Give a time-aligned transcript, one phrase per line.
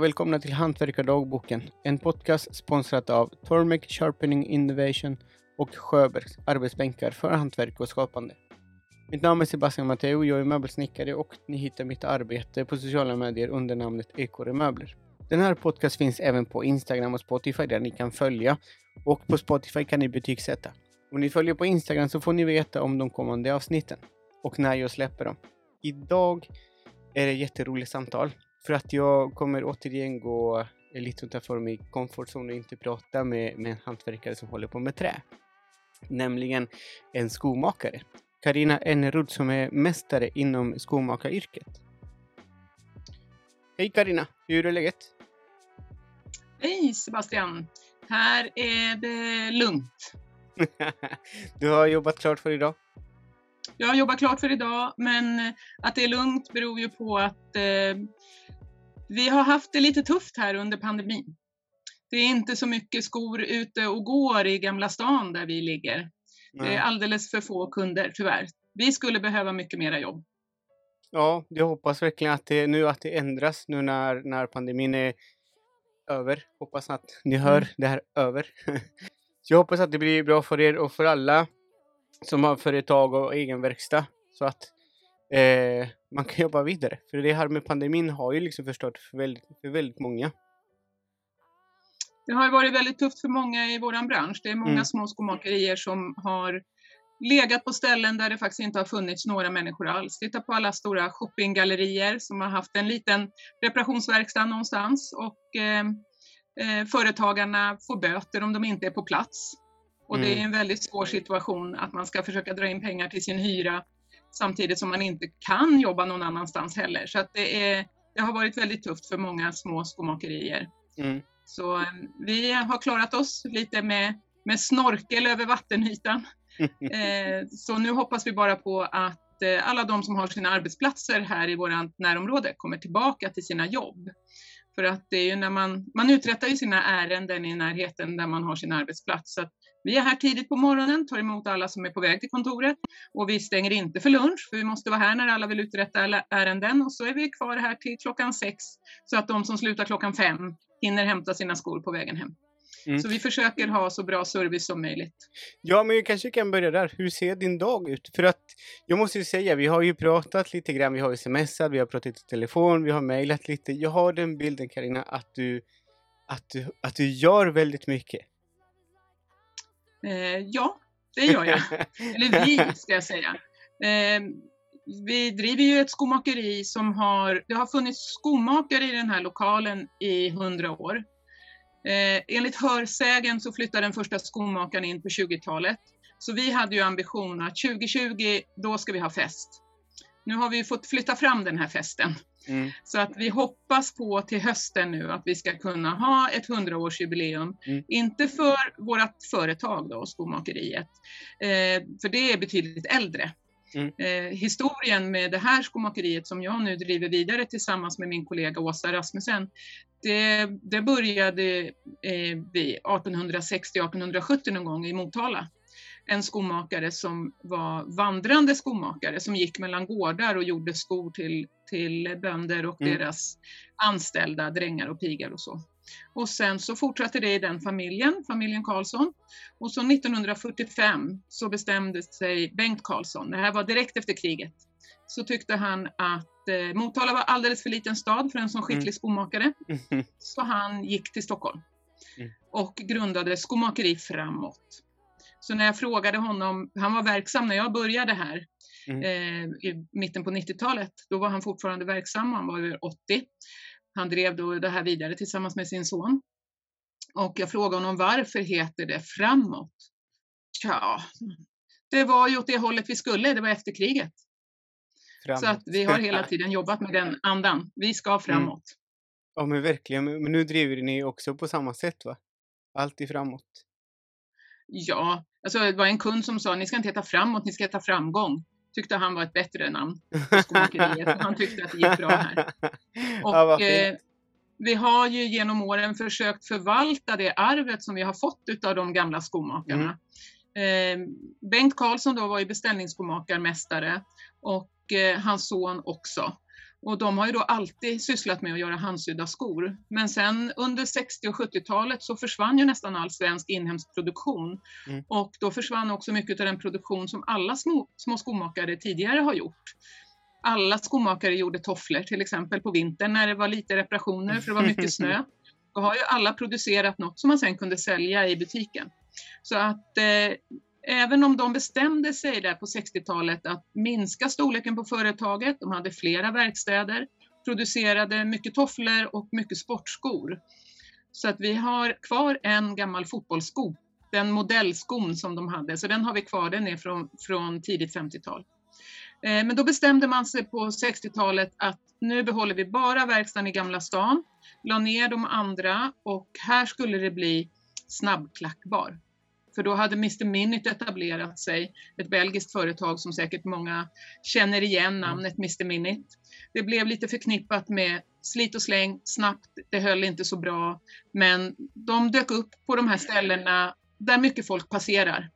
[0.00, 5.16] Hej och välkomna till Hantverkardagboken, en podcast sponsrad av Tormek Sharpening Innovation
[5.58, 8.34] och Sjöbergs arbetsbänkar för hantverk och skapande.
[9.10, 13.16] Mitt namn är Sebastian Matteo, jag är möbelsnickare och ni hittar mitt arbete på sociala
[13.16, 14.96] medier under namnet ekorremöbler.
[15.28, 18.56] Den här podcast finns även på Instagram och Spotify där ni kan följa
[19.04, 20.70] och på Spotify kan ni betygsätta.
[21.12, 23.98] Om ni följer på Instagram så får ni veta om de kommande avsnitten
[24.42, 25.36] och när jag släpper dem.
[25.82, 26.46] Idag
[27.14, 28.30] är det ett jätteroligt samtal
[28.66, 33.72] för att jag kommer återigen gå lite utanför min komfortzon och inte prata med, med
[33.72, 35.22] en hantverkare som håller på med trä.
[36.08, 36.68] Nämligen
[37.12, 38.00] en skomakare.
[38.42, 41.80] Karina Enerud som är mästare inom skomakaryrket.
[43.78, 44.96] Hej Karina, hur är läget?
[46.58, 47.66] Hej Sebastian!
[48.08, 50.12] Här är det lugnt.
[51.60, 52.74] du har jobbat klart för idag?
[53.76, 57.56] Jag har jobbat klart för idag, men att det är lugnt beror ju på att
[57.56, 57.96] eh,
[59.14, 61.36] vi har haft det lite tufft här under pandemin.
[62.10, 66.10] Det är inte så mycket skor ute och går i Gamla stan där vi ligger.
[66.52, 66.68] Nej.
[66.68, 68.46] Det är alldeles för få kunder, tyvärr.
[68.74, 70.24] Vi skulle behöva mycket mera jobb.
[71.10, 75.12] Ja, jag hoppas verkligen att det, nu att det ändras nu när, när pandemin är
[76.10, 76.44] över.
[76.58, 77.68] Hoppas att ni hör mm.
[77.76, 78.46] det här över.
[79.48, 81.46] Jag hoppas att det blir bra för er och för alla
[82.22, 84.06] som har företag och egen verkstad.
[84.32, 84.72] Så att
[85.32, 86.98] eh, man kan jobba vidare.
[87.10, 90.30] För det här med pandemin har ju liksom förstört för väldigt, för väldigt många.
[92.26, 94.40] Det har varit väldigt tufft för många i vår bransch.
[94.42, 94.84] Det är många mm.
[94.84, 96.62] små skomakerier som har
[97.20, 100.18] legat på ställen där det faktiskt inte har funnits några människor alls.
[100.18, 103.30] Titta på alla stora shoppinggallerier som har haft en liten
[103.62, 105.84] reparationsverkstad någonstans och eh,
[106.60, 109.52] eh, företagarna får böter om de inte är på plats.
[110.08, 110.28] Och mm.
[110.28, 110.46] det är mm.
[110.46, 113.84] en väldigt svår situation att man ska försöka dra in pengar till sin hyra
[114.32, 117.06] samtidigt som man inte kan jobba någon annanstans heller.
[117.06, 120.68] Så att det, är, det har varit väldigt tufft för många små skomakerier.
[120.98, 121.20] Mm.
[121.44, 121.86] Så eh,
[122.26, 126.26] vi har klarat oss lite med, med snorkel över vattenytan.
[126.92, 131.20] eh, så nu hoppas vi bara på att eh, alla de som har sina arbetsplatser
[131.20, 134.08] här i vårt närområde kommer tillbaka till sina jobb.
[134.74, 138.26] För att det är ju när man, man uträttar ju sina ärenden i närheten där
[138.26, 139.34] man har sin arbetsplats.
[139.34, 139.40] Så
[139.82, 142.76] vi är här tidigt på morgonen, tar emot alla som är på väg till kontoret
[143.14, 146.00] och vi stänger inte för lunch för vi måste vara här när alla vill uträtta
[146.30, 148.64] ärenden och så är vi kvar här till klockan sex
[149.04, 152.34] så att de som slutar klockan fem hinner hämta sina skor på vägen hem.
[152.86, 153.00] Mm.
[153.00, 155.14] Så vi försöker ha så bra service som möjligt.
[155.60, 156.92] Ja, men vi kanske kan börja där.
[156.98, 158.10] Hur ser din dag ut?
[158.16, 158.44] För att
[158.86, 161.86] jag måste ju säga, vi har ju pratat lite grann, vi har smsat, vi har
[161.86, 163.72] pratat i telefon, vi har mejlat lite.
[163.72, 165.60] Jag har den bilden Karina att du,
[166.28, 168.20] att du, att du gör väldigt mycket.
[170.06, 170.80] Eh, ja,
[171.16, 171.60] det gör jag.
[172.14, 173.36] Eller vi, ska jag säga.
[173.84, 174.22] Eh,
[175.06, 179.88] vi driver ju ett skomakeri som har, det har funnits skomakare i den här lokalen
[180.00, 180.96] i hundra år.
[181.88, 185.78] Eh, enligt hörsägen så flyttade den första skomakaren in på 20-talet.
[186.18, 189.48] Så vi hade ju ambitionen att 2020, då ska vi ha fest.
[190.24, 192.14] Nu har vi fått flytta fram den här festen.
[192.48, 192.70] Mm.
[192.84, 197.56] Så att vi hoppas på till hösten nu att vi ska kunna ha ett hundraårsjubileum.
[197.66, 197.84] Mm.
[197.88, 200.88] Inte för vårt företag då, skomakeriet,
[201.40, 203.32] eh, för det är betydligt äldre.
[203.74, 203.92] Mm.
[203.98, 208.60] Eh, historien med det här skomakeriet som jag nu driver vidare tillsammans med min kollega
[208.60, 209.50] Åsa Rasmussen,
[210.02, 211.70] det, det började
[212.02, 212.36] eh,
[212.84, 215.48] 1860-1870 någon gång i Motala
[216.10, 222.18] en skomakare som var vandrande skomakare som gick mellan gårdar och gjorde skor till, till
[222.22, 222.94] bönder och mm.
[222.94, 223.38] deras
[223.76, 225.60] anställda, drängar och pigar och så.
[226.14, 229.12] Och sen så fortsatte det i den familjen, familjen Karlsson.
[229.58, 234.54] Och så 1945 så bestämde sig Bengt Karlsson, det här var direkt efter kriget,
[235.06, 238.82] så tyckte han att eh, Motala var alldeles för liten stad för en sån skicklig
[238.82, 238.92] mm.
[238.92, 239.52] skomakare.
[239.90, 240.04] Mm.
[240.18, 241.60] Så han gick till Stockholm
[242.18, 242.30] mm.
[242.52, 244.82] och grundade skomakeri framåt.
[245.40, 248.46] Så när jag frågade honom, han var verksam när jag började här
[248.88, 249.02] mm.
[249.02, 252.96] eh, i mitten på 90-talet, då var han fortfarande verksam, han var över 80.
[253.94, 256.22] Han drev då det här vidare tillsammans med sin son.
[257.14, 259.74] Och jag frågade honom varför heter det framåt?
[260.64, 261.02] Ja,
[261.90, 264.12] det var ju åt det hållet vi skulle, det var efter kriget.
[265.24, 265.40] Framåt.
[265.40, 267.70] Så att vi har hela tiden jobbat med den andan.
[267.74, 268.20] Vi ska mm.
[268.20, 268.46] framåt.
[268.48, 268.80] Mm.
[269.34, 272.16] Ja men verkligen, men nu driver ni också på samma sätt va?
[272.74, 273.64] Alltid framåt.
[274.66, 277.64] Ja, alltså det var en kund som sa ni ska inte heta framåt, ni ska
[277.64, 278.44] heta framgång.
[278.74, 280.00] Tyckte han var ett bättre namn
[280.30, 280.58] på
[281.18, 282.38] Han tyckte att det gick bra här.
[283.24, 283.94] Och, ja, eh,
[284.58, 288.92] vi har ju genom åren försökt förvalta det arvet som vi har fått av de
[288.92, 289.98] gamla skomakarna.
[290.54, 291.02] Mm.
[291.02, 291.08] Eh,
[291.50, 294.02] Bengt Karlsson då var ju beställningsskomakarmästare
[294.42, 296.36] och eh, hans son också.
[296.82, 299.76] Och de har ju då alltid sysslat med att göra handsydda skor.
[299.90, 304.60] Men sen under 60 och 70-talet så försvann ju nästan all svensk inhemsk produktion.
[304.88, 305.04] Mm.
[305.08, 309.34] Och då försvann också mycket av den produktion som alla små, små skomakare tidigare har
[309.34, 309.62] gjort.
[310.42, 314.54] Alla skomakare gjorde tofflor till exempel på vintern när det var lite reparationer för det
[314.54, 315.22] var mycket snö.
[315.74, 318.90] Då har ju alla producerat något som man sen kunde sälja i butiken.
[319.42, 320.36] Så att eh,
[320.82, 325.90] även om de bestämde sig där på 60-talet att minska storleken på företaget, de hade
[325.90, 327.06] flera verkstäder,
[327.44, 330.38] producerade mycket tofflor och mycket sportskor.
[331.12, 333.74] Så att vi har kvar en gammal fotbollssko,
[334.12, 337.96] den modellskon som de hade, så den har vi kvar, den är från, från tidigt
[337.96, 338.44] 50-tal.
[339.22, 343.52] Eh, men då bestämde man sig på 60-talet att nu behåller vi bara verkstaden i
[343.52, 344.24] Gamla stan,
[344.64, 347.50] la ner de andra och här skulle det bli
[347.88, 348.98] snabbklackbar.
[349.54, 353.88] För då hade Mr Minute etablerat sig, ett belgiskt företag som säkert många
[354.22, 355.00] känner igen mm.
[355.00, 356.08] namnet Mr Minute.
[356.52, 360.80] Det blev lite förknippat med slit och släng, snabbt, det höll inte så bra.
[361.12, 365.30] Men de dök upp på de här ställena där mycket folk passerar.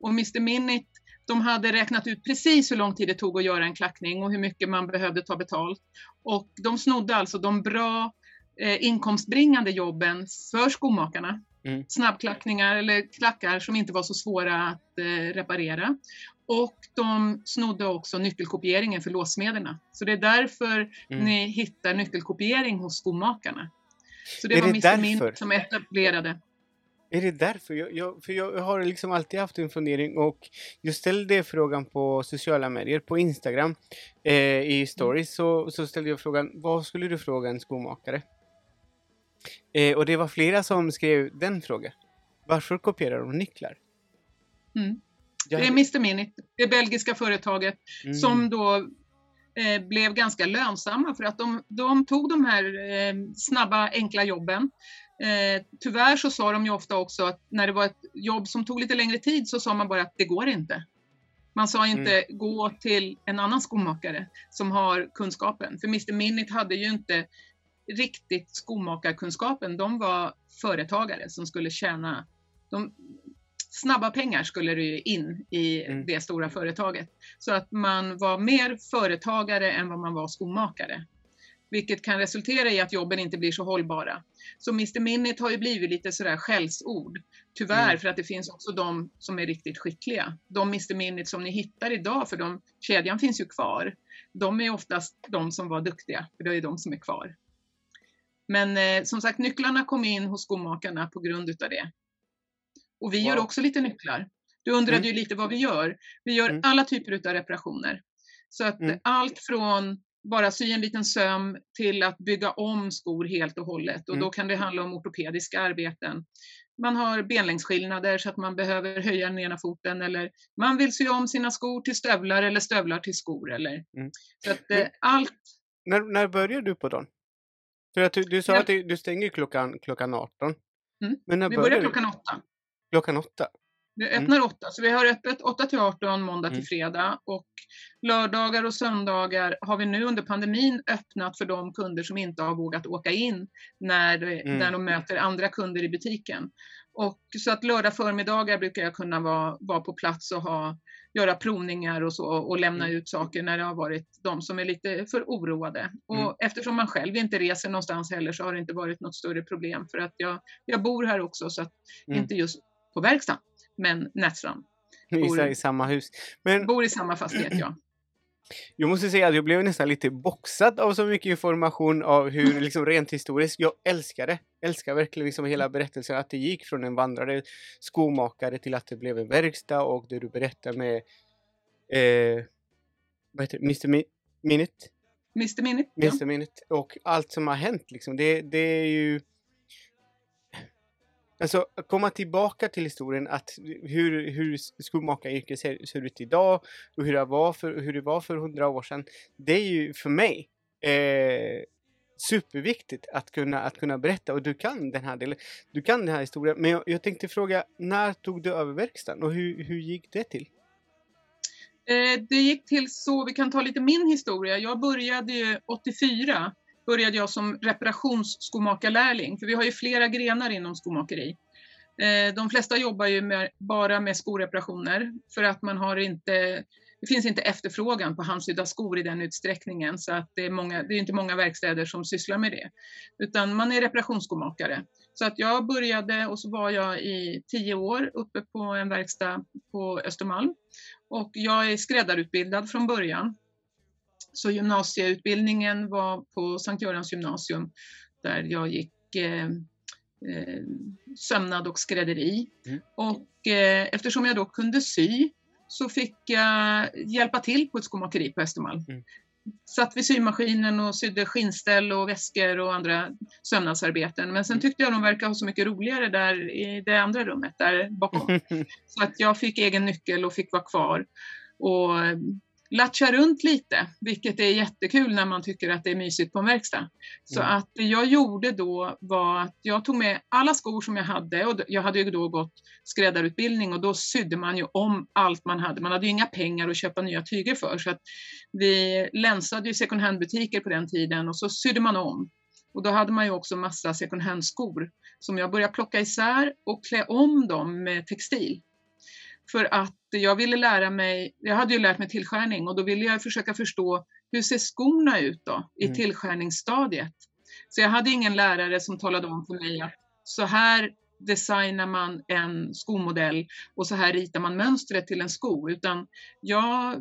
[0.00, 0.86] Och Mr Minute,
[1.26, 4.30] de hade räknat ut precis hur lång tid det tog att göra en klackning och
[4.32, 5.80] hur mycket man behövde ta betalt.
[6.24, 8.12] Och de snodde alltså de bra
[8.60, 11.40] eh, inkomstbringande jobben för skomakarna.
[11.64, 11.84] Mm.
[11.88, 15.96] Snabbklackningar eller klackar som inte var så svåra att eh, reparera.
[16.46, 19.78] Och de snodde också nyckelkopieringen för låssmederna.
[19.92, 21.24] Så det är därför mm.
[21.24, 23.70] ni hittar nyckelkopiering hos skomakarna.
[24.42, 26.38] Så det är var det Mr Mint som etablerade.
[27.10, 27.74] Är det därför?
[27.74, 30.38] Jag, jag, för jag har liksom alltid haft en fundering och
[30.80, 33.74] jag ställde frågan på sociala medier, på Instagram,
[34.24, 34.86] eh, i mm.
[34.86, 38.22] stories, så, så ställde jag frågan, vad skulle du fråga en skomakare?
[39.74, 41.92] Eh, och det var flera som skrev den frågan.
[42.46, 43.78] Varför kopierar de nycklar?
[44.76, 45.00] Mm.
[45.48, 47.74] Det är Mr Minute, det belgiska företaget,
[48.04, 48.14] mm.
[48.14, 48.76] som då
[49.54, 54.70] eh, blev ganska lönsamma för att de, de tog de här eh, snabba, enkla jobben.
[55.22, 58.64] Eh, tyvärr så sa de ju ofta också att när det var ett jobb som
[58.64, 60.84] tog lite längre tid så sa man bara att det går inte.
[61.54, 62.38] Man sa inte mm.
[62.38, 65.78] gå till en annan skomakare som har kunskapen.
[65.78, 67.26] För Mr Minute hade ju inte
[67.96, 72.26] riktigt skomakarkunskapen, de var företagare som skulle tjäna
[72.70, 72.94] de,
[73.70, 76.06] snabba pengar skulle det ju in i mm.
[76.06, 77.08] det stora företaget.
[77.38, 81.06] Så att man var mer företagare än vad man var skomakare.
[81.70, 84.22] Vilket kan resultera i att jobben inte blir så hållbara.
[84.58, 87.18] Så Mr Minute har ju blivit lite sådär skällsord.
[87.54, 87.98] Tyvärr, mm.
[87.98, 90.38] för att det finns också de som är riktigt skickliga.
[90.48, 93.94] De Mr Minute som ni hittar idag, för de, kedjan finns ju kvar.
[94.32, 97.36] De är oftast de som var duktiga, för det är de som är kvar.
[98.52, 101.90] Men eh, som sagt, nycklarna kom in hos skomakarna på grund utav det.
[103.00, 103.28] Och vi wow.
[103.28, 104.28] gör också lite nycklar.
[104.62, 105.08] Du undrade mm.
[105.08, 105.96] ju lite vad vi gör.
[106.24, 106.60] Vi gör mm.
[106.64, 108.02] alla typer utav reparationer.
[108.48, 108.98] Så att mm.
[109.04, 114.08] allt från bara sy en liten söm till att bygga om skor helt och hållet.
[114.08, 114.30] Och då mm.
[114.30, 116.24] kan det handla om ortopediska arbeten.
[116.82, 120.30] Man har benlängdsskillnader så att man behöver höja den ena foten eller
[120.60, 123.52] man vill sy om sina skor till stövlar eller stövlar till skor.
[123.52, 123.84] Eller.
[123.96, 124.10] Mm.
[124.44, 125.32] Så att eh, allt.
[125.84, 127.06] När, när börjar du på dagen?
[127.94, 130.54] För att du, du sa att du stänger klockan, klockan 18.
[131.04, 131.16] Mm.
[131.26, 132.20] Men när vi börjar, börjar klockan 8.
[132.90, 133.48] Klockan 8?
[133.94, 134.22] Vi mm.
[134.22, 136.64] öppnar 8, så vi har öppet 8 till 18 måndag till mm.
[136.64, 137.46] fredag och
[138.02, 142.54] lördagar och söndagar har vi nu under pandemin öppnat för de kunder som inte har
[142.54, 143.48] vågat åka in
[143.80, 144.58] när, mm.
[144.58, 146.50] när de möter andra kunder i butiken.
[146.92, 150.78] Och så att lördag förmiddagar brukar jag kunna vara, vara på plats och ha
[151.14, 152.96] göra provningar och så och lämna mm.
[152.96, 155.90] ut saker när det har varit de som är lite för oroade.
[156.08, 156.34] Och mm.
[156.38, 159.86] eftersom man själv inte reser någonstans heller så har det inte varit något större problem
[159.90, 161.72] för att jag, jag bor här också så att
[162.06, 162.22] mm.
[162.22, 162.60] inte just
[162.94, 163.42] på verkstaden
[163.76, 164.64] men Nätstrand.
[165.10, 166.10] Bor, I, samma hus.
[166.44, 166.66] Men...
[166.66, 167.74] Bor i samma fastighet ja.
[168.76, 172.60] Jag måste säga att jag blev nästan lite boxad av så mycket information av hur,
[172.60, 174.38] liksom rent historiskt, jag älskar det.
[174.60, 177.42] Älskar verkligen liksom hela berättelsen, att det gick från en vandrare
[177.80, 180.96] skomakare till att det blev en verkstad och det du berättar med,
[181.92, 182.44] eh,
[183.32, 183.88] vad heter det, Mr.
[183.88, 184.04] Mi
[184.42, 184.86] Minute?
[185.36, 186.16] Mr Minute, Mr.
[186.20, 186.26] Ja.
[186.26, 186.62] Minute.
[186.68, 189.20] Och allt som har hänt liksom, det, det är ju
[191.40, 196.64] Alltså komma tillbaka till historien att hur, hur skomakaryrket ser, ser ut idag
[196.96, 199.04] och hur det, var för, hur det var för hundra år sedan.
[199.36, 200.48] Det är ju för mig
[200.80, 201.64] eh,
[202.20, 205.38] superviktigt att kunna, att kunna berätta och du kan den här delen.
[205.72, 206.56] Du kan den här historien.
[206.58, 210.24] Men jag, jag tänkte fråga, när tog du över verkstaden och hur, hur gick det
[210.24, 210.48] till?
[211.86, 214.58] Eh, det gick till så, vi kan ta lite min historia.
[214.58, 216.52] Jag började ju 84
[216.86, 221.36] började jag som reparationsskomakarlärling, för vi har ju flera grenar inom skomakeri.
[222.02, 226.64] Eh, de flesta jobbar ju med, bara med skoreparationer för att man har inte
[227.00, 230.82] det finns inte efterfrågan på handsydda skor i den utsträckningen så att det är, många,
[230.82, 232.70] det är inte många verkstäder som sysslar med det.
[233.18, 234.84] Utan man är reparationsskomakare.
[235.14, 239.44] Så att jag började och så var jag i tio år uppe på en verkstad
[239.72, 240.54] på Östermalm.
[241.08, 243.36] Och jag är skräddarutbildad från början.
[244.32, 247.72] Så gymnasieutbildningen var på Sankt Görans gymnasium
[248.22, 249.46] där jag gick eh,
[250.28, 250.62] eh,
[251.16, 252.50] sömnad och skrädderi.
[252.66, 252.80] Mm.
[252.96, 255.30] Och eh, eftersom jag då kunde sy
[255.70, 258.84] så fick jag hjälpa till på ett skomakeri på Östermalm.
[258.88, 259.04] Mm.
[259.64, 263.08] Satt vid symaskinen och sydde skinnställ och väskor och andra
[263.42, 264.32] sömnadsarbeten.
[264.32, 264.60] Men sen mm.
[264.60, 268.40] tyckte jag de verkade ha så mycket roligare där i det andra rummet, där bakom.
[268.86, 271.06] så att jag fick egen nyckel och fick vara kvar.
[271.58, 271.90] Och
[272.70, 276.44] latcha runt lite, vilket är jättekul när man tycker att det är mysigt på en
[276.44, 276.90] verkstad.
[277.24, 277.56] Så mm.
[277.56, 281.46] att det jag gjorde då var att jag tog med alla skor som jag hade
[281.46, 282.52] och jag hade ju då gått
[282.84, 285.80] skräddarutbildning och då sydde man ju om allt man hade.
[285.80, 288.00] Man hade ju inga pengar att köpa nya tyger för så att
[288.52, 292.30] vi länsade ju second hand-butiker på den tiden och så sydde man om.
[292.74, 296.84] Och då hade man ju också massa second hand-skor som jag började plocka isär och
[296.84, 298.62] klä om dem med textil.
[299.52, 303.04] För att jag ville lära mig, jag hade ju lärt mig tillskärning och då ville
[303.04, 305.96] jag försöka förstå hur ser skorna ut då i mm.
[305.96, 307.14] tillskärningsstadiet.
[307.68, 310.90] Så jag hade ingen lärare som talade om för mig att så här
[311.20, 316.06] designar man en skomodell och så här ritar man mönstret till en sko, utan
[316.40, 316.96] jag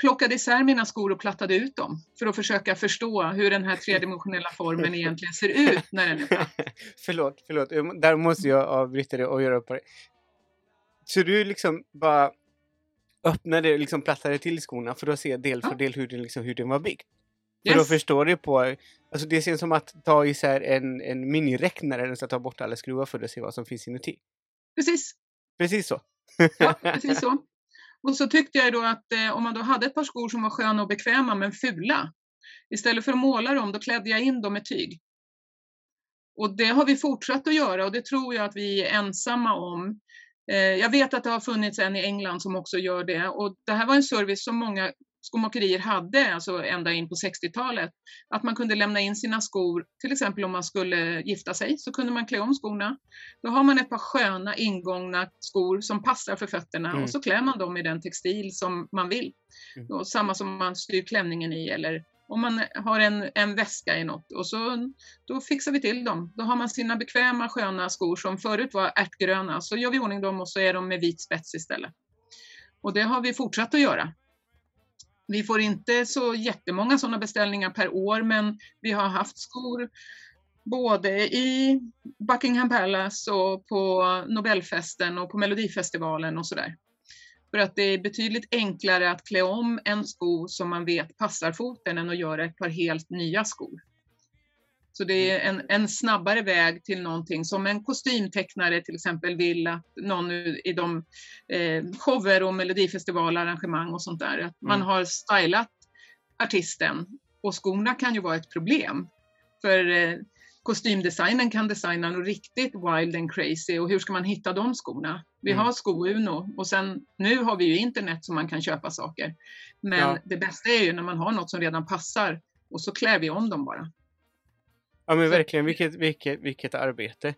[0.00, 3.76] plockade isär mina skor och plattade ut dem för att försöka förstå hur den här
[3.76, 6.54] tredimensionella formen egentligen ser ut när den är platt.
[7.06, 7.68] förlåt, förlåt,
[8.00, 9.80] där måste jag avbryta det och göra upp på det.
[11.08, 12.30] Så du liksom bara
[13.24, 16.54] öppnade, liksom plattade till skorna för att se del för del hur den, liksom, hur
[16.54, 17.02] den var byggd?
[17.64, 17.74] Yes.
[17.74, 18.58] För att förstå det på,
[19.12, 23.06] alltså det ser som att ta isär en, en miniräknare, och ta bort alla skruvar
[23.06, 24.18] för att se vad som finns inuti.
[24.76, 25.14] Precis.
[25.58, 26.00] Precis så.
[26.58, 27.42] ja, precis så.
[28.02, 30.42] Och så tyckte jag då att eh, om man då hade ett par skor som
[30.42, 32.12] var sköna och bekväma men fula,
[32.70, 35.00] istället för att måla dem, då klädde jag in dem med tyg.
[36.36, 39.54] Och det har vi fortsatt att göra och det tror jag att vi är ensamma
[39.54, 40.00] om.
[40.52, 43.56] Eh, jag vet att det har funnits en i England som också gör det och
[43.66, 44.92] det här var en service som många
[45.26, 47.90] skomakerier hade, alltså ända in på 60-talet.
[48.34, 51.92] Att man kunde lämna in sina skor, till exempel om man skulle gifta sig, så
[51.92, 52.96] kunde man klä om skorna.
[53.42, 57.02] Då har man ett par sköna ingångna skor som passar för fötterna mm.
[57.02, 59.32] och så klär man dem i den textil som man vill.
[59.76, 59.90] Mm.
[59.90, 64.04] Och samma som man styr klänningen i eller om man har en, en väska i
[64.04, 64.90] något och så
[65.24, 66.32] då fixar vi till dem.
[66.36, 70.20] Då har man sina bekväma sköna skor som förut var ärtgröna, så gör vi ordning
[70.20, 71.92] dem och så är de med vit spets istället.
[72.80, 74.12] Och det har vi fortsatt att göra.
[75.28, 79.88] Vi får inte så jättemånga sådana beställningar per år, men vi har haft skor
[80.64, 81.80] både i
[82.28, 86.76] Buckingham Palace och på Nobelfesten och på Melodifestivalen och sådär.
[87.50, 91.52] För att det är betydligt enklare att klä om en sko som man vet passar
[91.52, 93.80] foten än att göra ett par helt nya skor.
[94.92, 99.66] Så det är en, en snabbare väg till någonting som en kostymtecknare till exempel vill
[99.66, 100.30] att någon
[100.64, 101.04] i de
[101.52, 104.86] eh, shower och melodifestivalarrangemang och sånt där, att man mm.
[104.86, 105.70] har stylat
[106.42, 107.06] artisten
[107.42, 109.08] och skorna kan ju vara ett problem.
[109.62, 110.18] För eh,
[110.66, 115.24] kostymdesignen kan designa något riktigt wild and crazy och hur ska man hitta de skorna?
[115.40, 115.64] Vi mm.
[115.64, 119.34] har sko-Uno och sen nu har vi ju internet som man kan köpa saker.
[119.80, 120.18] Men ja.
[120.24, 123.30] det bästa är ju när man har något som redan passar och så klär vi
[123.30, 123.92] om dem bara.
[125.06, 127.34] Ja men verkligen, vilket, vilket, vilket arbete.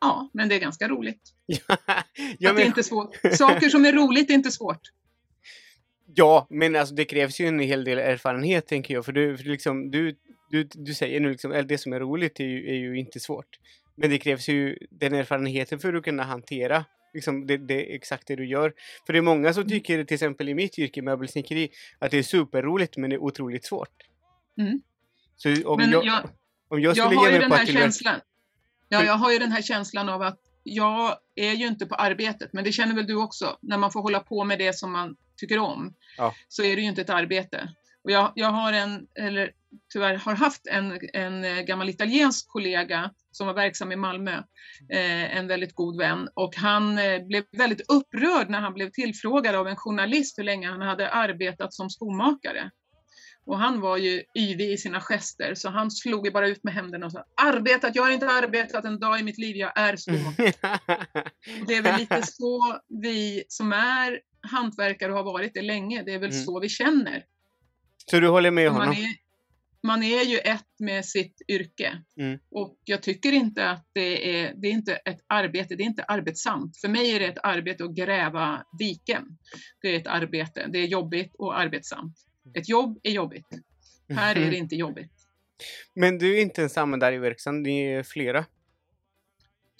[0.00, 1.34] Ja, men det är ganska roligt.
[1.46, 1.76] ja,
[2.38, 2.54] men...
[2.54, 3.16] det är inte svårt.
[3.32, 4.82] Saker som är roligt är inte svårt.
[6.14, 9.04] Ja, men alltså det krävs ju en hel del erfarenhet tänker jag.
[9.04, 10.16] För du, för liksom, du,
[10.50, 13.58] du, du säger nu liksom, det som är roligt är ju, är ju inte svårt.
[13.96, 18.36] Men det krävs ju den erfarenheten för att kunna hantera liksom det, det, exakt det
[18.36, 18.72] du gör.
[19.06, 19.70] För det är många som mm.
[19.70, 23.64] tycker, till exempel i mitt yrke, möbelsnickeri, att det är superroligt men det är otroligt
[23.64, 24.02] svårt.
[24.58, 24.80] Mm.
[25.36, 26.30] Så om men jag, jag,
[26.68, 28.20] om jag skulle jag har ge mig den här känslan.
[28.88, 32.52] Ja, jag har ju den här känslan av att jag är ju inte på arbetet,
[32.52, 35.16] men det känner väl du också, när man får hålla på med det som man
[35.36, 36.34] tycker om, ja.
[36.48, 37.74] så är det ju inte ett arbete.
[38.04, 39.52] Och jag, jag har en, eller
[39.92, 44.32] tyvärr har haft en, en gammal italiensk kollega som var verksam i Malmö,
[44.92, 49.54] eh, en väldigt god vän, och han eh, blev väldigt upprörd när han blev tillfrågad
[49.54, 52.70] av en journalist hur länge han hade arbetat som skomakare.
[53.46, 56.74] Och han var ju yvig i sina gester, så han slog ju bara ut med
[56.74, 59.96] händerna och sa arbetat, jag har inte arbetat en dag i mitt liv, jag är
[59.96, 60.52] skomakare.
[61.66, 66.14] det är väl lite så vi som är hantverkare och har varit det länge, det
[66.14, 66.44] är väl mm.
[66.44, 67.24] så vi känner.
[68.10, 68.96] Så du håller med honom?
[69.88, 72.02] Man är, ju ett med sitt yrke.
[72.20, 72.38] Mm.
[72.50, 76.02] Och jag tycker inte att det är, det är inte ett arbete, det är inte
[76.02, 76.76] arbetsamt.
[76.80, 79.24] För mig är det ett arbete att gräva diken.
[79.82, 82.16] Det är ett arbete, det är jobbigt och arbetsamt.
[82.54, 83.46] Ett jobb är jobbigt.
[84.08, 85.12] Här är det inte jobbigt.
[85.94, 88.44] Men du är inte ensam där i verksamheten, ni är flera.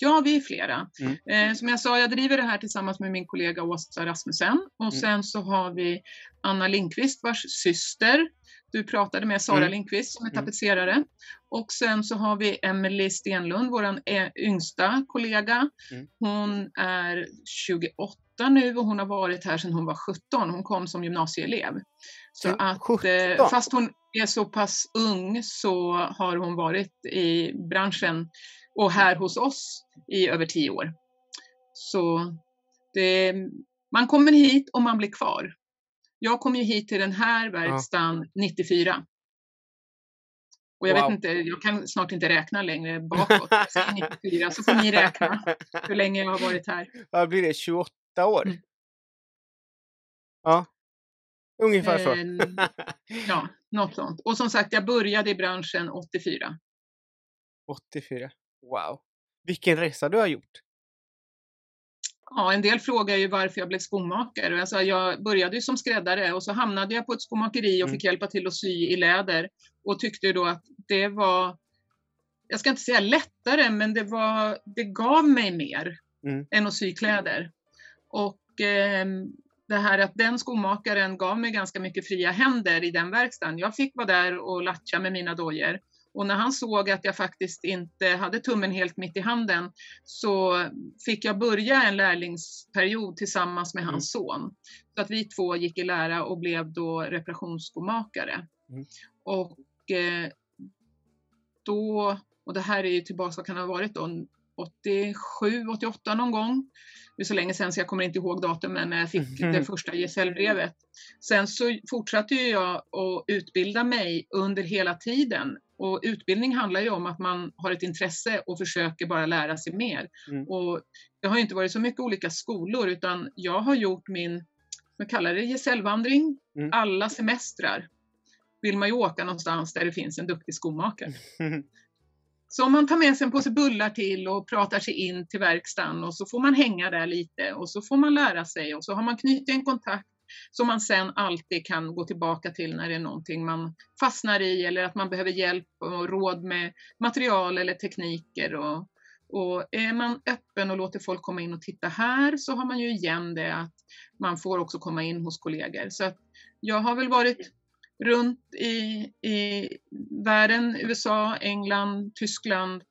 [0.01, 0.91] Ja, vi är flera.
[1.01, 1.49] Mm.
[1.51, 4.69] Eh, som jag sa, jag driver det här tillsammans med min kollega Åsa Rasmussen.
[4.77, 5.01] Och Mm.
[5.01, 6.03] sen så har vi
[6.41, 8.29] Anna Lindqvist vars syster
[8.73, 9.71] du pratade med, Sara Mm.
[9.71, 10.43] Lindqvist som är Mm.
[10.45, 11.05] tapetserare.
[11.51, 14.01] Och sen så har vi Emelie Stenlund, vår
[14.39, 15.71] yngsta kollega.
[15.93, 16.07] Mm.
[16.21, 20.51] Hon är 28 nu och hon har varit här sedan hon var 17.
[20.51, 21.75] Hon kom som gymnasieelev.
[22.33, 23.11] Så att, 17?
[23.11, 23.91] eh, fast hon
[24.23, 28.29] är så pass ung så har hon varit i branschen
[28.75, 30.93] och här hos oss i över tio år.
[31.73, 32.21] Så
[32.95, 33.35] det,
[33.93, 35.55] man kommer hit och man blir kvar.
[36.19, 39.07] Jag kom ju hit till den här verkstaden 94.
[40.81, 41.03] Och jag Wow.
[41.11, 43.49] vet inte, jag kan snart inte räkna längre bakåt.
[43.51, 45.45] Jag säger 94 så får ni räkna
[45.89, 46.89] hur länge jag har varit här.
[47.11, 47.55] Vad blir det?
[47.57, 47.93] 28
[48.27, 48.47] år?
[48.47, 48.59] Mm.
[50.43, 50.67] Ja.
[51.63, 52.13] Ungefär så.
[52.13, 52.39] Ehm,
[53.29, 54.21] Ja, något sånt.
[54.25, 56.59] Och som sagt, jag började i branschen 84.
[57.67, 58.31] 84.
[58.63, 59.01] Wow.
[59.43, 60.61] Vilken resa du har gjort.
[62.31, 64.63] Ja, en del frågar ju varför jag blev skomakare.
[64.63, 67.93] Och Jag, började ju som skräddare och så hamnade jag på ett skomakeri och Mm.
[67.93, 69.49] fick hjälpa till att sy i läder
[69.85, 71.57] och tyckte då att det var,
[72.49, 76.47] jag ska inte säga lättare, men det, var, det gav mig mer Mm.
[76.51, 77.51] än att sy kläder.
[78.09, 79.27] Och ehm,
[79.69, 83.59] det här att den skomakaren gav mig ganska mycket fria händer i den verkstaden.
[83.59, 85.79] Jag fick vara där och latcha med mina dojor.
[86.19, 89.71] Och när han såg att jag faktiskt inte hade tummen helt mitt i handen
[90.05, 90.65] så
[91.05, 93.93] fick jag börja en lärlingsperiod tillsammans med Mm.
[93.93, 94.55] hans son.
[94.95, 98.47] Så att vi två gick i lära och blev då reparationsskomakare.
[98.71, 98.85] Mm.
[99.25, 100.31] Och eh,
[101.63, 104.27] då, och det här är ju tillbaka, vad kan det ha varit då,
[104.57, 106.71] 87, 88 någon gång.
[107.17, 109.65] Det är så länge sedan så jag kommer inte ihåg datumen när jag fick det
[109.65, 110.75] första gesällbrevet.
[111.21, 115.59] Sen så fortsatte jag att utbilda mig under hela tiden.
[115.79, 119.73] Och utbildning handlar ju om att man har ett intresse och försöker bara lära sig
[119.73, 120.09] mer.
[120.31, 120.49] Mm.
[120.49, 120.81] Och
[121.23, 124.45] det har inte varit så mycket olika skolor utan jag har gjort min,
[124.97, 126.39] vad kallar det, gesällvandring.
[126.57, 126.71] Mm.
[126.73, 127.89] Alla semestrar
[128.63, 131.13] vill man ju åka någonstans där det finns en duktig skomakare.
[132.51, 135.41] Så om man tar med sig en påse bullar till och pratar sig in till
[135.41, 138.85] verkstaden och så får man hänga där lite och så får man lära sig och
[138.85, 140.09] så har man knutit en kontakt
[140.51, 144.67] som man sen alltid kan gå tillbaka till när det är någonting man fastnar i
[144.67, 148.55] eller att man behöver hjälp och råd med material eller tekniker.
[148.55, 148.89] Och,
[149.29, 152.79] och är man öppen och låter folk komma in och titta här så har man
[152.79, 153.75] ju igen det att
[154.21, 155.89] man får också komma in hos kollegor.
[155.91, 156.19] Så att
[156.61, 157.53] jag har väl varit
[158.05, 158.69] runt i,
[159.29, 159.69] i
[160.25, 162.83] världen, USA, England, Tyskland,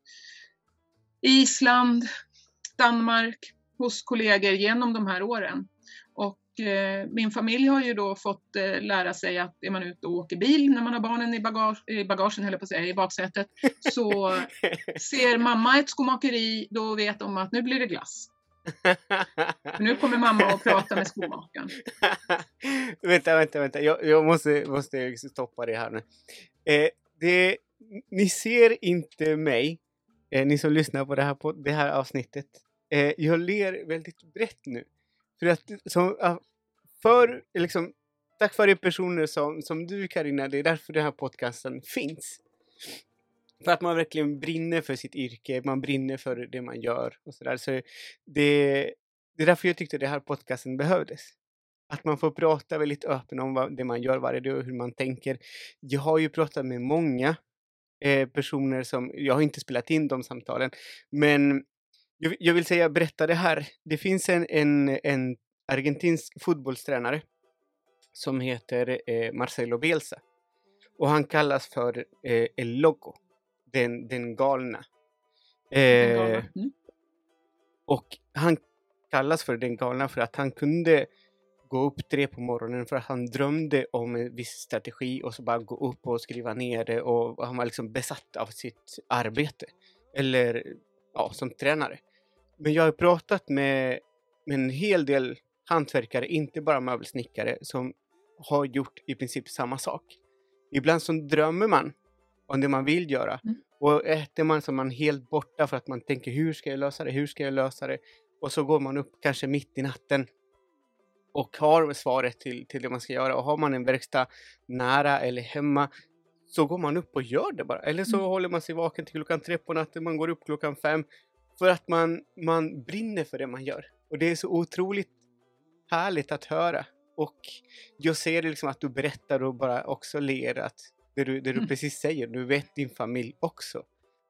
[1.22, 2.04] Island,
[2.78, 5.68] Danmark hos kollegor genom de här åren.
[6.60, 10.14] Eh, min familj har ju då fått eh, lära sig att är man ute och
[10.14, 12.94] åker bil när man har barnen i, bagage, i bagagen, höll på att säga, i
[12.94, 13.48] baksätet,
[13.80, 14.32] så
[15.12, 18.28] ser mamma ett skomakeri, då vet de att nu blir det glass.
[19.80, 21.70] Nu kommer mamma och prata med skomakaren.
[23.02, 23.82] vänta, vänta, vänta.
[23.82, 26.02] Jag, jag måste, måste stoppa det här nu.
[26.74, 26.90] Eh,
[27.20, 27.58] det,
[28.12, 29.80] ni ser inte mig,
[30.32, 32.46] eh, ni som lyssnar på det här, på det här avsnittet.
[32.90, 34.84] Eh, jag ler väldigt brett nu.
[35.40, 36.18] För att som,
[37.02, 37.94] för, liksom,
[38.40, 42.40] tack vare personer som, som du Karina, det är därför den här podcasten finns.
[43.64, 47.34] För att man verkligen brinner för sitt yrke, man brinner för det man gör och
[47.34, 47.58] sådär.
[47.58, 47.72] Så
[48.26, 48.94] det,
[49.38, 51.22] det är därför jag tyckte den här podcasten behövdes.
[51.90, 54.74] Att man får prata väldigt öppet om vad, det man gör varje dag och hur
[54.74, 55.38] man tänker.
[55.80, 57.36] Jag har ju pratat med många
[58.00, 60.72] eh, personer som, jag har inte spelat in de samtalen,
[61.10, 61.64] men
[62.18, 63.68] jag, jag vill säga, berätta det här.
[63.84, 67.22] Det finns en, en, en argentinsk fotbollstränare
[68.14, 70.20] som heter eh, Marcelo Bielsa.
[70.98, 73.14] Och han kallas för eh, El Loco,
[73.74, 74.86] den, den galna.
[75.72, 76.72] Eh, Mm.
[77.86, 78.58] och han
[79.12, 81.06] kallas för den galna för att han kunde
[81.68, 85.44] gå upp tre på morgonen för att han drömde om en viss strategi och så
[85.44, 89.66] bara gå upp och skriva ner det och han var liksom besatt av sitt arbete.
[90.16, 90.64] Eller
[91.18, 92.00] ja, som tränare.
[92.58, 94.00] Men jag har pratat med,
[94.46, 95.38] med en hel del
[95.70, 97.94] hantverkare, inte bara möbelsnickare, som
[98.40, 100.04] har gjort i princip samma sak.
[100.72, 101.94] Ibland så drömmer man
[102.48, 103.56] om det man vill göra Mm.
[103.80, 107.04] och äter man så man helt borta för att man tänker hur ska jag lösa
[107.04, 107.98] det, hur ska jag lösa det?
[108.42, 110.28] Och så går man upp kanske mitt i natten
[111.34, 113.36] och har svaret till, till det man ska göra.
[113.36, 114.28] Och har man en verkstad
[114.68, 115.90] nära eller hemma
[116.48, 117.80] så går man upp och gör det bara.
[117.80, 118.30] Eller så Mm.
[118.30, 121.04] håller man sig vaken till klockan tre på natten, man går upp klockan fem.
[121.60, 123.86] För att man, man brinner för det man gör.
[124.10, 125.10] Och det är så otroligt
[125.92, 126.86] härligt att höra.
[127.18, 127.36] Och
[127.98, 130.80] jag ser det liksom att du berättar och bara också ler att
[131.16, 131.68] det du, det du Mm.
[131.68, 133.84] precis säger, du vet din familj också.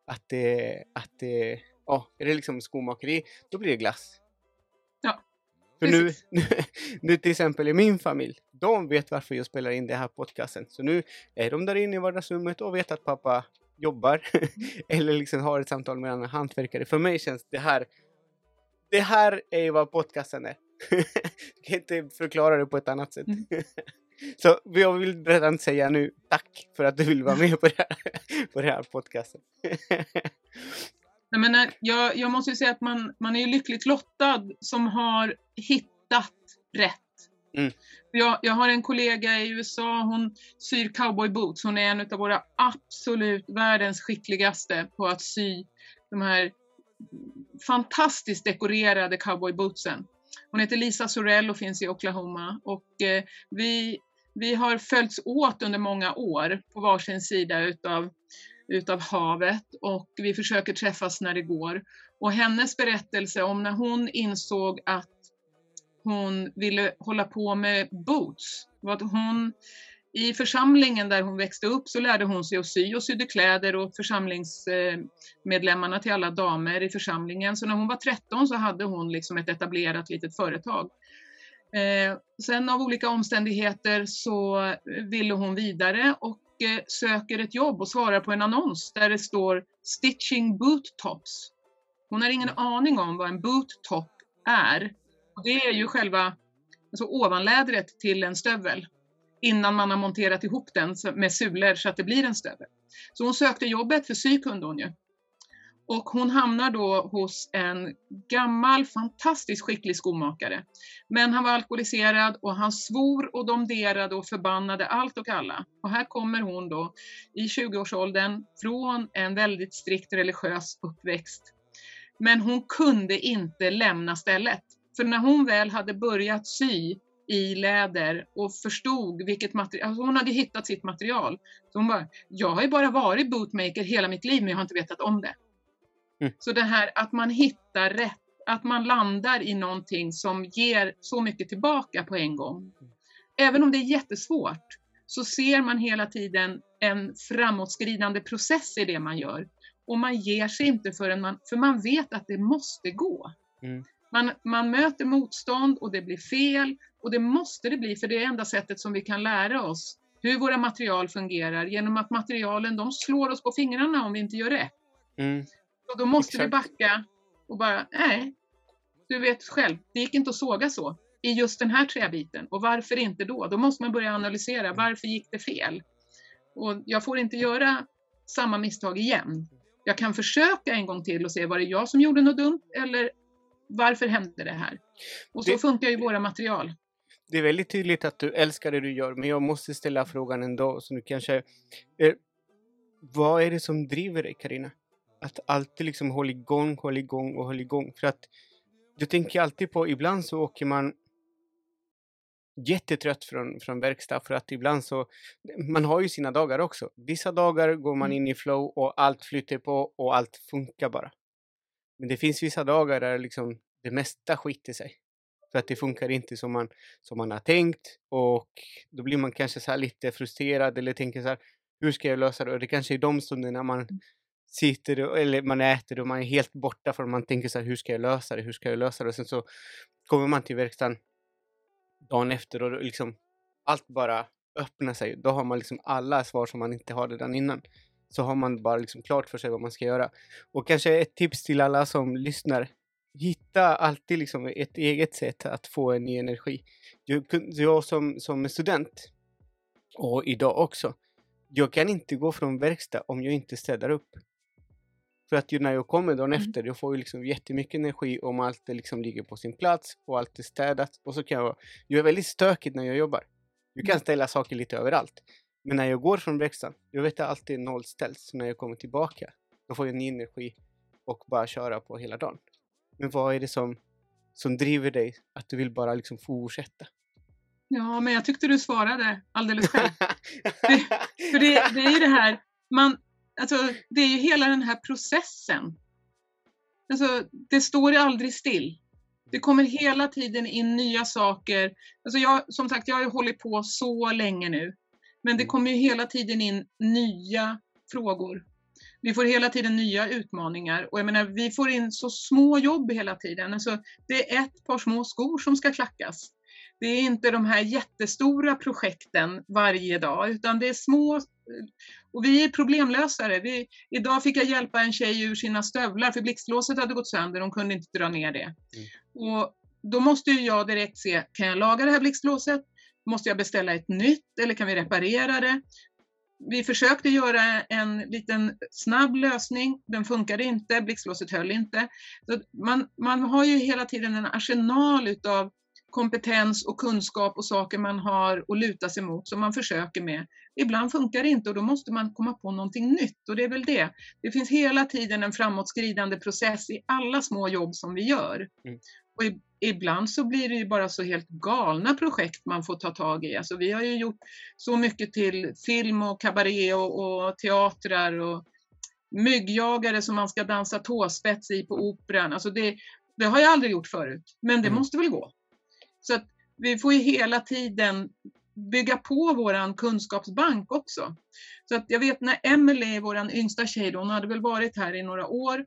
[0.08, 4.20] Att det, att det, ja, är det liksom skomakeri, då blir det glass.
[5.02, 5.22] Ja,
[5.80, 6.42] För nu, nu,
[7.02, 10.66] nu till exempel i min familj, de vet varför jag spelar in det här podcasten.
[10.70, 11.04] Så nu
[11.36, 13.46] är de där inne i vardagsrummet och vet att pappa
[13.78, 14.22] jobbar
[14.90, 16.86] eller liksom har ett samtal med en annan hantverkare.
[16.86, 17.86] För mig känns det här,
[18.92, 20.58] det här är vad podcasten är.
[20.90, 21.06] jag
[21.64, 23.28] kan inte förklara det på ett annat sätt.
[23.28, 23.46] Mm.
[24.38, 27.78] Så jag vill redan säga nu tack för att du vill vara med på det
[27.78, 27.98] här,
[28.54, 29.42] på det här podcasten.
[31.30, 35.36] Jag, menar, jag, jag måste ju säga att man, man är lyckligt lottad som har
[35.56, 36.34] hittat
[36.78, 36.94] rätt.
[37.58, 37.72] Mm.
[38.12, 41.64] Jag, jag har en kollega i USA, hon syr cowboyboots.
[41.64, 45.66] Hon är en av våra absolut världens skickligaste på att sy
[46.10, 46.52] de här
[47.68, 50.06] fantastiskt dekorerade cowboybootsen.
[50.52, 52.62] Hon heter Lisa Sorell och finns i Oklahoma.
[52.64, 53.98] Och eh, vi,
[54.34, 58.10] vi har följts åt under många år på varsin sida utav,
[58.68, 61.84] utav havet och vi försöker träffas när det går.
[62.20, 65.10] Och hennes berättelse om när hon insåg att
[66.04, 69.54] hon ville hålla på med boots var att hon
[70.14, 73.76] i församlingen där hon växte upp så lärde hon sig att sy och sydde kläder
[73.76, 77.58] åt församlingsmedlemmarna till alla damer i församlingen.
[77.58, 80.90] Så när hon var 13 så hade hon liksom ett etablerat litet företag.
[81.74, 84.74] Eh, sen av olika omständigheter så
[85.10, 89.18] ville hon vidare och Eh, söker ett jobb och svarar på en annons där det
[89.18, 91.52] står Stitching boot tops.
[92.10, 94.12] Hon har ingen aning om vad en boot top
[94.46, 94.94] är.
[95.36, 96.38] Och det är ju själva
[96.92, 98.88] alltså ovanlädret till en stövel
[99.42, 102.68] innan man har monterat ihop den med sulor så att det blir en stövel.
[103.14, 104.94] Så hon sökte jobbet, för sy kunde hon ju.
[105.88, 107.96] Och hon hamnar då hos en
[108.30, 110.64] gammal, fantastiskt skicklig skomakare.
[111.10, 115.66] Men han var alkoholiserad och han svor och domderade och förbannade allt och alla.
[115.84, 116.94] Och här kommer hon då
[117.34, 121.54] i 20-årsåldern från en väldigt strikt religiös uppväxt.
[122.20, 124.64] Men hon kunde inte lämna stället.
[124.98, 126.96] För när hon väl hade börjat sy
[127.28, 131.38] i läder och förstod vilket material, alltså hon hade hittat sitt material.
[131.74, 134.62] Så hon bara, jag har ju bara varit bootmaker hela mitt liv men jag har
[134.62, 135.36] inte vetat om det.
[136.20, 136.34] Mm.
[136.40, 141.22] Så det här att man hittar rätt, att man landar i någonting som ger så
[141.22, 142.72] mycket tillbaka på en gång.
[143.38, 149.00] Även om det är jättesvårt så ser man hela tiden en framåtskridande process i det
[149.00, 149.48] man gör.
[149.88, 153.32] Och man ger sig inte förrän man, för man vet att det måste gå.
[153.64, 153.84] Mm.
[154.12, 158.24] Man, man möter motstånd och det blir fel och det måste det bli för det
[158.24, 162.76] är enda sättet som vi kan lära oss hur våra material fungerar genom att materialen
[162.76, 164.74] de slår oss på fingrarna om vi inte gör rätt.
[165.18, 165.46] Mm.
[165.94, 166.70] Och då måste vi Exakt.
[166.70, 167.04] backa
[167.48, 168.34] och bara, nej,
[169.10, 172.48] du vet själv, det gick inte att såga så i just den här träbiten.
[172.52, 173.48] Och varför inte då?
[173.48, 175.84] Då måste man börja analysera, varför gick det fel?
[176.56, 177.86] Och jag får inte göra
[178.26, 179.48] samma misstag igen.
[179.84, 182.62] Jag kan försöka en gång till och se, var det jag som gjorde något dumt
[182.78, 183.10] eller
[183.68, 184.80] varför hände det här?
[185.34, 186.74] Och så Det- funkar ju våra material.
[187.30, 190.44] Det är väldigt tydligt att du älskar det du gör, men jag måste ställa frågan
[190.44, 190.82] ändå.
[190.82, 191.36] Så du kanske...
[191.98, 192.14] Eh,
[193.00, 194.72] vad är det som driver dig, Karina?
[195.22, 197.94] Att alltid liksom hålla igång, hålla igång och hålla igång.
[198.00, 198.20] För att
[198.98, 200.94] jag tänker alltid på, ibland så åker man
[202.66, 205.06] jättetrött från, från verkstad för att ibland så,
[205.58, 206.90] man har ju sina dagar också.
[206.96, 208.18] Vissa dagar går man Mm.
[208.18, 211.12] in i flow och allt flyter på och allt funkar bara.
[212.00, 214.96] Men det finns vissa dagar där liksom det mesta skiter sig.
[215.52, 216.70] För att det funkar inte som man,
[217.02, 218.50] som man har tänkt och
[218.90, 221.38] då blir man kanske så här lite frustrerad eller tänker så här,
[221.80, 222.52] hur ska jag lösa det?
[222.52, 223.88] Och det kanske är de stunderna man
[224.48, 227.66] sitter och, eller man äter och man är helt borta för man tänker så här,
[227.66, 228.42] hur ska jag lösa det?
[228.42, 229.08] Hur ska jag lösa det?
[229.08, 229.44] Och sen så
[230.06, 230.98] kommer man till verkstaden
[232.00, 233.16] dagen efter och liksom
[233.64, 235.16] allt bara öppnar sig.
[235.18, 237.62] Då har man liksom alla svar som man inte hade redan innan.
[238.10, 240.12] Så har man bara liksom klart för sig vad man ska göra.
[240.52, 242.70] Och kanske ett tips till alla som lyssnar.
[243.20, 246.64] Hitta alltid liksom ett eget sätt att få en ny energi.
[247.06, 249.12] Jag, jag som, som student
[249.98, 250.94] och idag också.
[251.48, 254.10] Jag kan inte gå från verkstad om jag inte städar upp.
[255.30, 256.48] För att ju när jag kommer dagen Mm.
[256.48, 259.98] efter, jag får ju liksom jättemycket energi om allt det liksom ligger på sin plats
[260.06, 261.00] och allt är städat.
[261.04, 261.56] Och så kan jag,
[261.88, 263.24] jag är väldigt stökig när jag jobbar.
[263.74, 264.00] Jag kan Mm.
[264.02, 265.24] ställa saker lite överallt.
[265.64, 268.20] Men när jag går från verkstaden, jag vet att allt är nollställt.
[268.20, 269.34] Så när jag kommer tillbaka,
[269.68, 270.56] då får jag ny energi
[271.06, 272.38] och bara köra på hela dagen.
[272.98, 273.78] Men vad är det som,
[274.34, 276.88] som driver dig att du vill bara liksom fortsätta?
[277.68, 279.90] Ja, men jag tyckte du svarade alldeles själv.
[281.32, 282.98] för det, det är ju det här, man,
[283.42, 283.56] alltså,
[283.90, 285.78] det är ju hela den här processen.
[286.90, 288.80] Alltså, det står aldrig still.
[289.32, 291.72] Det kommer hela tiden in nya saker.
[292.06, 294.76] Alltså jag, som sagt, jag har ju hållit på så länge nu.
[295.22, 295.48] Men det mm.
[295.48, 297.60] kommer ju hela tiden in nya
[297.92, 298.44] frågor.
[299.02, 302.92] Vi får hela tiden nya utmaningar och jag menar, vi får in så små jobb
[302.92, 303.54] hela tiden.
[303.54, 306.32] Alltså, det är ett par små skor som ska klackas.
[306.80, 311.22] Det är inte de här jättestora projekten varje dag, utan det är små
[312.14, 313.40] och vi är problemlösare.
[313.40, 317.42] Vi, idag fick jag hjälpa en tjej ur sina stövlar för blixtlåset hade gått sönder,
[317.42, 318.44] hon kunde inte dra ner det.
[318.44, 318.88] Mm.
[319.14, 319.54] Och
[319.92, 322.62] då måste ju jag direkt se, kan jag laga det här blixtlåset?
[323.06, 325.62] Måste jag beställa ett nytt eller kan vi reparera det?
[326.50, 331.88] Vi försökte göra en liten snabb lösning, den funkade inte, blixtlåset höll inte.
[332.66, 335.52] Man, man har ju hela tiden en arsenal utav
[335.90, 340.28] kompetens och kunskap och saker man har att luta sig mot som man försöker med.
[340.60, 343.50] Ibland funkar det inte och då måste man komma på någonting nytt och det är
[343.50, 343.90] väl det.
[344.22, 348.50] Det finns hela tiden en framåtskridande process i alla små jobb som vi gör.
[348.66, 348.80] Mm.
[349.16, 349.24] Och
[349.60, 353.36] ibland så blir det ju bara så helt galna projekt man får ta tag i.
[353.36, 354.20] Alltså vi har ju gjort
[354.58, 358.46] så mycket till film och kabaré och, och teatrar och
[359.12, 362.34] myggjagare som man ska dansa tåspets i på operan.
[362.34, 362.76] Alltså det,
[363.18, 364.80] det har jag aldrig gjort förut, men det mm.
[364.80, 365.32] måste väl gå.
[366.00, 368.10] Så att vi får ju hela tiden
[368.58, 371.16] bygga på våran kunskapsbank också.
[371.66, 374.96] Så att jag vet när Emelie, våran yngsta tjej, då, hon hade väl varit här
[374.96, 375.66] i några år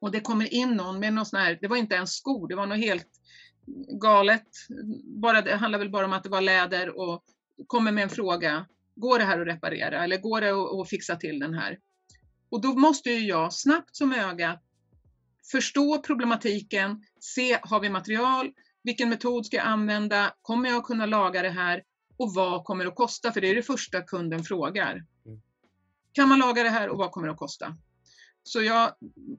[0.00, 2.54] och det kommer in någon med någon sån här, det var inte ens skor, det
[2.54, 3.08] var något helt
[4.00, 4.46] galet.
[5.04, 7.24] Bara, det handlar väl bara om att det var läder och
[7.66, 8.66] kommer med en fråga.
[8.94, 11.78] Går det här att reparera eller går det att, att fixa till den här?
[12.50, 14.62] Och då måste ju jag snabbt som ögat
[15.50, 18.50] förstå problematiken, se, har vi material?
[18.82, 20.32] Vilken metod ska jag använda?
[20.42, 21.82] Kommer jag kunna laga det här?
[22.18, 23.32] Och vad kommer det att kosta?
[23.32, 24.92] För det är det första kunden frågar.
[25.26, 25.40] Mm.
[26.12, 27.76] Kan man laga det här och vad kommer det att kosta?
[28.42, 28.92] Så jag,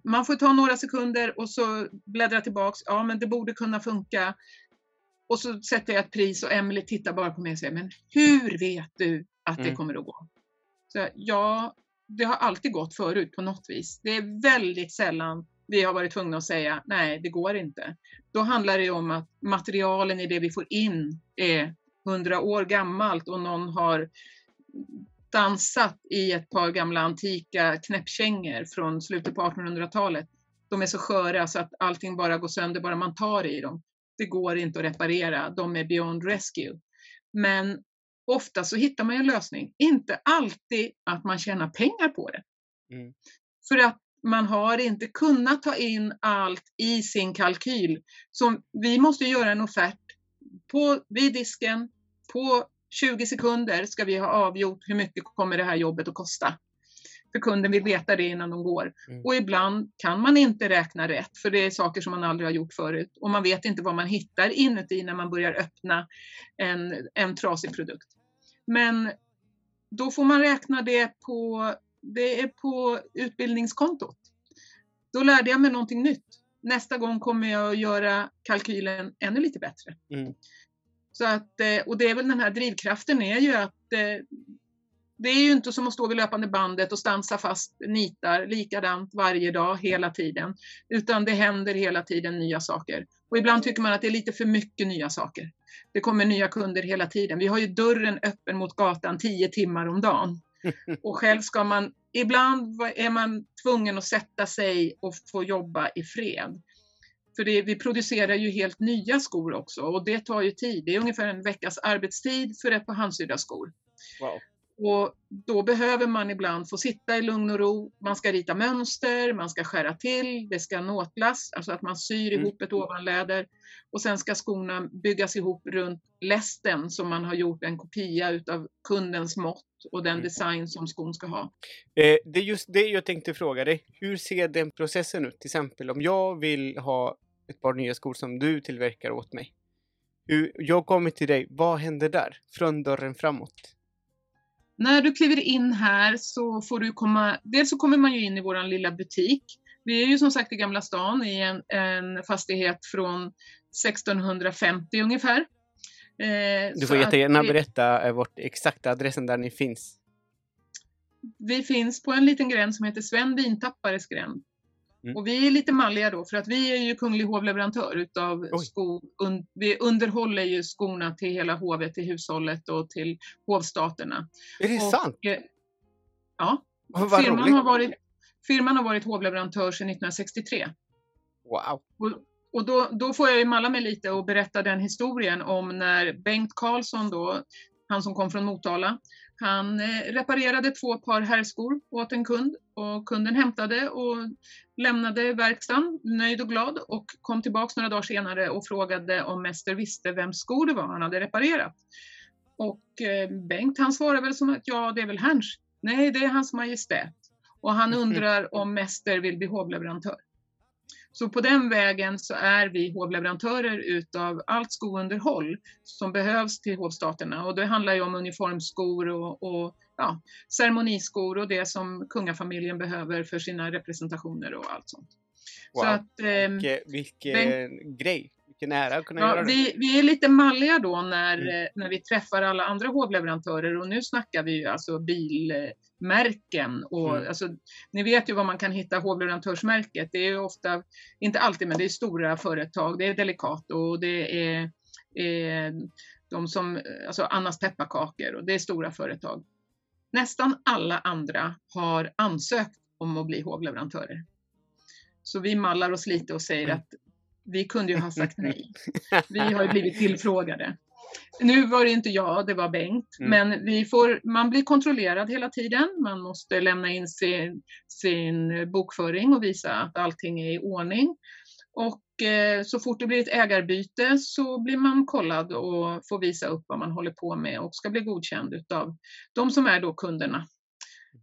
[0.04, 2.80] man får ta några sekunder och så bläddra tillbaks.
[2.86, 4.36] Ja, men det borde kunna funka.
[5.28, 7.92] Och så sätter jag ett pris och Emily tittar bara på mig och säger, men
[8.10, 9.76] hur vet du att det mm.
[9.76, 10.28] kommer att gå?
[10.88, 11.76] Så ja,
[12.08, 14.00] det har alltid gått förut på något vis.
[14.04, 17.96] Det är väldigt sällan vi har varit tvungna att säga, nej, det går inte.
[18.32, 23.28] Då handlar det om att materialen i det vi får in är hundra år gammalt
[23.28, 24.10] och någon har
[25.32, 30.28] dansat i ett par gamla antika knäppkängor från slutet på 1800-talet.
[30.70, 33.82] De är så sköra så att allting bara går sönder bara man tar i dem.
[34.18, 36.80] Det går inte att reparera, de är beyond rescue.
[37.34, 37.84] Men
[38.28, 39.74] ofta så hittar man en lösning.
[39.78, 42.44] Inte alltid att man tjänar pengar på det.
[42.96, 43.14] Mm.
[43.68, 48.02] För att man har inte kunnat ta in allt i sin kalkyl.
[48.32, 50.09] Så vi måste göra en offert
[50.72, 51.90] på, vid disken
[52.34, 56.58] på 20 sekunder ska vi ha avgjort hur mycket kommer det här jobbet att kosta.
[57.32, 58.94] För kunden vill veta det innan de går.
[59.08, 59.26] Mm.
[59.26, 62.54] Och ibland kan man inte räkna rätt för det är saker som man aldrig har
[62.54, 63.18] gjort förut.
[63.22, 66.08] Och man vet inte vad man hittar inuti när man börjar öppna
[66.58, 68.08] en, en trasig produkt.
[68.68, 69.12] Men
[69.92, 74.18] då får man räkna det på, det är på utbildningskontot.
[75.14, 76.39] Då lärde jag mig någonting nytt.
[76.62, 79.96] Nästa gång kommer jag att göra kalkylen ännu lite bättre.
[80.14, 80.34] Mm.
[81.12, 84.26] Så att, eh, och det är väl den här drivkraften är ju att eh,
[85.18, 89.14] det är ju inte som att stå vid löpande bandet och stansa fast nitar likadant
[89.14, 90.56] varje dag hela tiden,
[90.90, 93.06] utan det händer hela tiden nya saker.
[93.30, 95.52] Och ibland tycker man att det är lite för mycket nya saker.
[95.92, 97.40] Det kommer nya kunder hela tiden.
[97.40, 100.42] Vi har ju dörren öppen mot gatan tio timmar om dagen.
[101.04, 106.04] Och själv ska man, ibland är man tvungen att sätta sig och få jobba i
[106.04, 106.62] fred.
[107.36, 110.86] För det, vi producerar ju helt nya skor också och det tar ju tid.
[110.86, 113.74] Det är ungefär en veckas arbetstid för ett par handsydda skor.
[114.22, 114.40] Wow.
[114.82, 117.92] Och då behöver man ibland få sitta i lugn och ro.
[117.98, 122.34] Man ska rita mönster, man ska skära till, det ska nåtlas, alltså att man syr
[122.34, 122.46] mm.
[122.46, 123.48] ihop ett ovanläder.
[123.92, 128.68] Och sen ska skorna byggas ihop runt lästen som man har gjort en kopia utav
[128.88, 130.24] kundens mått och den mm.
[130.24, 131.54] design som skon ska ha.
[131.96, 133.86] Eh, det är just det jag tänkte fråga dig.
[133.88, 135.40] Hur ser den processen ut?
[135.40, 139.54] Till exempel om jag vill ha ett par nya skor som du tillverkar åt mig.
[140.56, 142.38] Jag kommer till dig, vad händer där?
[142.52, 143.76] Från dörren framåt?
[144.80, 148.38] När du kliver in här så får du komma, dels så kommer man ju in
[148.38, 149.44] i våran lilla butik.
[149.84, 153.32] Vi är ju som sagt i Gamla stan i en, en fastighet från
[153.86, 155.46] 1650 ungefär.
[156.20, 159.96] Eh, du får jättegärna berätta eh, vart exakta adressen där ni finns.
[161.38, 164.44] Vi finns på en liten gränd som heter Sven Vintappares gränd.
[165.04, 165.16] Mm.
[165.16, 169.02] Och vi är lite malliga då för att vi är ju kunglig hovleverantör utav sko,
[169.24, 174.30] un, vi underhåller ju skorna till hela hovet, till hushållet och till hovstaterna.
[174.60, 175.16] Är det och, sant?
[175.22, 175.38] Eh,
[176.38, 176.64] ja.
[176.88, 177.54] Vad Firman roligt.
[177.54, 177.92] har, varit,
[178.48, 180.68] firman har varit hovleverantör sedan 1963.
[181.50, 181.82] Wow.
[182.00, 185.78] Och, och då, då får jag ju malla mig lite och berätta den historien om
[185.78, 187.44] när Bengt Karlsson då,
[187.88, 189.00] han som kom från Motala,
[189.40, 194.18] han eh, reparerade två par herrskor åt en kund och kunden hämtade och
[194.78, 199.76] lämnade verkstaden nöjd och glad och kom tillbaks några dagar senare och frågade om mäster
[199.76, 201.76] visste vem skor det var han hade reparerat.
[202.58, 205.60] Och eh, Bengt han svarade väl som att ja, det är väl hans.
[205.82, 207.16] Nej, det är hans majestät.
[207.62, 210.18] Och han undrar om mäster vill bli hovleverantör.
[211.20, 217.46] Så på den vägen så är vi hovleverantörer utav allt skounderhåll som behövs till hovstaterna
[217.46, 220.22] och det handlar ju om uniformskor och, och ja,
[220.58, 225.10] ceremoniskor och det som kungafamiljen behöver för sina representationer och allt sånt.
[225.74, 225.84] wow.
[225.84, 228.32] Så att, eh, Vilken, vilken grej.
[228.60, 229.48] Vilken ära att kunna göra ja, det.
[229.48, 231.64] vi, vi är lite malliga då när, Mm.
[231.64, 237.16] eh, när vi träffar alla andra hovleverantörer och nu snackar vi ju alltså bilmärken och
[237.18, 237.28] Mm.
[237.28, 237.48] alltså,
[237.92, 240.10] ni vet ju vad man kan hitta hovleverantörsmärket.
[240.12, 240.84] Det är ofta,
[241.20, 242.98] inte alltid, men det är stora företag.
[242.98, 244.72] Det är Delicato och det är,
[245.14, 245.74] är
[246.30, 249.46] de som, alltså Annas pepparkakor och det är stora företag.
[250.12, 254.26] Nästan alla andra har ansökt om att bli hovleverantörer.
[255.24, 256.78] Så vi mallar oss lite och säger Mm.
[256.78, 256.88] att
[257.52, 258.72] vi kunde ju ha sagt nej.
[259.30, 260.78] Vi har ju blivit tillfrågade.
[261.40, 263.08] Nu var det inte jag, det var Bengt.
[263.20, 263.30] Mm.
[263.30, 265.90] Men vi får, man blir kontrollerad hela tiden.
[266.04, 271.16] Man måste lämna in sin, sin bokföring och visa att allting är i ordning.
[271.74, 276.48] Och eh, så fort det blir ett ägarbyte så blir man kollad och får visa
[276.48, 278.96] upp vad man håller på med och ska bli godkänd utav
[279.36, 280.48] de som är då kunderna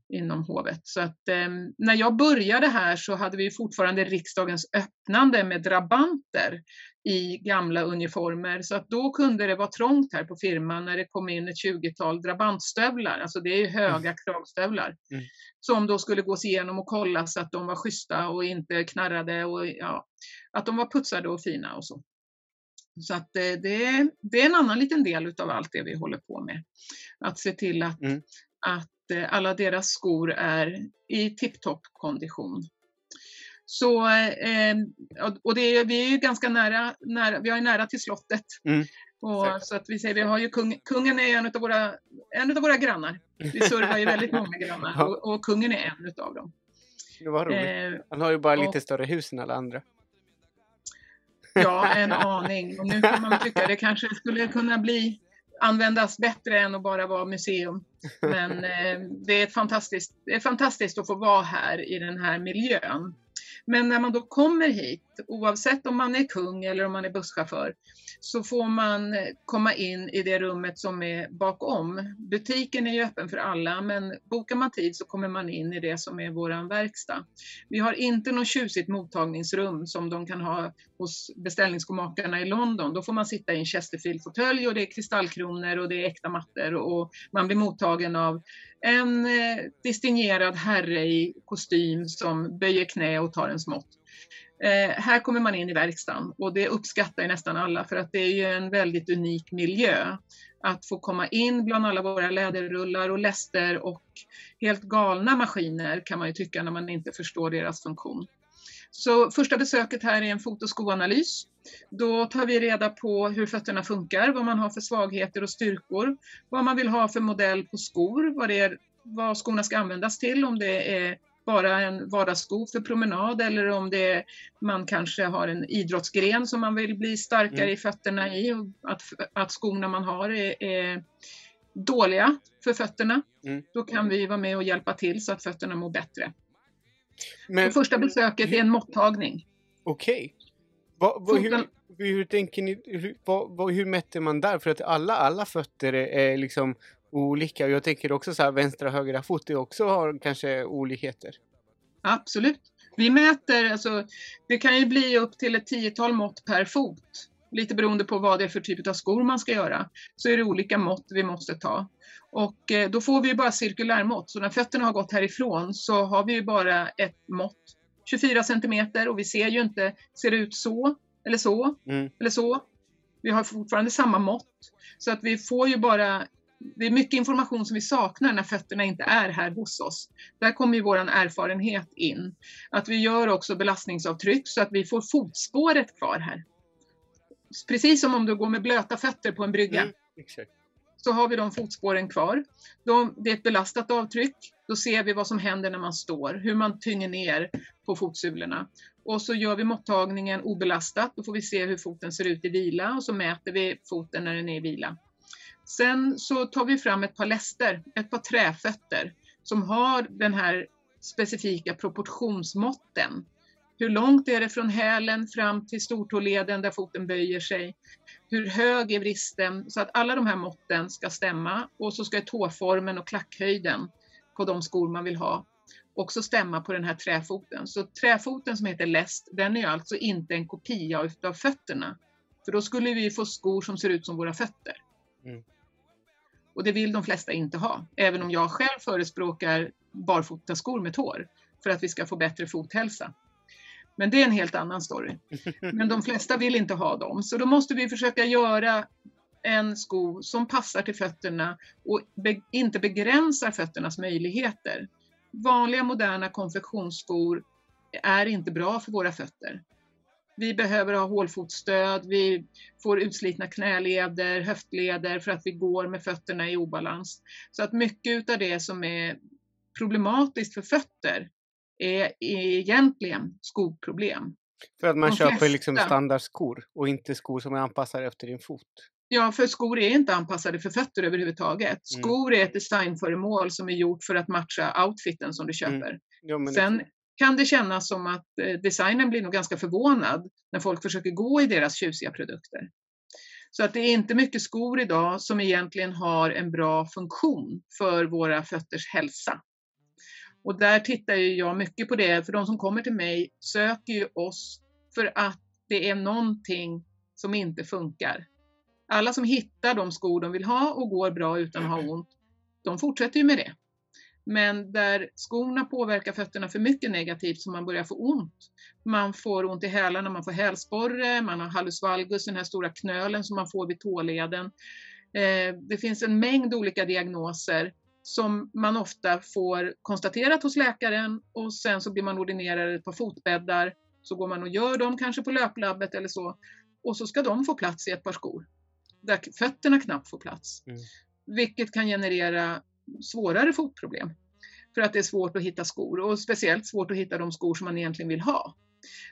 [0.09, 0.81] inom hovet.
[0.83, 6.62] Så att eh, när jag började här så hade vi fortfarande riksdagens öppnande med drabanter
[7.09, 11.07] i gamla uniformer så att då kunde det vara trångt här på firman när det
[11.11, 15.25] kom in ett 20-tal drabantstövlar, alltså det är höga kragstövlar, Mm.
[15.61, 19.44] som då skulle gås igenom och kollas så att de var schyssta och inte knarrade
[19.44, 20.07] och ja,
[20.53, 22.03] att de var putsade och fina och så.
[23.01, 26.18] Så att eh, det, det är en annan liten del utav allt det vi håller
[26.18, 26.64] på med.
[27.20, 28.22] Att se till att, Mm.
[28.66, 30.77] att eh, alla deras skor är
[31.09, 32.62] i tipptopp kondition.
[33.66, 34.77] Så, eh,
[35.42, 38.45] och det är, vi är ju ganska nära, nära, vi är nära till slottet.
[38.69, 38.85] Mm,
[39.21, 41.95] Och, så att vi säger, vi har ju kung, kungen är en av våra,
[42.37, 43.21] en utav våra grannar.
[43.38, 45.05] Vi servar ju väldigt många grannar Ja.
[45.05, 46.53] och, och kungen är en utav dem.
[47.21, 47.95] Det var roligt.
[47.99, 49.83] Eh, Han har ju bara och- lite större hus än alla andra.
[51.55, 52.81] Ja, en aning.
[52.81, 55.21] Och nu kan man tycka det kanske skulle kunna bli
[55.61, 57.85] användas bättre än att bara vara museum.
[58.23, 62.19] Men eh, det, är ett fantastiskt, det är fantastiskt att få vara här i den
[62.19, 63.14] här miljön.
[63.66, 67.11] Men när man då kommer hit, oavsett om man är kung eller om man är
[67.11, 67.75] busschaufför,
[68.21, 69.14] så får man
[69.45, 72.14] komma in i det rummet som är bakom.
[72.19, 75.81] Butiken är ju öppen för alla, men bokar man tid så kommer man in i
[75.81, 77.25] det som är våran verkstad.
[77.69, 82.95] Vi har inte något tjusigt mottagningsrum som de kan ha hos beställningsskomakarna i London.
[82.95, 86.29] Då får man sitta i en Chesterfield-fåtölj och det är kristallkronor och det är äkta
[86.29, 88.43] mattor och man blir mottagen av
[88.81, 93.89] en eh, distingerad herre i kostym som böjer knä och tar en smått.
[94.65, 98.13] Eh, här kommer man in i verkstaden och det uppskattar ju nästan alla för att
[98.13, 100.17] det är ju en väldigt unik miljö.
[100.61, 104.05] Att få komma in bland alla våra läderrullar och läster och
[104.61, 108.27] helt galna maskiner kan man ju tycka när man inte förstår deras funktion.
[108.99, 111.47] Så första besöket här är en fotoskoanalys.
[111.91, 116.17] Då tar vi reda på hur fötterna funkar, vad man har för svagheter och styrkor,
[116.49, 120.19] vad man vill ha för modell på skor, vad, det är, vad skorna ska användas
[120.19, 124.25] till, om det är bara en vardagssko för promenad eller om det är,
[124.61, 127.75] man kanske har en idrottsgren som man vill bli starkare Mm.
[127.75, 131.05] i fötterna i och att, att skorna man har är, är
[131.75, 133.23] dåliga för fötterna.
[133.47, 133.63] Mm.
[133.75, 136.33] Då kan vi vara med och hjälpa till så att fötterna mår bättre.
[137.49, 139.47] Men Och första besöket är en måttagning.
[139.83, 140.35] okej.
[140.99, 141.67] Vad- hur,
[141.99, 142.83] hur tänker ni?
[142.85, 144.59] Hur, vad, vad, hur mätte man där?
[144.59, 146.75] För att alla, alla fötter är, liksom
[147.11, 147.64] olika.
[147.64, 151.35] Och jag tänker också så här, vänstra och högra fot också har kanske olikheter.
[152.03, 152.61] Absolut.
[152.97, 154.07] Vi mäter, alltså,
[154.49, 157.29] det kan ju bli upp till ett tiotal mått per fot.
[157.53, 159.88] Lite beroende på vad det är för typ av skor man ska göra.
[160.16, 161.88] Så är det olika mått vi måste ta.
[162.30, 164.30] Och eh, då får vi bara cirkulärmått.
[164.30, 167.57] Så när fötterna har gått härifrån så har vi ju bara ett mått.
[168.05, 172.11] 24 centimeter och vi ser ju inte, ser det ut så eller så Mm.
[172.20, 172.62] eller så.
[173.22, 174.72] Vi har fortfarande samma mått.
[174.99, 176.26] Så att vi får ju bara
[176.59, 180.09] det är mycket information som vi saknar när fötterna inte är här hos oss.
[180.38, 182.34] Där kommer ju vår erfarenhet in.
[182.70, 186.44] Att vi gör också belastningsavtryck så att vi får fotspåret kvar här.
[187.69, 189.83] Precis som om du går med blöta fötter på en brygga.
[189.83, 189.95] Mm,
[190.97, 192.45] så har vi de fotspåren kvar.
[192.85, 194.37] De, det är ett belastat avtryck.
[194.69, 197.51] Då ser vi vad som händer när man står, hur man tynger ner
[197.87, 198.69] på fotsulorna.
[199.05, 201.13] Och så gör vi måttagningen obelastat.
[201.17, 204.25] Då får vi se hur foten ser ut i vila och så mäter vi foten
[204.25, 204.97] när den är i vila.
[205.65, 210.67] Sen så tar vi fram ett par läster, ett par träfötter som har den här
[211.01, 213.25] specifika proportionsmåtten.
[213.79, 217.77] Hur långt är det från hälen fram till stortåleden där foten böjer sig?
[218.31, 219.70] Hur hög är vristen?
[219.70, 223.89] Så att alla de här måtten ska stämma och så ska tåformen och klackhöjden
[224.37, 225.47] på de skor man vill ha
[225.97, 227.66] också stämma på den här träfoten.
[227.66, 231.99] Så träfoten som heter läst, den är alltså inte en kopia utav fötterna.
[232.45, 234.77] För då skulle vi få skor som ser ut som våra fötter.
[235.24, 235.43] Mm.
[236.55, 241.29] Och det vill de flesta inte ha, även om jag själv förespråkar barfotaskor med tår
[241.62, 243.14] för att vi ska få bättre fothälsa.
[243.97, 245.18] Men det är en helt annan story.
[245.61, 248.86] Men de flesta vill inte ha dem, så då måste vi försöka göra
[249.42, 254.88] en sko som passar till fötterna och be inte begränsar fötternas möjligheter.
[255.32, 257.42] Vanliga moderna konfektionsskor
[258.03, 259.62] är inte bra för våra fötter.
[260.36, 262.47] Vi behöver ha hålfotsstöd, vi
[262.82, 267.22] får utslitna knäleder, höftleder för att vi går med fötterna i obalans.
[267.51, 269.16] Så att mycket av det som är
[269.78, 271.28] problematiskt för fötter
[271.79, 274.37] är egentligen skoproblem.
[274.81, 275.53] För att man De köper flesta...
[275.53, 278.62] liksom standardskor och inte skor som är anpassade efter din fot?
[279.09, 281.68] Ja, för skor är inte anpassade för fötter överhuvudtaget.
[281.95, 282.03] Mm.
[282.03, 285.81] Skor är ett designföremål som är gjort för att matcha outfiten som du mm.
[285.81, 285.91] köper.
[285.91, 286.47] Mm.
[286.47, 286.83] Ja, Sen
[287.16, 291.41] kan det kännas som att eh, designen blir nog ganska förvånad när folk försöker gå
[291.41, 292.61] i deras tjusiga produkter.
[293.51, 298.05] Så att det är inte mycket skor idag som egentligen har en bra funktion för
[298.05, 299.41] våra fötters hälsa.
[300.47, 304.09] Och där tittar jag mycket på det, för de som kommer till mig söker ju
[304.14, 304.61] oss
[304.94, 306.84] för att det är någonting
[307.14, 308.26] som inte funkar.
[308.88, 312.09] Alla som hittar de skor de vill ha och går bra utan att ha ont,
[312.64, 313.55] de fortsätter ju med det.
[314.24, 318.34] Men där skorna påverkar fötterna för mycket negativt så man börjar få ont.
[318.84, 322.68] Man får ont i hälarna, man får hälsporre, man har hallus valgus, den här stora
[322.68, 324.47] knölen som man får vid tåleden.
[325.14, 327.72] Eh, det finns en mängd olika diagnoser
[328.07, 332.93] som man ofta får konstaterat hos läkaren och sen så blir man ordinerad ett par
[332.93, 333.75] fotbäddar.
[334.03, 336.39] Så går man och gör dem kanske på löplabbet eller så
[336.83, 338.47] och så ska de få plats i ett par skor
[339.01, 340.63] där fötterna knappt får plats.
[340.67, 340.79] Mm.
[341.27, 342.63] Vilket kan generera
[343.03, 344.11] svårare fotproblem.
[344.75, 347.55] För att det är svårt att hitta skor och speciellt svårt att hitta de skor
[347.55, 348.57] som man egentligen vill ha.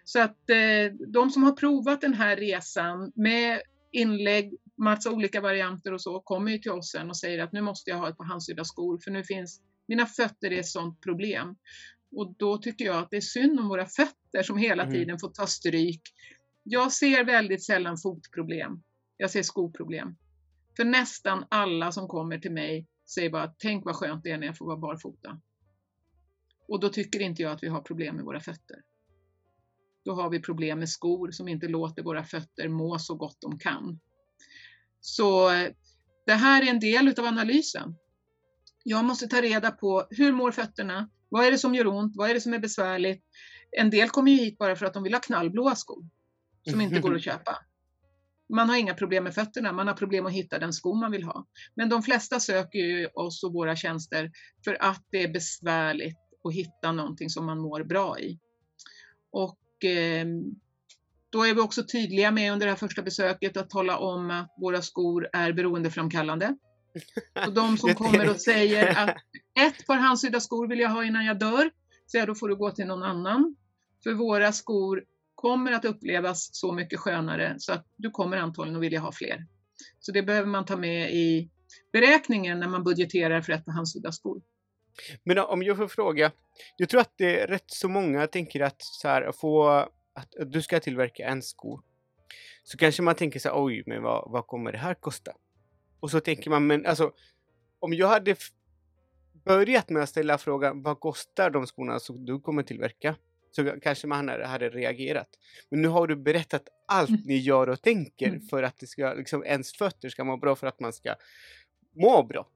[0.05, 3.61] Så att eh, de som har provat den här resan med
[3.93, 7.61] inlägg, massa olika varianter och så, kommer ju till oss sen och säger att nu
[7.61, 11.01] måste jag ha ett par handsydda skor för nu finns, mina fötter är ett sådant
[11.01, 11.57] problem.
[12.16, 14.95] Och då tycker jag att det är synd om våra fötter som hela mm.
[14.95, 16.03] tiden får ta stryk.
[16.62, 18.83] Jag ser väldigt sällan fotproblem.
[19.16, 20.16] Jag ser skoproblem.
[20.77, 24.47] För nästan alla som kommer till mig säger bara, tänk vad skönt det är när
[24.47, 25.41] jag får vara barfota.
[26.68, 28.77] Och då tycker inte jag att vi har problem med våra fötter.
[30.05, 33.59] Då har vi problem med skor som inte låter våra fötter må så gott de
[33.59, 34.01] kan.
[35.07, 35.51] Så
[36.27, 37.97] det här är en del utav analysen.
[38.85, 41.11] Jag måste ta reda på hur mår fötterna?
[41.29, 42.17] Vad är det som gör ont?
[42.17, 43.25] Vad är det som är besvärligt?
[43.71, 46.09] En del kommer ju hit bara för att de vill ha knallblåa skor
[46.71, 47.59] som inte går att köpa.
[48.49, 51.25] Man har inga problem med fötterna, man har problem att hitta den sko man vill
[51.25, 51.47] ha.
[51.75, 54.31] Men de flesta söker ju oss och våra tjänster
[54.65, 58.39] för att det är besvärligt att hitta någonting som man mår bra i.
[59.31, 60.27] Och eh,
[61.35, 64.55] då är vi också tydliga med under det här första besöket att tala om att
[64.57, 66.57] våra skor är beroendeframkallande.
[67.47, 69.16] Och de som kommer och säger att
[69.61, 71.70] ett par handsydda skor vill jag ha innan jag dör,
[72.07, 73.57] så ja, då får du gå till någon annan.
[74.03, 75.05] För våra skor
[75.35, 79.47] kommer att upplevas så mycket skönare så att du kommer antagligen att vilja ha fler.
[80.01, 81.51] Så det behöver man ta med i
[81.93, 84.43] beräkningen när man budgeterar för ett par handsydda skor.
[85.24, 86.32] Men om jag får fråga,
[86.76, 90.53] jag tror att det är rätt så många tänker att så här, få att, att
[90.53, 91.81] du ska tillverka en sko.
[92.65, 95.33] Så kanske man tänker så här, oj, men vad, vad kommer det här kosta?
[96.01, 97.12] Och så tänker man, men alltså,
[97.79, 98.37] om jag hade
[99.45, 103.17] börjat med att ställa frågan, vad kostar de skorna som du kommer tillverka?
[103.57, 105.29] så kanske man hade reagerat.
[105.71, 107.21] Men nu har du berättat allt mm.
[107.25, 108.41] ni gör och tänker mm.
[108.41, 111.15] för att det ska, liksom, ens fötter ska må bra för att man ska
[111.97, 112.49] må bra.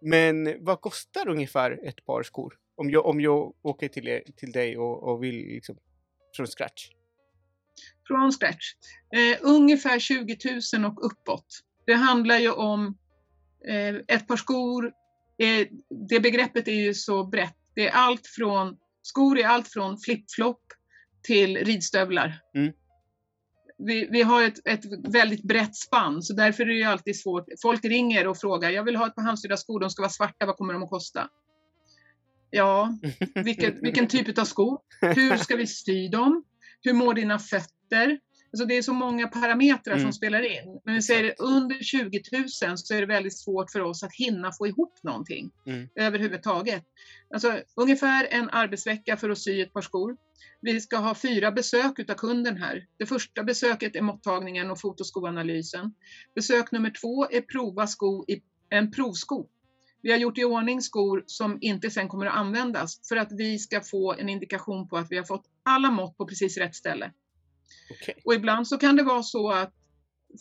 [0.00, 2.58] Men vad kostar ungefär ett par skor?
[2.74, 5.76] Om jag, om jag åker till, till dig och, och vill liksom
[6.36, 6.88] från scratch?
[8.06, 8.74] Från scratch?
[9.16, 10.36] Eh, ungefär 20
[10.74, 11.60] 000 och uppåt.
[11.86, 12.98] Det handlar ju om
[13.68, 14.92] Eh, ett par skor,
[15.38, 15.68] är,
[16.08, 17.56] det begreppet är ju så brett.
[17.74, 20.60] Det är allt från, skor är allt från flip-flop
[21.22, 22.40] till ridstövlar.
[22.54, 22.72] Mm.
[23.78, 27.44] Vi, vi har ett, ett väldigt brett spann, så därför är det ju alltid svårt.
[27.62, 30.46] Folk ringer och frågar, jag vill ha ett par handsydda skor, de ska vara svarta,
[30.46, 31.28] vad kommer de att kosta?
[32.50, 32.98] Ja,
[33.34, 34.78] vilken, vilken typ av skor?
[35.00, 36.44] Hur ska vi sy dem?
[36.82, 38.18] Hur mår dina fötter?
[38.52, 40.04] Alltså det är så många parametrar Mm.
[40.04, 40.80] som spelar in.
[40.84, 44.52] Men vi säger under 20 000 så är det väldigt svårt för oss att hinna
[44.52, 45.88] få ihop någonting Mm.
[45.94, 46.84] överhuvudtaget.
[47.34, 50.16] Alltså ungefär en arbetsvecka för att sy ett par skor.
[50.60, 52.86] Vi ska ha fyra besök utav kunden här.
[52.98, 55.94] Det första besöket är mottagningen och fotoskoanalysen.
[56.34, 59.48] Besök nummer två är prova sko i en provsko.
[60.02, 63.58] Vi har gjort i ordning skor som inte sen kommer att användas för att vi
[63.58, 67.12] ska få en indikation på att vi har fått alla mått på precis rätt ställe.
[67.90, 68.14] Okej.
[68.24, 69.74] Och ibland så kan det vara så att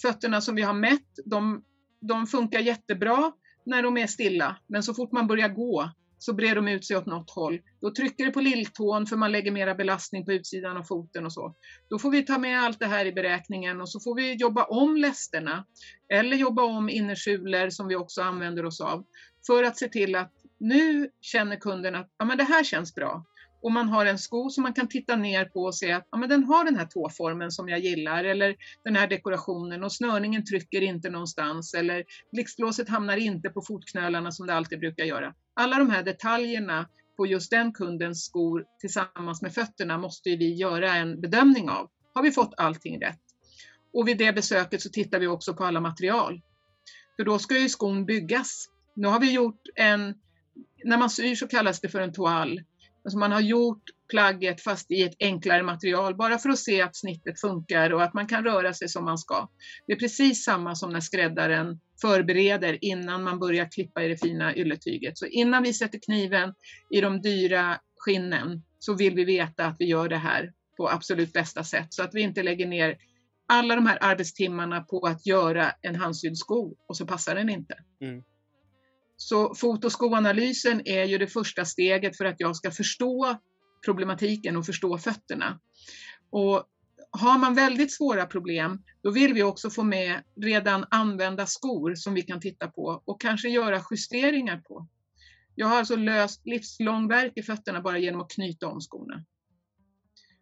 [0.02, 1.64] fötterna som vi har mätt, de,
[2.00, 3.32] de funkar jättebra
[3.66, 4.58] när de är stilla.
[4.68, 7.60] Men så fort man börjar gå så brer de ut sig åt något håll.
[7.82, 11.34] Då trycker det på lilltån för man lägger mera belastning på utsidan av foten och
[11.34, 11.56] så.
[11.90, 14.64] Då får vi ta med allt det här i beräkningen och så får vi jobba
[14.64, 15.66] om lästerna.
[16.14, 19.06] Eller jobba om innersulor som vi också använder oss av.
[19.48, 23.26] För att se till att nu känner kunden att ja, men det här känns bra
[23.62, 26.18] och man har en sko som man kan titta ner på och se att ja,
[26.18, 30.46] men den har den här tåformen som jag gillar eller den här dekorationen och snörningen
[30.46, 35.34] trycker inte någonstans eller blixtlåset hamnar inte på fotknölarna som det alltid brukar göra.
[35.54, 40.96] Alla de här detaljerna på just den kundens skor tillsammans med fötterna måste vi göra
[40.96, 41.90] en bedömning av.
[42.14, 43.20] Har vi fått allting rätt?
[43.94, 46.42] Och vid det besöket så tittar vi också på alla material.
[47.16, 48.70] För då ska ju skon byggas.
[49.00, 50.16] Nu har vi gjort en,
[50.84, 52.62] när man syr så kallas det för en toal.
[53.04, 56.96] Alltså man har gjort plagget fast i ett enklare material bara för att se att
[56.96, 59.50] snittet funkar och att man kan röra sig som man ska.
[59.88, 64.56] Det är precis samma som när skräddaren förbereder innan man börjar klippa i det fina
[64.56, 65.18] ylletyget.
[65.18, 66.54] Så innan vi sätter kniven
[66.90, 71.34] i de dyra skinnen så vill vi veta att vi gör det här på absolut
[71.34, 72.98] bästa sätt så att vi inte lägger ner
[73.48, 77.76] alla de här arbetstimmarna på att göra en handsydd sko och så passar den inte.
[78.02, 78.24] Mm.
[79.22, 83.38] Så fotoskoanalysen är ju det första steget för att jag ska förstå
[83.86, 85.60] problematiken och förstå fötterna.
[86.30, 86.64] Och
[87.12, 92.14] har man väldigt svåra problem, då vill vi också få med redan använda skor som
[92.14, 94.88] vi kan titta på och kanske göra justeringar på.
[95.56, 99.26] Jag har alltså löst livslång värk i fötterna bara genom att knyta om skorna.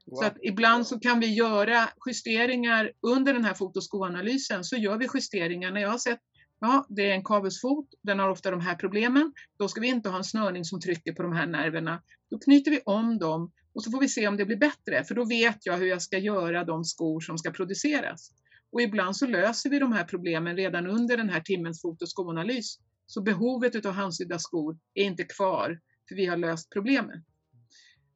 [0.06, 0.16] Wow.
[0.16, 5.08] Så att ibland så kan vi göra justeringar under den här fotoskoanalysen så gör vi
[5.14, 6.20] justeringar när jag har sett
[6.60, 9.34] Ja, det är en kabelsfot, den har ofta de här problemen.
[9.58, 12.02] Då ska vi inte ha en snörning som trycker på de här nerverna.
[12.30, 15.16] Då knyter vi om dem och så får vi se om det blir bättre, för
[15.16, 18.32] då vet jag hur jag ska göra de skor som ska produceras.
[18.72, 22.10] Och ibland så löser vi de här problemen redan under den här timmens fot och
[22.10, 22.80] skoanalys.
[23.06, 25.80] Så behovet av handsydda skor är inte kvar,
[26.10, 27.24] för vi har löst problemet.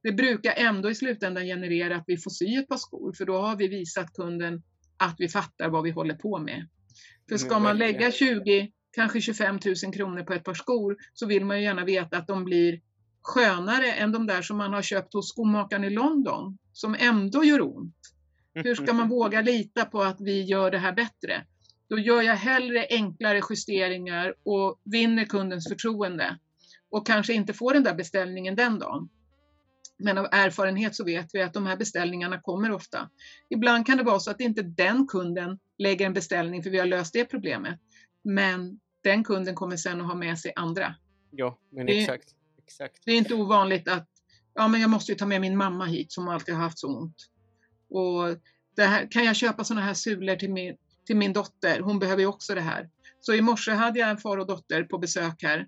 [0.03, 3.37] Det brukar ändå i slutändan generera att vi får sy ett par skor, för då
[3.37, 4.63] har vi visat kunden
[4.97, 6.67] att vi fattar vad vi håller på med.
[7.29, 11.45] För ska man lägga 20, kanske 25 000 kronor på ett par skor så vill
[11.45, 12.81] man ju gärna veta att de blir
[13.21, 17.61] skönare än de där som man har köpt hos skomakaren i London, som ändå gör
[17.61, 17.95] ont.
[18.53, 21.45] Hur ska man våga lita på att vi gör det här bättre?
[21.89, 26.37] Då gör jag hellre enklare justeringar och vinner kundens förtroende
[26.89, 29.09] och kanske inte får den där beställningen den dagen.
[30.03, 33.09] Men av erfarenhet så vet vi att de här beställningarna kommer ofta.
[33.49, 36.85] Ibland kan det vara så att inte den kunden lägger en beställning för vi har
[36.85, 37.79] löst det problemet.
[38.23, 40.95] Men den kunden kommer sen att ha med sig andra.
[41.31, 42.29] Ja, men Det- exakt.
[42.63, 43.01] Exakt.
[43.05, 44.07] Det är inte ovanligt att
[44.53, 46.97] ja, men jag måste ju ta med min mamma hit som alltid har haft så
[46.99, 47.15] ont.
[47.89, 48.37] Och
[48.77, 50.75] här, kan jag köpa sådana här sulor till min,
[51.05, 51.79] till min dotter?
[51.79, 52.89] Hon behöver ju också det här.
[53.19, 55.67] Så i morse hade jag en far och dotter på besök här.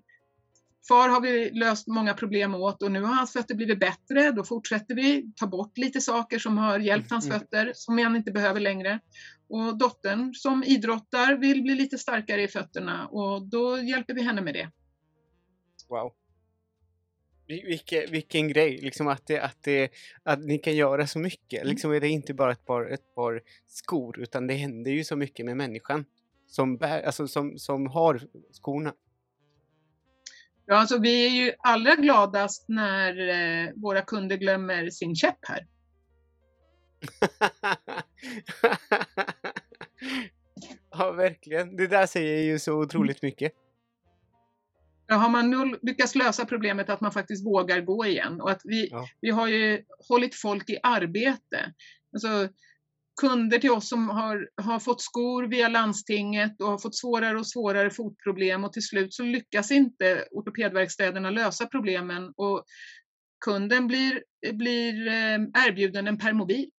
[0.88, 4.30] Far har vi löst många problem åt och nu har hans fötter blivit bättre.
[4.30, 7.40] Då fortsätter vi ta bort lite saker som har hjälpt hans Mm.
[7.40, 9.00] fötter som han inte behöver längre.
[9.48, 14.40] Och dottern som idrottar vill bli lite starkare i fötterna och då hjälper vi henne
[14.42, 14.70] med det.
[15.88, 16.12] Wow.
[17.48, 19.90] Vil- Vilken, vilken grej, liksom att, det, att, det,
[20.22, 21.60] att ni kan göra så mycket.
[21.62, 21.70] Mm.
[21.70, 25.16] Liksom är det inte bara ett par, ett par skor, utan det händer ju så
[25.16, 26.04] mycket med människan
[26.46, 28.22] som, bär, alltså som, som har
[28.52, 28.92] skorna.
[30.66, 35.66] Ja, alltså vi är ju allra gladast när eh, våra kunder glömmer sin käpp här.
[40.90, 41.76] ja, verkligen.
[41.76, 43.52] Det där säger ju så otroligt mycket.
[45.06, 48.60] Ja, har man nu lyckats lösa problemet att man faktiskt vågar gå igen och att
[48.64, 49.08] vi, Ja.
[49.20, 51.72] vi har ju hållit folk i arbete.
[52.12, 52.48] Alltså,
[53.20, 57.46] kunder till oss som har, har fått skor via landstinget och har fått svårare och
[57.46, 62.64] svårare fotproblem och till slut så lyckas inte ortopedverkstäderna lösa problemen och
[63.44, 66.70] kunden blir, blir eh, erbjuden en permobil.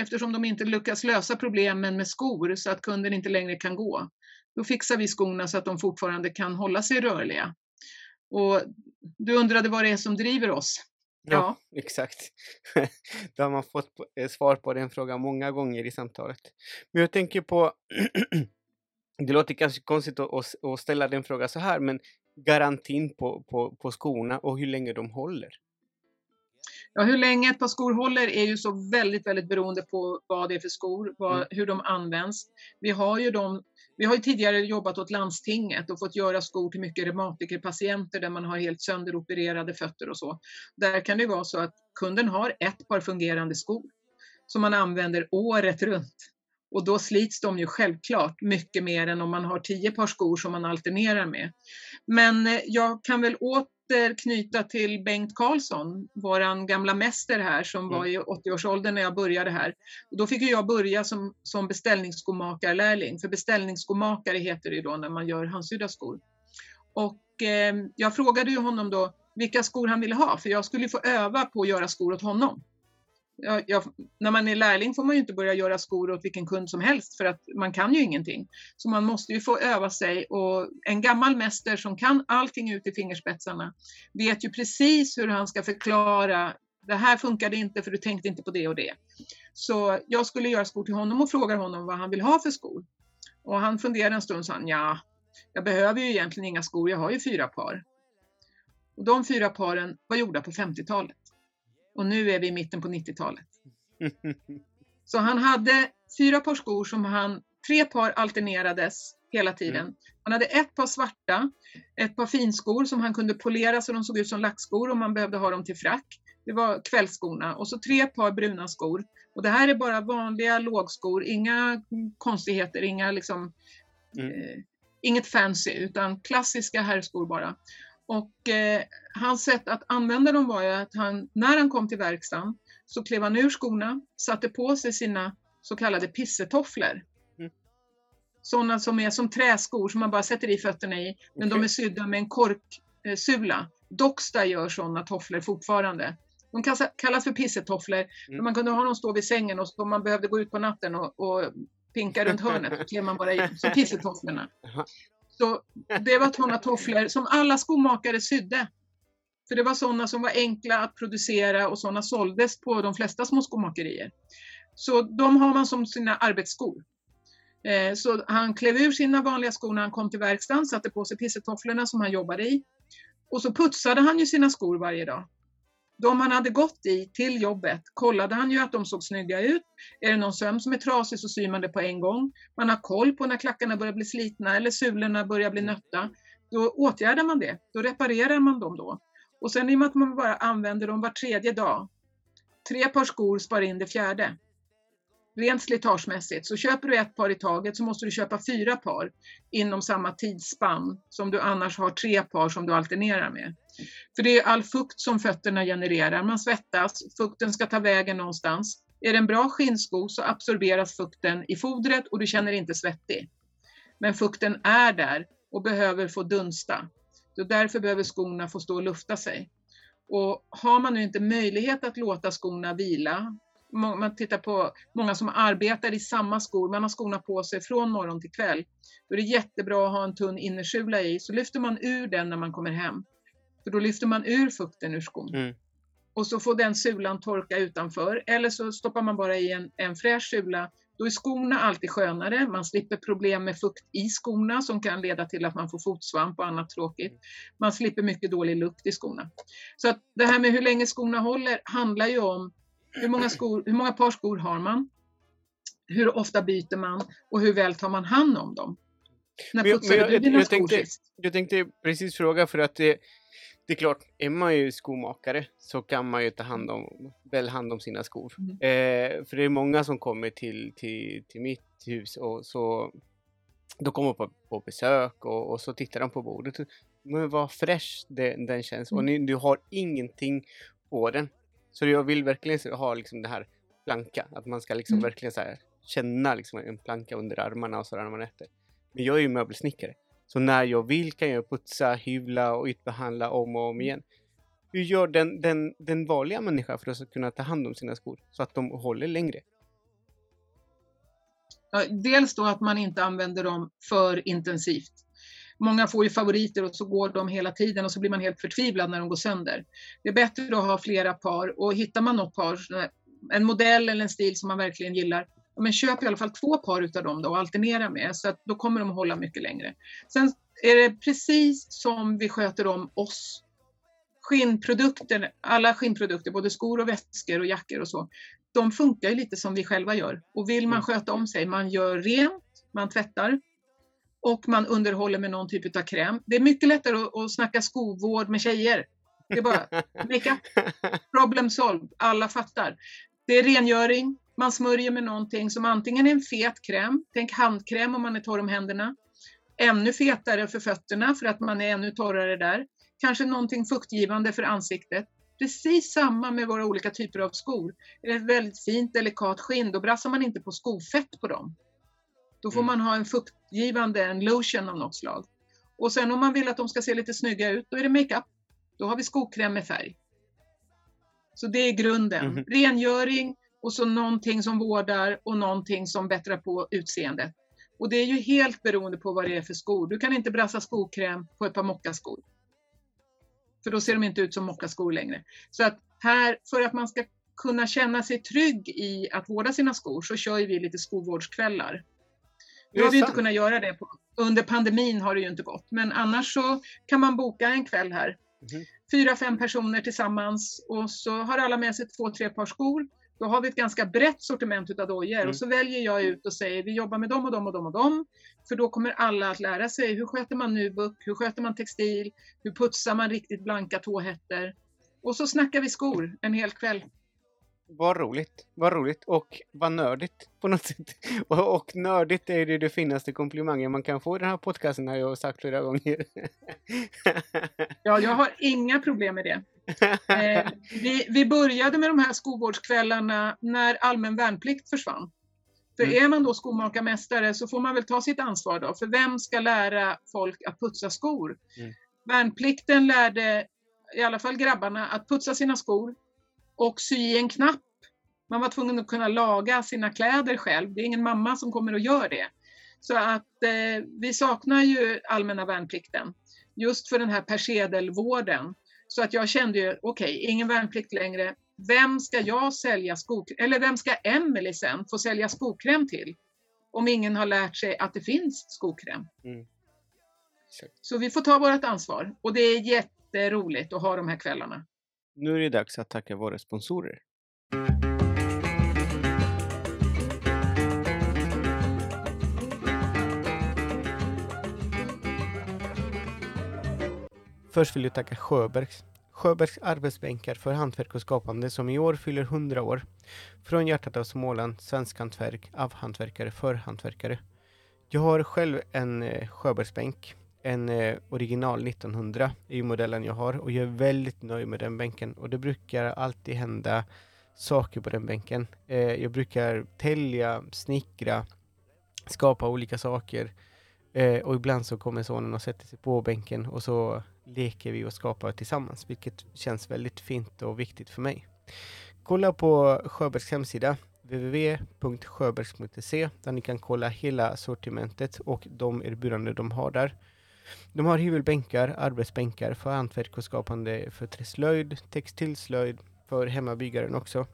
[0.00, 4.10] Eftersom de inte lyckas lösa problemen med skor så att kunden inte längre kan gå.
[4.56, 7.54] Då fixar vi skorna så att de fortfarande kan hålla sig rörliga.
[8.30, 8.62] Och
[9.18, 10.80] du undrade vad det är som driver oss.
[11.24, 11.78] Ja, ja.
[11.78, 12.32] exakt.
[13.36, 16.40] Då har man fått eh, svar på den frågan många gånger i samtalet.
[16.92, 17.72] Men jag tänker på,
[19.18, 22.00] det låter kanske konstigt att, ställa den frågan så här, men
[22.36, 25.50] garantin på, på, på skorna och hur länge de håller?
[26.94, 30.48] Ja, hur länge ett par skor håller är ju så väldigt, väldigt beroende på vad
[30.48, 31.46] det är för skor, vad, mm.
[31.50, 32.46] hur de används.
[32.80, 33.62] Vi har ju de
[33.96, 38.30] vi har ju tidigare jobbat åt landstinget och fått göra skor till mycket reumatikerpatienter där
[38.30, 40.38] man har helt sönderopererade fötter och så.
[40.76, 43.84] Där kan det vara så att kunden har ett par fungerande skor
[44.46, 46.14] som man använder året runt.
[46.70, 50.36] Och då slits de ju självklart mycket mer än om man har tio par skor
[50.36, 51.52] som man alternerar med.
[52.06, 53.68] Men eh, jag kan väl åt
[54.22, 58.12] knyta till Bengt Karlsson, våran gamla mäster här som var mm.
[58.12, 59.74] i 80-årsåldern när jag började här.
[60.10, 65.08] Och då fick jag börja som, som beställningsskomakarlärling, för beställningsskomakare heter det ju då när
[65.08, 66.20] man gör handsydda skor.
[66.92, 70.88] Och eh, jag frågade ju honom då vilka skor han ville ha, för jag skulle
[70.88, 72.62] få öva på att göra skor åt honom
[73.36, 73.82] Ja, ja,
[74.20, 76.80] när man är lärling får man ju inte börja göra skor åt vilken kund som
[76.80, 78.48] helst för att man kan ju ingenting.
[78.76, 82.86] Så man måste ju få öva sig och en gammal mäster som kan allting ut
[82.86, 83.74] i fingerspetsarna
[84.12, 86.54] vet ju precis hur han ska förklara
[86.86, 88.94] det här funkade inte för du tänkte inte på det och det.
[89.52, 92.50] Så jag skulle göra skor till honom och frågar honom vad han vill ha för
[92.50, 92.84] skor.
[93.42, 94.98] Och han funderade en stund och sa ja,
[95.52, 97.84] jag behöver ju egentligen inga skor, jag har ju fyra par.
[98.96, 101.16] Och de fyra paren var gjorda på 50-talet.
[101.94, 103.46] Och nu är vi i mitten på 90-talet.
[105.04, 109.80] Så han hade fyra par skor som han, tre par alternerades hela tiden.
[109.80, 109.94] Mm.
[110.22, 111.50] Han hade ett par svarta,
[111.96, 115.14] ett par finskor som han kunde polera så de såg ut som lackskor om man
[115.14, 116.20] behövde ha dem till frack.
[116.44, 119.04] Det var kvällsskorna och så tre par bruna skor.
[119.34, 121.82] Och det här är bara vanliga lågskor, inga
[122.18, 123.52] konstigheter, inga liksom,
[124.16, 124.32] mm.
[124.32, 124.58] eh,
[125.02, 127.56] inget fancy utan klassiska herrskor bara.
[128.06, 128.82] Och eh,
[129.14, 133.02] hans sätt att använda dem var ju att han, när han kom till verkstaden så
[133.02, 137.02] klev han ur skorna, satte på sig sina så kallade pissetofflor.
[137.38, 137.50] Mm.
[138.42, 141.58] Sådana som är som träskor som man bara sätter i fötterna i, men okay.
[141.58, 143.58] de är sydda med en korksula.
[143.58, 146.16] Eh, Docksta gör sådana tofflor fortfarande.
[146.50, 146.62] De
[146.96, 148.44] kallas för pissetofflor, mm.
[148.44, 150.94] man kunde ha dem stå vid sängen och om man behövde gå ut på natten
[150.94, 151.52] och, och
[151.94, 154.48] pinka runt hörnet, så klev man bara i, så pissetofflorna.
[155.38, 155.60] Så
[156.00, 158.66] det var sådana tofflor som alla skomakare sydde.
[159.48, 163.24] För det var sådana som var enkla att producera och sådana såldes på de flesta
[163.24, 164.10] små skomakerier.
[164.74, 166.84] Så de har man som sina arbetsskor.
[167.64, 171.04] Eh, så han klev ur sina vanliga skor när han kom till verkstaden, satte på
[171.04, 172.64] sig pissetofflorna som han jobbade i.
[173.30, 175.28] Och så putsade han ju sina skor varje dag
[175.96, 179.62] de han hade gått i till jobbet kollade han ju att de såg snygga ut.
[180.00, 182.32] Är det någon söm som är trasig så syr man det på en gång.
[182.56, 186.10] Man har koll på när klackarna börjar bli slitna eller sulorna börjar bli nötta.
[186.50, 187.58] Då åtgärdar man det.
[187.72, 189.00] Då reparerar man dem då.
[189.40, 191.88] Och sen i och med att man bara använder dem var tredje dag.
[192.68, 194.36] Tre par skor spar in det fjärde
[195.36, 196.46] rent slitagemässigt.
[196.46, 199.10] Så köper du ett par i taget så måste du köpa fyra par
[199.50, 203.56] inom samma tidsspann som du annars har tre par som du alternerar med.
[204.16, 206.22] För det är all fukt som fötterna genererar.
[206.22, 208.82] Man svettas, fukten ska ta vägen någonstans.
[209.00, 213.30] Är det en bra skinnsko så absorberas fukten i fodret och du känner inte svettig.
[213.98, 216.88] Men fukten är där och behöver få dunsta.
[217.36, 219.50] Så därför behöver skorna få stå och lufta sig.
[220.08, 223.38] Och har man nu inte möjlighet att låta skorna vila
[223.74, 227.90] man tittar på många som arbetar i samma skor, man har skorna på sig från
[227.90, 228.64] morgon till kväll.
[229.08, 232.30] Då är det jättebra att ha en tunn innersula i, så lyfter man ur den
[232.30, 233.04] när man kommer hem.
[233.64, 235.34] För då lyfter man ur fukten ur skon.
[235.34, 235.54] Mm.
[236.14, 239.96] Och så får den sulan torka utanför, eller så stoppar man bara i en, en
[239.96, 240.70] fräsch sula.
[240.98, 245.26] Då är skorna alltid skönare, man slipper problem med fukt i skorna som kan leda
[245.26, 247.20] till att man får fotsvamp och annat tråkigt.
[247.58, 249.30] Man slipper mycket dålig lukt i skorna.
[249.76, 252.52] Så att det här med hur länge skorna håller handlar ju om
[252.94, 254.88] hur många, skor, hur många par skor har man?
[255.86, 257.02] Hur ofta byter man?
[257.30, 258.76] Och hur väl tar man hand om dem?
[259.52, 261.02] När putsade jag, du dina jag, skor tänkte, sist?
[261.16, 262.98] Jag tänkte precis fråga för att det,
[263.66, 267.48] det är klart, är man ju skomakare så kan man ju ta hand om, väl
[267.48, 268.34] hand om sina skor.
[268.38, 268.50] Mm.
[268.50, 272.92] Eh, för det är många som kommer till, till, till mitt hus och så
[273.78, 276.56] de kommer på, på besök och, och, så tittar de på bordet.
[277.02, 278.98] Men vad fräsch den, den känns mm.
[278.98, 280.44] och ni, du har ingenting
[280.90, 281.28] på den.
[281.74, 283.46] Så jag vill verkligen ha liksom det här
[283.84, 284.26] planka.
[284.32, 285.02] Att man ska liksom Mm.
[285.02, 288.46] verkligen så här, känna liksom en planka under armarna och sådär när man äter.
[288.92, 289.94] Men jag är ju möbelsnickare.
[290.26, 294.02] Så när jag vill kan jag putsa, hyvla och ytbehandla om och om igen.
[294.72, 298.20] Hur gör den, den, den vanliga människan för att kunna ta hand om sina skor
[298.30, 299.40] så att de håller längre?
[301.70, 305.03] Ja, dels då att man inte använder dem för intensivt.
[305.64, 308.40] Många får ju favoriter och så går de hela tiden och så blir man helt
[308.40, 309.64] förtvivlad när de går sönder.
[310.02, 312.58] Det är bättre att ha flera par och hittar man något par,
[313.32, 315.26] en modell eller en stil som man verkligen gillar,
[315.60, 318.42] men köp i alla fall två par utav dem då och alternera med så att
[318.44, 319.74] då kommer de att hålla mycket längre.
[320.12, 323.42] Sen är det precis som vi sköter om oss.
[324.22, 328.08] Skinnprodukter, alla skinnprodukter, både skor och väskor och jackor och så,
[328.54, 330.22] de funkar ju lite som vi själva gör.
[330.34, 330.82] Och vill man Mm.
[330.82, 332.44] sköta om sig, man gör rent,
[332.74, 333.40] man tvättar
[334.24, 336.20] och man underhåller med någon typ av kräm.
[336.26, 338.84] Det är mycket lättare att, att snacka skovård med tjejer.
[339.28, 339.66] Det är bara
[340.08, 340.40] makeup,
[341.16, 342.76] problem solved, alla fattar.
[343.26, 347.94] Det är rengöring, man smörjer med någonting som antingen är en fet kräm, tänk handkräm
[347.94, 348.96] om man är torr om händerna,
[349.56, 352.66] ännu fetare för fötterna för att man är ännu torrare där,
[352.98, 355.04] kanske någonting fuktgivande för ansiktet.
[355.38, 357.74] Precis samma med våra olika typer av skor.
[358.02, 361.56] Är det ett väldigt fint delikat skinn, då brassar man inte på skofett på dem.
[362.44, 362.66] Då får Mm.
[362.66, 365.24] man ha en fuktgivande, en lotion av något slag.
[365.78, 367.88] Och sen om man vill att de ska se lite snygga ut, då är det
[367.88, 368.24] makeup.
[368.78, 369.96] Då har vi skokräm med färg.
[371.34, 372.26] Så det är grunden.
[372.28, 372.44] Mhm.
[372.44, 377.32] Rengöring och så någonting som vårdar och någonting som bättrar på utseendet.
[377.78, 379.86] Och det är ju helt beroende på vad det är för skor.
[379.86, 382.20] Du kan inte brassa skokräm på ett par mockaskor.
[383.64, 385.24] För då ser de inte ut som mockaskor längre.
[385.50, 387.04] Så att här, för att man ska
[387.36, 391.84] kunna känna sig trygg i att vårda sina skor så kör vi lite skovårdskvällar.
[392.74, 393.74] Nu har vi inte kunnat göra det.
[393.74, 395.66] På, under pandemin har det ju inte gått.
[395.70, 398.16] Men annars så kan man boka en kväll här.
[398.52, 398.64] Mhm.
[398.90, 402.86] Fyra, fem personer tillsammans och så har alla med sig två, tre par skor.
[403.18, 405.28] Då har vi ett ganska brett sortiment utav dojor Mm.
[405.28, 407.66] och så väljer jag ut och säger vi jobbar med dem och dem och dem
[407.66, 408.06] och dem.
[408.48, 412.12] För då kommer alla att lära sig hur sköter man nubuk, hur sköter man textil,
[412.44, 414.54] hur putsar man riktigt blanka tåhättor.
[415.02, 416.84] Och så snackar vi skor en hel kväll.
[417.78, 420.96] Vad roligt, vad roligt och vad nördigt på något sätt.
[421.28, 424.88] Och, och nördigt är ju det finaste komplimangen man kan få i den här podcasten
[424.88, 426.04] har jag sagt flera gånger.
[427.82, 429.42] Ja, jag har inga problem med det.
[430.08, 430.50] Eh,
[430.82, 435.10] vi, vi började med de här skovårdskvällarna när allmän värnplikt försvann.
[435.76, 436.04] För Mm.
[436.04, 438.74] är man då skomakarmästare så får man väl ta sitt ansvar då.
[438.74, 441.36] För vem ska lära folk att putsa skor?
[441.58, 441.72] Mm.
[442.04, 443.46] Värnplikten lärde
[443.96, 445.94] i alla fall grabbarna att putsa sina skor
[446.56, 447.60] och sy i en knapp.
[448.30, 450.74] Man var tvungen att kunna laga sina kläder själv.
[450.74, 452.26] Det är ingen mamma som kommer och gör det.
[452.80, 456.14] Så att eh, vi saknar ju allmänna värnplikten
[456.56, 458.54] just för den här persedelvården.
[458.88, 461.34] Så att jag kände ju, okej, ingen värnplikt längre.
[461.68, 466.16] Vem ska jag sälja skokräm, eller vem ska Emelie sen få sälja skokräm till?
[466.70, 469.08] Om ingen har lärt sig att det finns skokräm.
[469.24, 469.46] Mm.
[470.80, 474.66] Så vi får ta vårt ansvar och det är jätteroligt att ha de här kvällarna.
[475.16, 476.98] Nu är det dags att tacka våra sponsorer.
[487.52, 488.84] Först vill jag tacka Sjöbergs.
[489.10, 492.84] Sjöbergs arbetsbänkar för hantverk och skapande som i år fyller 100 år.
[493.44, 497.18] Från hjärtat av Småland, svensk hantverk, av hantverkare för hantverkare.
[497.88, 500.16] Jag har själv en eh, Sjöbergsbänk.
[500.46, 504.78] En eh, original 1900 i modellen jag har och jag är väldigt nöjd med den
[504.78, 505.12] bänken.
[505.12, 506.84] Och det brukar alltid hända
[507.34, 508.46] saker på den bänken.
[508.66, 511.26] Eh, jag brukar tälja, snickra,
[512.06, 513.32] skapa olika saker.
[513.92, 517.84] Eh, och ibland så kommer sonen och sätter sig på bänken och så leker vi
[517.84, 521.26] och skapar tillsammans, vilket känns väldigt fint och viktigt för mig.
[522.02, 529.50] Kolla på Sjöbergs hemsida www.sjöbergs.se där ni kan kolla hela sortimentet och de erbjudanden de
[529.50, 529.94] har där.
[530.72, 535.78] De har hyvelbänkar, arbetsbänkar för hantverk och skapande för träslöjd, textilslöjd,
[536.08, 537.26] för hemmabyggaren också.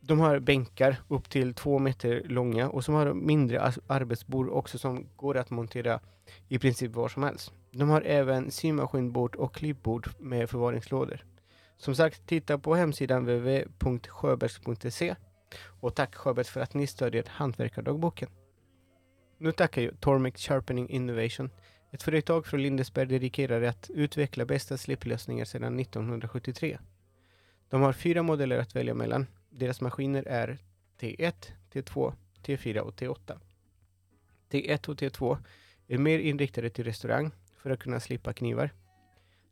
[0.00, 5.06] De har bänkar upp till två meter långa och som har mindre arbetsbord också som
[5.16, 6.00] går att montera
[6.48, 7.52] i princip var som helst.
[7.70, 11.24] De har även symaskinbord och klippbord med förvaringslådor.
[11.76, 15.14] Som sagt, titta på hemsidan www.sjöbergs.se
[15.80, 18.28] och tack Sjöbergs för att ni stödjer Hantverkardagboken.
[19.38, 21.50] Nu tackar jag Tormek Sharpening Innovation,
[21.90, 26.78] ett företag från Lindesberg dedikerade att utveckla bästa slipplösningar sedan 1973.
[27.68, 29.26] De har fyra modeller att välja mellan.
[29.50, 30.58] Deras maskiner är
[31.00, 31.34] T1,
[31.72, 32.12] T2,
[32.42, 33.38] T4 och T8.
[34.50, 35.38] T1 och T2
[35.88, 38.70] är mer inriktade till restaurang för att kunna slippa knivar.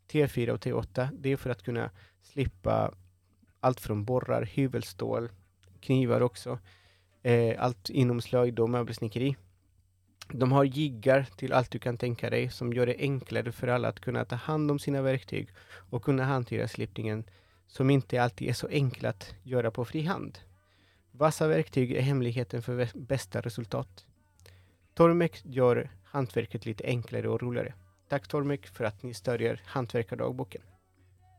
[0.09, 1.91] T4 och T8 det är för att kunna
[2.23, 2.95] slippa
[3.61, 5.29] allt från borrar, hyvelstål,
[5.81, 6.59] knivar också.
[7.23, 9.37] Eh, allt inom slöjd och möbelsnickeri.
[10.33, 13.89] De har jiggar till allt du kan tänka dig som gör det enklare för alla
[13.89, 15.49] att kunna ta hand om sina verktyg
[15.91, 17.25] och kunna hantera slipningen
[17.67, 20.39] som inte alltid är så enkel att göra på fri hand.
[21.11, 24.07] Vassa verktyg är hemligheten för bästa resultat.
[24.95, 27.75] Tormek gör hantverket lite enklare och roligare.
[28.09, 30.63] Tack Tormek för att ni stödjer Hantverkardagboken.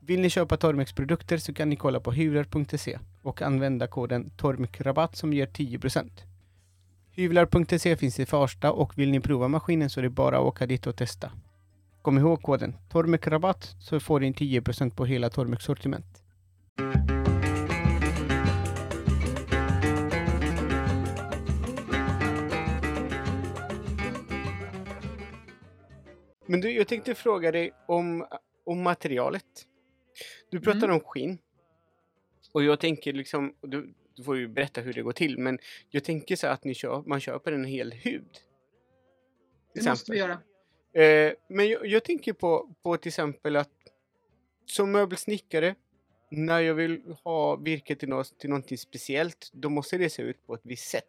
[0.02, 5.16] Vill ni köpa Tormeks produkter så kan ni kolla på hyvler.se och använda koden TORMEKRABATT
[5.16, 6.10] som ger 10%.
[7.20, 10.66] Hyvlar.se finns i Farsta och vill ni prova maskinen så är det bara att åka
[10.66, 11.32] dit och testa.
[12.02, 16.22] Kom ihåg koden TORMEKRABATT så får ni 10% på hela Tormeks sortiment.
[26.46, 28.26] Men du, jag tänkte fråga dig om,
[28.66, 29.66] om materialet.
[30.50, 30.94] Du pratar mm.
[30.94, 31.38] om skinn.
[32.52, 35.58] Och jag tänker liksom, du, du får ju berätta hur det går till, men
[35.90, 38.28] jag tänker så att ni köp, man köper en hel hud.
[39.74, 40.38] Det måste vi göra.
[40.92, 43.70] Eh, men jag, jag, tänker på, på till exempel att
[44.66, 45.74] som möbelsnickare,
[46.30, 50.46] när jag vill ha virke till, något, till någonting speciellt, då måste det se ut
[50.46, 51.04] på ett visst sätt.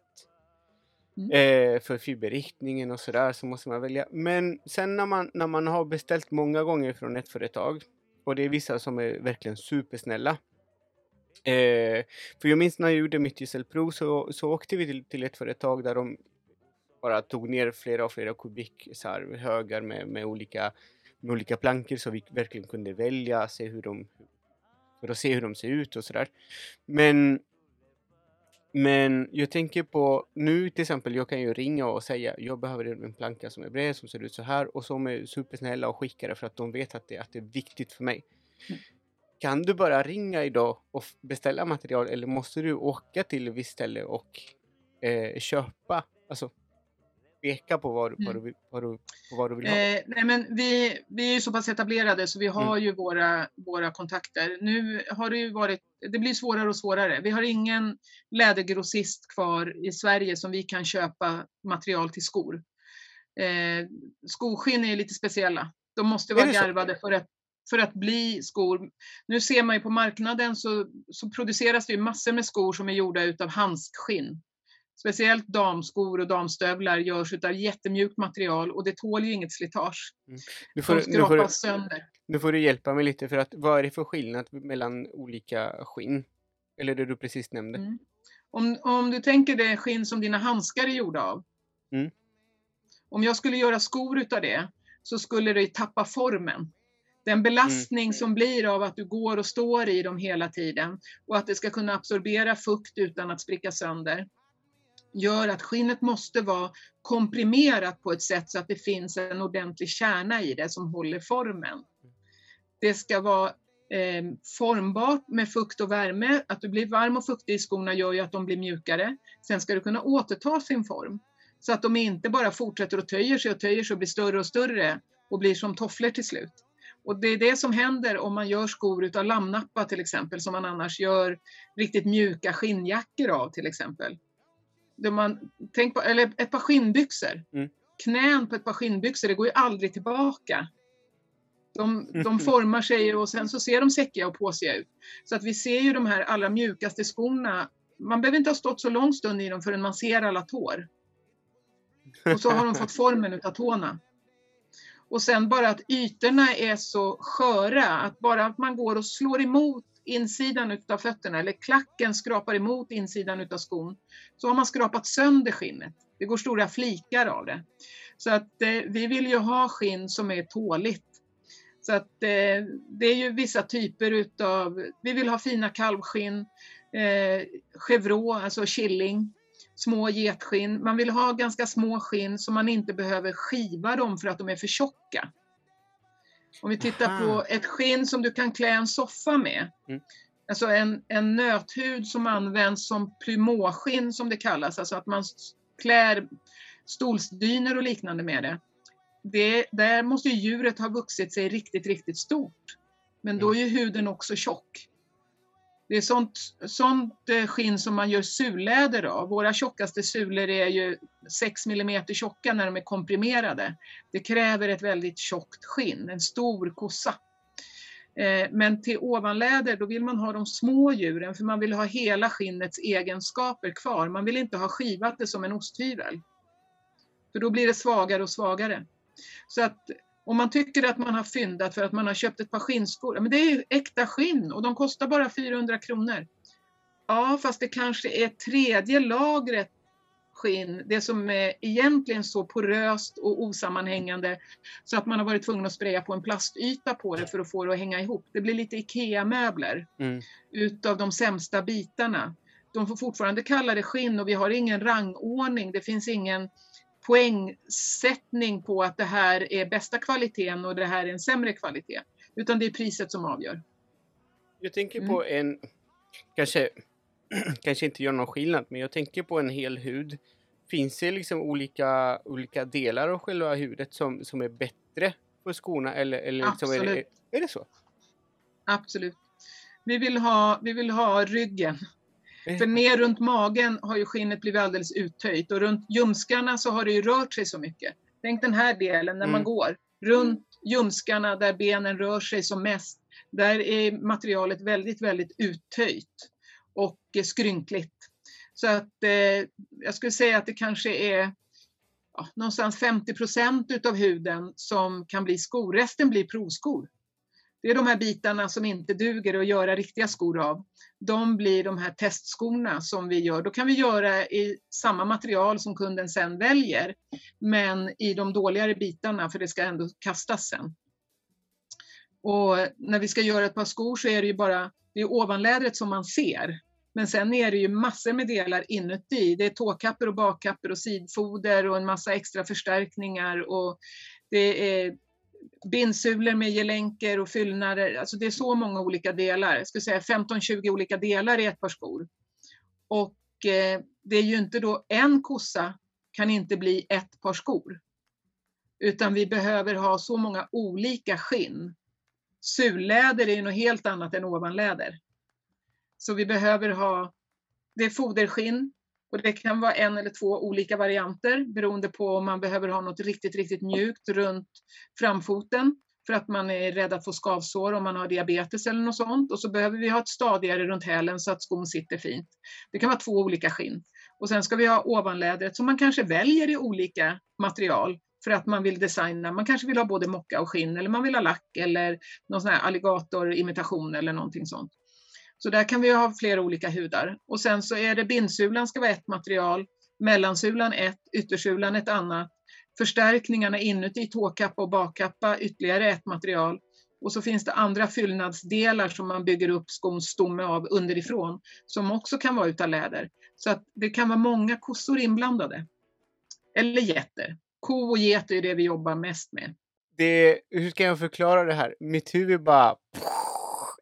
[1.16, 1.30] Mm.
[1.30, 4.06] Eh, för fiberriktningen och sådär så måste man välja.
[4.10, 7.82] Men sen när man, när man har beställt många gånger från ett företag
[8.24, 10.38] och det är vissa som är verkligen supersnälla.
[11.44, 12.04] Eh,
[12.38, 15.36] för jag minns när jag gjorde mitt gisselprov så, så åkte vi till, till ett
[15.36, 16.16] företag där de
[17.02, 20.72] bara tog ner flera och flera kubik så här, högar med, med, olika,
[21.20, 24.08] med olika plankor så vi verkligen kunde välja, se hur de,
[25.00, 26.28] för att se hur de ser ut och sådär.
[26.86, 27.40] Men
[28.74, 32.84] men jag tänker på nu till exempel, jag kan ju ringa och säga jag behöver
[32.84, 35.96] en planka som är bred, som ser ut så här och som är supersnälla och
[35.96, 38.24] skickar det för att de vet att det, att det är viktigt för mig.
[38.68, 38.80] Mm.
[39.42, 43.70] Kan du bara ringa idag och beställa material eller måste du åka till ett visst
[43.70, 44.40] ställe och
[45.02, 46.04] eh, köpa?
[46.28, 46.50] Alltså
[47.42, 48.24] peka på vad, mm.
[48.24, 48.98] vad, du, vad, du,
[49.36, 49.76] vad du vill ha?
[49.76, 52.84] Eh, nej men vi, vi är ju så pass etablerade så vi har mm.
[52.84, 54.58] ju våra, våra kontakter.
[54.60, 55.80] Nu har det ju varit,
[56.12, 57.20] det blir svårare och svårare.
[57.20, 57.98] Vi har ingen
[58.30, 62.62] lädergrossist kvar i Sverige som vi kan köpa material till skor.
[63.40, 63.86] Eh,
[64.26, 65.72] skoskinn är lite speciella.
[65.96, 67.26] De måste vara garvade för att,
[67.70, 68.90] för att bli skor.
[69.26, 72.88] Nu ser man ju på marknaden så, så produceras det ju massor med skor som
[72.88, 74.42] är gjorda utav handskskinn.
[75.00, 80.14] Speciellt damskor och damstövlar görs av jättemjukt material och det tål ju inget slitage.
[80.28, 80.40] Mm.
[80.74, 82.06] Nu får, De skrapas nu får, sönder.
[82.26, 85.84] Nu får du hjälpa mig lite för att vad är det för skillnad mellan olika
[85.84, 86.24] skinn?
[86.80, 87.78] Eller det du precis nämnde.
[87.78, 87.98] Mm.
[88.50, 91.44] Om, om du tänker det skinn som dina handskar är gjorda av.
[91.92, 92.10] Mm.
[93.08, 94.68] Om jag skulle göra skor utav det
[95.02, 96.72] så skulle det tappa formen.
[97.24, 98.12] Den belastning mm.
[98.12, 101.54] som blir av att du går och står i dem hela tiden och att det
[101.54, 104.26] ska kunna absorbera fukt utan att spricka sönder
[105.14, 106.70] gör att skinnet måste vara
[107.02, 111.20] komprimerat på ett sätt så att det finns en ordentlig kärna i det som håller
[111.20, 111.84] formen.
[112.80, 113.48] Det ska vara
[113.90, 114.24] eh,
[114.58, 116.42] formbart med fukt och värme.
[116.48, 119.16] Att du blir varm och fuktig i skorna gör ju att de blir mjukare.
[119.46, 121.18] Sen ska du kunna återta sin form
[121.60, 124.38] så att de inte bara fortsätter att töjer sig och töjer sig och blir större
[124.38, 125.00] och större
[125.30, 126.52] och blir som tofflor till slut.
[127.04, 130.52] Och det är det som händer om man gör skor utav lammnappa till exempel, som
[130.52, 131.38] man annars gör
[131.76, 134.18] riktigt mjuka skinnjackor av till exempel
[135.10, 135.38] man,
[135.72, 137.44] tänk på, eller ett par skinnbyxor.
[137.52, 137.68] Mm.
[138.04, 140.68] Knän på ett par skinnbyxor, det går ju aldrig tillbaka.
[141.74, 144.88] De, de formar sig och sen så ser de säckiga och påsiga ut.
[145.24, 147.70] Så att vi ser ju de här allra mjukaste skorna.
[147.98, 150.88] Man behöver inte ha stått så lång stund i dem förrän man ser alla tår.
[152.34, 153.98] Och så har de fått formen utav tårna.
[155.12, 159.42] Och sen bara att ytorna är så sköra, att bara att man går och slår
[159.42, 163.96] emot insidan utav fötterna eller klacken skrapar emot insidan utav skon
[164.36, 165.94] så har man skrapat sönder skinnet.
[166.18, 167.64] Det går stora flikar av det.
[168.16, 171.06] Så att eh, vi vill ju ha skinn som är tåligt.
[171.80, 176.38] Så att eh, det är ju vissa typer utav, vi vill ha fina kalvskinn,
[176.92, 179.34] eh, chevreau, alltså killing,
[179.74, 180.82] små getskinn.
[180.82, 184.48] Man vill ha ganska små skinn så man inte behöver skiva dem för att de
[184.48, 185.32] är för tjocka.
[186.62, 187.18] Om vi tittar Aha.
[187.26, 189.70] på ett skinn som du kan klä en soffa med.
[189.88, 190.00] Mm.
[190.48, 195.24] Alltså en, en nöthud som används som plymåskinn som det kallas, alltså att man
[195.82, 196.28] klär
[196.86, 198.60] stolsdyner och liknande med det.
[199.22, 202.76] det där måste djuret ha vuxit sig riktigt, riktigt stort.
[203.22, 203.58] Men då mm.
[203.58, 204.88] är ju huden också tjock.
[205.92, 209.28] Det är sånt, sånt eh, skinn som man gör sulläder av.
[209.28, 210.96] Våra tjockaste sulor är ju
[211.30, 213.76] 6 mm tjocka när de är komprimerade.
[214.12, 217.14] Det kräver ett väldigt tjockt skinn, en stor kossa.
[218.16, 221.84] Eh, men till ovanläder då vill man ha de små djuren för man vill ha
[221.84, 224.08] hela skinnets egenskaper kvar.
[224.08, 226.20] Man vill inte ha skivat det som en osthyvel.
[227.32, 228.86] För då blir det svagare och svagare.
[229.48, 229.78] Så att
[230.24, 233.20] om man tycker att man har fyndat för att man har köpt ett par skinnskor,
[233.20, 236.26] men det är ju äkta skinn och de kostar bara 400 kronor.
[237.08, 239.70] Ja, fast det kanske är tredje lagret
[240.32, 244.38] skinn, det som är egentligen så poröst och osammanhängande
[244.84, 247.50] så att man har varit tvungen att spraya på en plastyta på det för att
[247.50, 248.26] få det att hänga ihop.
[248.32, 250.22] Det blir lite IKEA-möbler mm.
[250.52, 252.34] utav de sämsta bitarna.
[252.74, 255.72] De får fortfarande kalla det skinn och vi har ingen rangordning.
[255.72, 256.48] Det finns ingen
[257.06, 262.00] poängsättning på att det här är bästa kvaliteten och det här är en sämre kvalitet.
[262.34, 263.62] Utan det är priset som avgör.
[264.60, 265.10] Jag tänker mm.
[265.10, 265.58] på en,
[266.36, 266.68] kanske,
[267.62, 270.18] kanske inte gör någon skillnad, men jag tänker på en hel hud.
[270.70, 275.94] Finns det liksom olika, olika delar av själva hudet som, som är bättre på skorna?
[275.94, 276.90] Eller, eller liksom Absolut.
[276.90, 276.94] är,
[277.30, 277.66] det, är det så?
[278.64, 279.14] Absolut.
[279.84, 281.78] Vi vill ha, vi vill ha ryggen
[282.44, 286.84] för ner runt magen har ju skinnet blivit alldeles uttöjt och runt ljumskarna så har
[286.84, 287.94] det ju rört sig så mycket.
[288.22, 289.44] Tänk den här delen när man mm.
[289.44, 289.76] går.
[290.04, 296.30] Runt ljumskarna där benen rör sig som mest, där är materialet väldigt, väldigt uttöjt
[296.74, 297.94] och skrynkligt.
[298.54, 299.48] Så att eh,
[299.84, 301.32] jag skulle säga att det kanske är
[302.16, 305.72] ja, någonstans 50 procent utav huden som kan bli skor.
[305.72, 306.88] Resten blir provskor.
[307.62, 310.64] Det är de här bitarna som inte duger att göra riktiga skor av.
[310.98, 313.42] De blir de här testskorna som vi gör.
[313.42, 316.94] Då kan vi göra i samma material som kunden sen väljer,
[317.38, 320.74] men i de dåligare bitarna för det ska ändå kastas sen.
[322.22, 325.12] Och när vi ska göra ett par skor så är det ju bara det är
[325.12, 326.60] ovanlädret som man ser.
[326.94, 329.36] Men sen är det ju massor med delar inuti.
[329.36, 333.78] Det är tåkappor och bakkappor och sidfoder och en massa extra förstärkningar och
[334.30, 334.96] det är
[335.70, 337.94] bindsulor med gelänker och fyllnader.
[337.94, 339.56] Alltså det är så många olika delar.
[339.56, 342.08] Jag skulle säga 15-20 olika delar i ett par skor.
[342.88, 345.78] Och eh, det är ju inte då en kossa
[346.12, 347.80] kan inte bli ett par skor.
[348.78, 351.74] Utan vi behöver ha så många olika skinn.
[352.40, 354.98] Sulläder är ju något helt annat än ovanläder.
[355.98, 357.12] Så vi behöver ha,
[357.74, 358.72] det är foderskinn,
[359.12, 362.80] och det kan vara en eller två olika varianter beroende på om man behöver ha
[362.80, 364.48] något riktigt, riktigt mjukt runt
[364.98, 368.96] framfoten för att man är rädd att få skavsår om man har diabetes eller något
[368.96, 369.32] sånt.
[369.32, 372.28] Och så behöver vi ha ett stadigare runt hälen så att skon sitter fint.
[372.72, 373.82] Det kan vara två olika skinn.
[374.18, 378.46] Och sen ska vi ha ovanlädret som man kanske väljer i olika material för att
[378.46, 379.32] man vill designa.
[379.32, 381.98] Man kanske vill ha både mocka och skinn eller man vill ha lack eller
[382.28, 384.72] någon sån här alligatorimitation eller någonting sånt.
[385.42, 387.18] Så där kan vi ha flera olika hudar.
[387.28, 389.66] Och sen så är det bindsulan ska vara ett material,
[389.98, 392.30] mellansulan ett, yttersulan ett annat.
[392.78, 396.58] Förstärkningarna inuti tåkappa och bakkappa ytterligare ett material.
[397.00, 401.92] Och så finns det andra fyllnadsdelar som man bygger upp skons stomme av underifrån som
[401.92, 403.10] också kan vara utav läder.
[403.36, 405.66] Så att det kan vara många kossor inblandade.
[406.58, 407.36] Eller getter.
[407.60, 409.54] Ko och get är det vi jobbar mest med.
[409.96, 411.74] Det, hur ska jag förklara det här?
[411.80, 412.76] Mitt huvud bara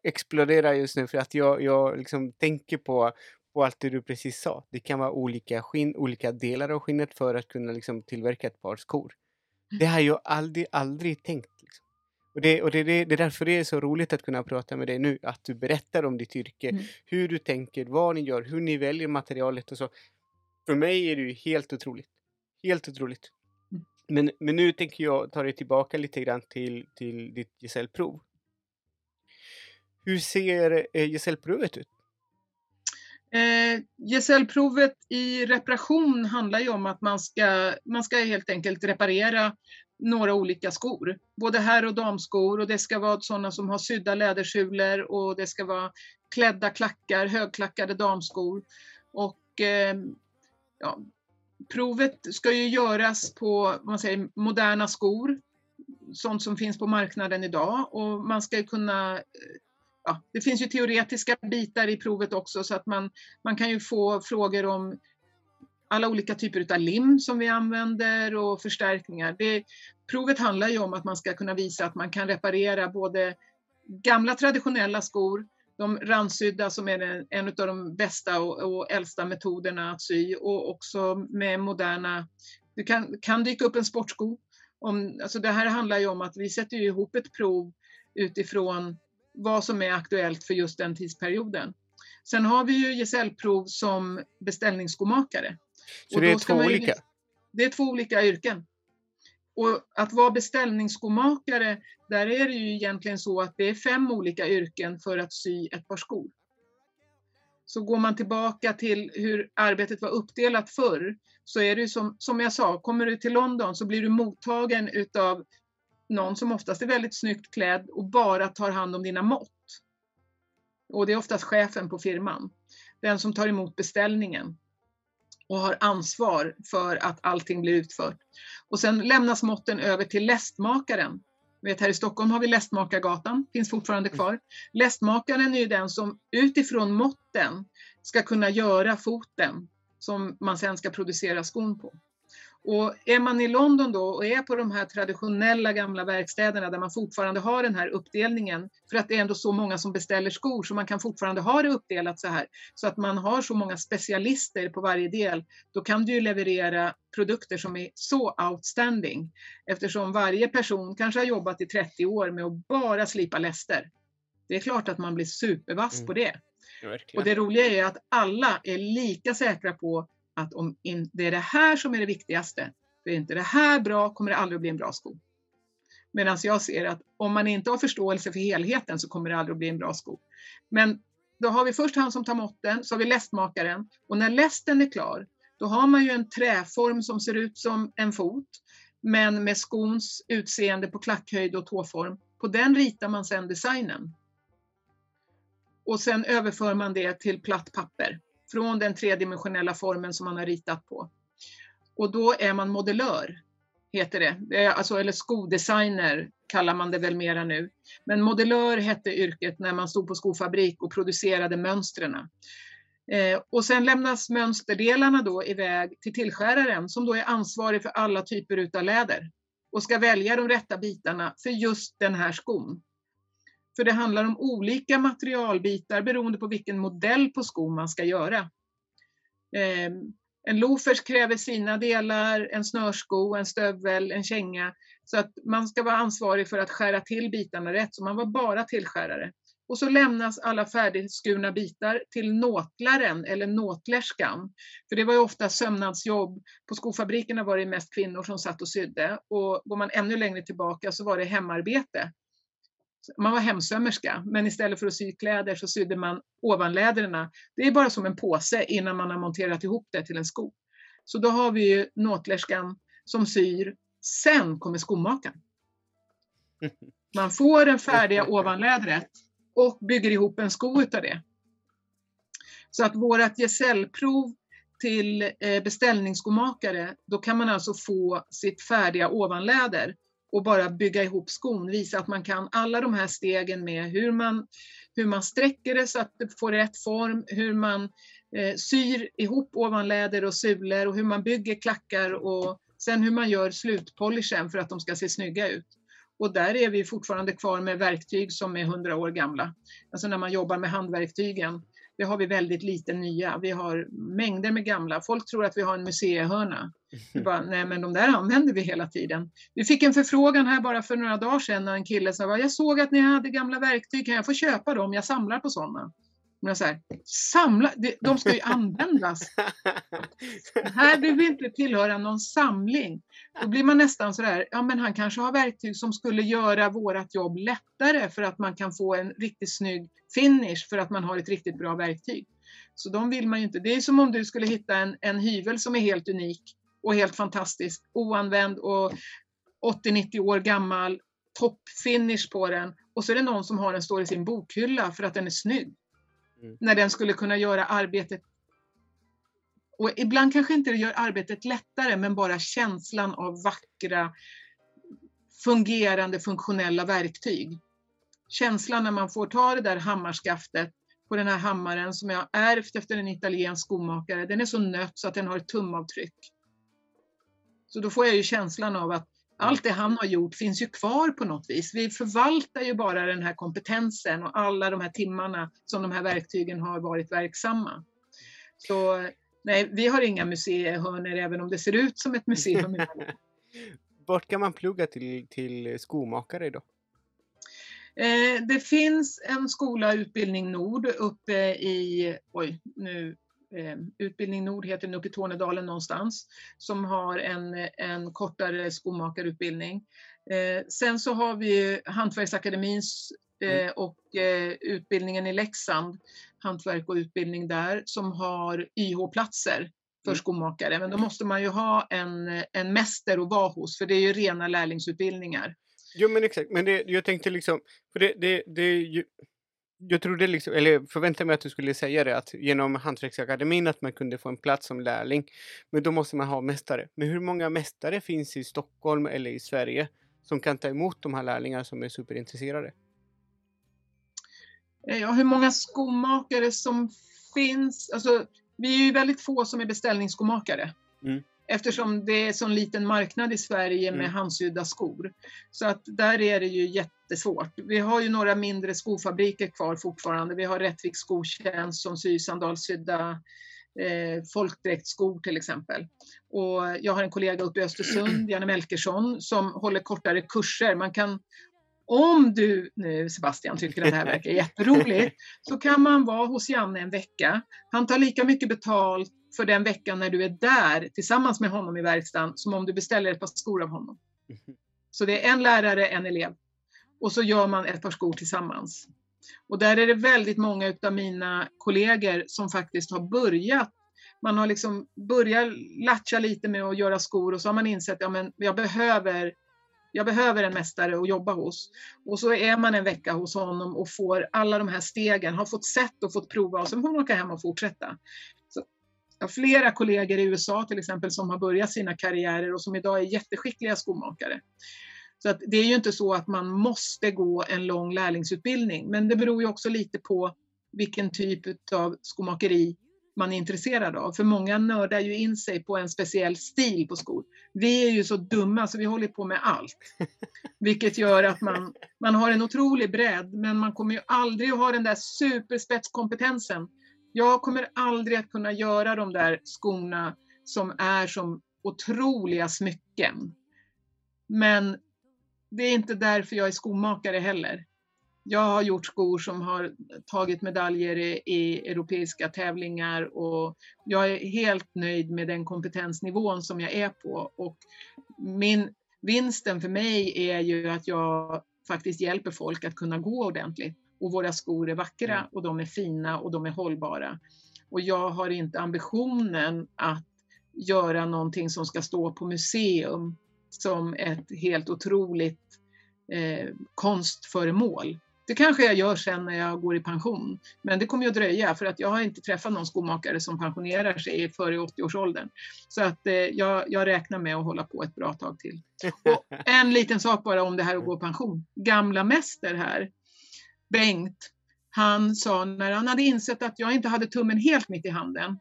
[0.03, 3.11] exploderar just nu för att jag, jag liksom tänker på,
[3.53, 4.65] på allt det du precis sa.
[4.69, 8.61] Det kan vara olika skinn, olika delar av skinnet för att kunna liksom tillverka ett
[8.61, 9.13] par skor.
[9.79, 11.61] Det har jag aldrig, aldrig tänkt.
[11.61, 11.85] Liksom.
[12.33, 14.77] Och, det, och det, det, det är därför det är så roligt att kunna prata
[14.77, 16.83] med dig nu, att du berättar om ditt yrke, mm.
[17.05, 19.89] hur du tänker, vad ni gör, hur ni väljer materialet och så.
[20.65, 22.09] För mig är det ju helt otroligt.
[22.63, 23.31] Helt otroligt.
[23.71, 23.85] Mm.
[24.07, 28.21] Men, men nu tänker jag ta dig tillbaka lite grann till, till ditt gesällprov.
[30.05, 31.87] Hur ser eh, gesällprovet ut?
[33.33, 39.55] Eh, gesällprovet i reparation handlar ju om att man ska, man ska helt enkelt reparera
[39.99, 41.17] några olika skor.
[41.35, 45.47] Både herr och damskor och det ska vara sådana som har sydda lädersulor och det
[45.47, 45.91] ska vara
[46.35, 48.63] klädda klackar, högklackade damskor.
[49.11, 49.95] Och eh,
[50.79, 50.99] ja,
[51.73, 55.41] provet ska ju göras på man säger, moderna skor,
[56.13, 59.21] sånt som finns på marknaden idag och man ska kunna eh,
[60.03, 63.09] ja, det finns ju teoretiska bitar i provet också så att man,
[63.43, 64.99] man kan ju få frågor om
[65.87, 69.35] alla olika typer av lim som vi använder och förstärkningar.
[69.39, 69.63] Det,
[70.11, 73.35] provet handlar ju om att man ska kunna visa att man kan reparera både
[73.87, 75.47] gamla traditionella skor,
[75.77, 80.69] de randsydda som är en av de bästa och, och äldsta metoderna att sy och
[80.69, 82.27] också med moderna,
[82.75, 84.37] det kan, kan dyka upp en sportsko.
[84.79, 87.73] Om, alltså det här handlar ju om att vi sätter ihop ett prov
[88.15, 88.97] utifrån
[89.33, 91.73] vad som är aktuellt för just den tidsperioden.
[92.23, 95.57] Sen har vi ju gesällprov som beställningsskomakare.
[96.07, 96.93] Så det är två olika?
[97.51, 98.65] det är två olika yrken.
[99.55, 104.47] Och att vara beställningsskomakare, där är det ju egentligen så att det är fem olika
[104.47, 106.27] yrken för att sy ett par skor.
[107.65, 112.15] Så går man tillbaka till hur arbetet var uppdelat förr, så är det ju som,
[112.19, 115.45] som jag sa, kommer du till London så blir du mottagen utav
[116.11, 119.49] någon som oftast är väldigt snyggt klädd och bara tar hand om dina mått.
[120.89, 122.49] Och det är oftast chefen på firman.
[123.01, 124.57] Den som tar emot beställningen
[125.47, 128.17] och har ansvar för att allting blir utfört.
[128.69, 131.23] Och sen lämnas måtten över till lästmakaren.
[131.61, 134.17] Vet, här i Stockholm har vi Lästmakargatan, finns fortfarande mm.
[134.17, 134.39] kvar.
[134.73, 137.65] Lästmakaren är den som utifrån måtten
[138.01, 139.67] ska kunna göra foten
[139.99, 141.93] som man sen ska producera skon på.
[142.63, 146.79] Och är man i London då och är på de här traditionella gamla verkstäderna där
[146.79, 150.29] man fortfarande har den här uppdelningen, för att det är ändå så många som beställer
[150.29, 152.45] skor så man kan fortfarande ha det uppdelat så här,
[152.75, 155.43] så att man har så många specialister på varje del,
[155.73, 159.31] då kan du ju leverera produkter som är så outstanding.
[159.65, 163.89] Eftersom varje person kanske har jobbat i 30 år med att bara slipa läster.
[164.47, 166.07] Det är klart att man blir supervass mm.
[166.07, 166.33] på det.
[166.81, 170.07] Ja, och det roliga är att alla är lika säkra på
[170.41, 170.75] att om
[171.11, 172.73] det är det här som är det viktigaste,
[173.03, 175.17] för är inte det här bra kommer det aldrig att bli en bra sko.
[176.11, 179.53] Medan jag ser att om man inte har förståelse för helheten så kommer det aldrig
[179.53, 180.19] att bli en bra sko.
[180.69, 181.03] Men
[181.37, 184.81] då har vi först han som tar måtten, så har vi lästmakaren och när lästen
[184.81, 185.27] är klar,
[185.57, 188.47] då har man ju en träform som ser ut som en fot,
[189.01, 192.17] men med skons utseende på klackhöjd och tåform.
[192.39, 194.15] På den ritar man sedan designen.
[195.85, 198.19] Och sen överför man det till platt papper
[198.51, 201.09] från den tredimensionella formen som man har ritat på.
[201.95, 203.41] Och då är man modellör,
[203.93, 204.67] heter det.
[204.67, 207.69] Alltså, eller skodesigner kallar man det väl mera nu.
[208.05, 212.15] Men modellör hette yrket när man stod på skofabrik och producerade mönstren.
[213.11, 218.21] Eh, och sen lämnas mönsterdelarna då iväg till tillskäraren som då är ansvarig för alla
[218.21, 219.31] typer utav läder
[219.71, 222.81] och ska välja de rätta bitarna för just den här skon.
[223.75, 228.49] För det handlar om olika materialbitar beroende på vilken modell på skon man ska göra.
[229.57, 229.93] Ehm,
[230.43, 234.73] en loafers kräver sina delar, en snörsko, en stövel, en känga.
[235.05, 238.25] Så att man ska vara ansvarig för att skära till bitarna rätt, så man var
[238.25, 239.31] bara tillskärare.
[239.67, 244.53] Och så lämnas alla färdigskurna bitar till nåtlaren eller nåtlerskan.
[244.89, 246.43] För det var ju ofta sömnadsjobb.
[246.69, 249.19] På skofabrikerna var det mest kvinnor som satt och sydde.
[249.29, 252.11] Och går man ännu längre tillbaka så var det hemarbete
[253.17, 257.31] man var hemsömmerska, men istället för att sy kläder så sydde man ovanläderna.
[257.55, 260.53] Det är bara som en påse innan man har monterat ihop det till en sko.
[261.05, 265.41] Så då har vi ju nåtlerskan som syr, sen kommer skomakaren.
[267.15, 269.09] Man får den färdiga ovanlädret
[269.55, 271.21] och bygger ihop en sko utav det.
[272.71, 274.33] Så att vårat gesällprov
[274.81, 279.95] till eh, beställningsskomakare, då kan man alltså få sitt färdiga ovanläder
[280.31, 284.11] och bara bygga ihop skon, visa att man kan alla de här stegen med hur
[284.11, 284.47] man,
[284.95, 287.83] hur man sträcker det så att det får rätt form, hur man
[288.37, 293.29] eh, syr ihop ovanläder och sulor och hur man bygger klackar och sen hur man
[293.29, 295.67] gör slutpolishen för att de ska se snygga ut.
[296.19, 299.55] Och där är vi fortfarande kvar med verktyg som är 100 år gamla.
[299.91, 301.61] Alltså när man jobbar med handverktygen
[302.01, 303.37] det har vi väldigt lite nya.
[303.37, 305.01] Vi har mängder med gamla.
[305.01, 306.73] Folk tror att vi har en museihörna.
[307.13, 309.31] Vi bara, nej men de där använder vi hela tiden.
[309.53, 312.51] Vi fick en förfrågan här bara för några dagar sedan när en kille sa, jag
[312.51, 314.93] såg att ni hade gamla verktyg, kan jag få köpa dem?
[314.93, 315.91] Jag samlar på sådana.
[316.41, 317.71] Men jag säger, samla,
[318.01, 319.21] de ska ju användas.
[320.75, 323.01] här vill vi inte tillhöra någon samling.
[323.41, 327.15] Då blir man nästan sådär, ja men han kanske har verktyg som skulle göra vårat
[327.15, 331.17] jobb lättare för att man kan få en riktigt snygg finish för att man har
[331.17, 332.27] ett riktigt bra verktyg.
[332.75, 333.59] Så de vill man ju inte.
[333.59, 336.95] Det är som om du skulle hitta en, en hyvel som är helt unik och
[336.95, 338.91] helt fantastisk, oanvänd och
[339.85, 341.01] 80-90 år gammal,
[341.39, 344.91] toppfinish på den och så är det någon som har den står i sin bokhylla
[344.91, 345.75] för att den är snygg.
[346.41, 346.57] Mm.
[346.59, 348.21] När den skulle kunna göra arbetet
[349.81, 354.13] och ibland kanske inte det gör arbetet lättare men bara känslan av vackra
[355.43, 357.59] fungerande funktionella verktyg.
[358.27, 360.73] Känslan när man får ta det där hammarskaftet
[361.09, 364.91] på den här hammaren som jag ärvt efter en italiensk skomakare, den är så nött
[364.93, 366.13] så att den har ett tumavtryck.
[367.73, 369.07] Så då får jag ju känslan av att
[369.37, 371.73] allt det han har gjort finns ju kvar på något vis.
[371.73, 376.03] Vi förvaltar ju bara den här kompetensen och alla de här timmarna som de här
[376.03, 377.85] verktygen har varit verksamma.
[378.57, 379.07] Så
[379.43, 382.77] nej, vi har inga museihörnor även om det ser ut som ett museum.
[384.07, 386.61] Vart kan man plugga till, till skomakare då?
[387.95, 393.17] Eh, det finns en skola, Utbildning Nord, uppe i, oj, nu
[393.97, 399.85] Utbildning Nord heter den uppe i Tornedalen någonstans, som har en, en kortare skomakarutbildning.
[400.31, 403.11] Eh, sen så har vi Hantverksakademins
[403.43, 403.67] mm.
[403.67, 405.99] eh, och eh, utbildningen i Leksand,
[406.39, 409.71] hantverk och utbildning där, som har YH-platser
[410.03, 410.17] för mm.
[410.17, 410.79] skomakare.
[410.79, 414.01] Men då måste man ju ha en, en mäster att vara hos, för det är
[414.01, 415.55] ju rena lärlingsutbildningar.
[415.95, 417.59] Jo men exakt, men det, jag tänkte liksom,
[417.93, 419.03] för det, det, det ju,
[419.87, 423.81] jag trodde liksom, eller förväntade mig att du skulle säga det, att genom Hantverksakademin att
[423.81, 425.25] man kunde få en plats som lärling.
[425.69, 426.87] Men då måste man ha mästare.
[426.95, 429.89] Men hur många mästare finns i Stockholm eller i Sverige
[430.23, 432.73] som kan ta emot de här lärlingarna som är superintresserade?
[434.87, 436.89] Eh, ja, hur många skomakare som
[437.33, 437.89] finns?
[437.93, 438.25] Alltså,
[438.57, 440.73] vi är ju väldigt få som är beställningsskomakare.
[441.03, 444.11] Mm eftersom det är en sån liten marknad i Sverige med mm.
[444.11, 445.11] handsydda skor.
[445.51, 447.53] Så att där är det ju jättesvårt.
[447.55, 450.35] Vi har ju några mindre skofabriker kvar fortfarande.
[450.35, 453.09] Vi har Rättviks skotjänst som syr sandalsydda
[453.79, 455.87] eh, folkdräktsskor till exempel.
[456.29, 460.75] Och jag har en kollega uppe i Östersund, Janne Melkersson, som håller kortare kurser.
[460.75, 461.19] Man kan
[461.87, 466.49] om du nu Sebastian tycker att det här verkar jätteroligt så kan man vara hos
[466.49, 467.41] Janne en vecka.
[467.71, 471.77] Han tar lika mycket betalt för den veckan när du är där tillsammans med honom
[471.77, 473.99] i verkstaden som om du beställer ett par skor av honom.
[474.29, 474.57] Mhm.
[474.91, 476.35] Så det är en lärare, en elev.
[477.01, 478.87] Och så gör man ett par skor tillsammans.
[479.49, 483.73] Och där är det väldigt många av mina kollegor som faktiskt har börjat
[484.21, 485.53] man har liksom börjat
[485.85, 489.33] latcha lite med att göra skor och så har man insett att ja, jag behöver
[489.93, 491.69] jag behöver en mästare att jobba hos.
[492.05, 495.45] Och så är man en vecka hos honom och får alla de här stegen, har
[495.45, 497.97] fått sett och fått prova och sen får man åka hem och fortsätta.
[498.49, 498.63] Så
[499.21, 502.75] jag har flera kollegor i USA till exempel som har börjat sina karriärer och som
[502.75, 504.41] idag är jätteskickliga skomakare.
[505.17, 509.07] Så att det är ju inte så att man måste gå en lång lärlingsutbildning, men
[509.07, 510.35] det beror ju också lite på
[510.71, 511.41] vilken typ
[511.73, 512.75] av skomakeri
[513.15, 514.11] man är intresserad av.
[514.11, 517.23] För många nördar ju in sig på en speciell stil på skor.
[517.53, 519.77] Vi är ju så dumma så vi håller på med allt.
[520.59, 524.57] Vilket gör att man, man har en otrolig bredd men man kommer ju aldrig att
[524.57, 526.67] ha den där superspetskompetensen.
[527.13, 533.35] Jag kommer aldrig att kunna göra de där skorna som är som otroliga smycken.
[534.27, 534.77] Men
[535.51, 537.65] det är inte därför jag är skomakare heller.
[538.23, 539.75] Jag har gjort skor som har
[540.05, 546.61] tagit medaljer i, i, europeiska tävlingar och jag är helt nöjd med den kompetensnivån som
[546.61, 547.31] jag är på.
[547.35, 547.57] Och
[548.19, 553.77] min, vinsten för mig är ju att jag faktiskt hjälper folk att kunna gå ordentligt.
[554.01, 555.29] Och våra skor är vackra mm.
[555.31, 557.19] och de är fina och de är hållbara.
[557.69, 560.05] Och jag har inte ambitionen att
[560.53, 563.15] göra någonting som ska stå på museum
[563.49, 565.39] som ett helt otroligt
[566.11, 567.99] eh, konstföremål.
[568.27, 571.15] Det kanske jag gör sen när jag går i pension, men det kommer ju att
[571.15, 575.29] dröja för att jag har inte träffat någon skomakare som pensionerar sig före 80-årsåldern.
[575.67, 578.61] Så att eh, jag, jag, räknar med att hålla på ett bra tag till.
[579.05, 581.45] Och en liten sak bara om det här att gå i pension.
[581.55, 582.89] Gamla mäster här,
[583.71, 584.29] Bengt,
[584.69, 588.39] han sa när han hade insett att jag inte hade tummen helt mitt i handen,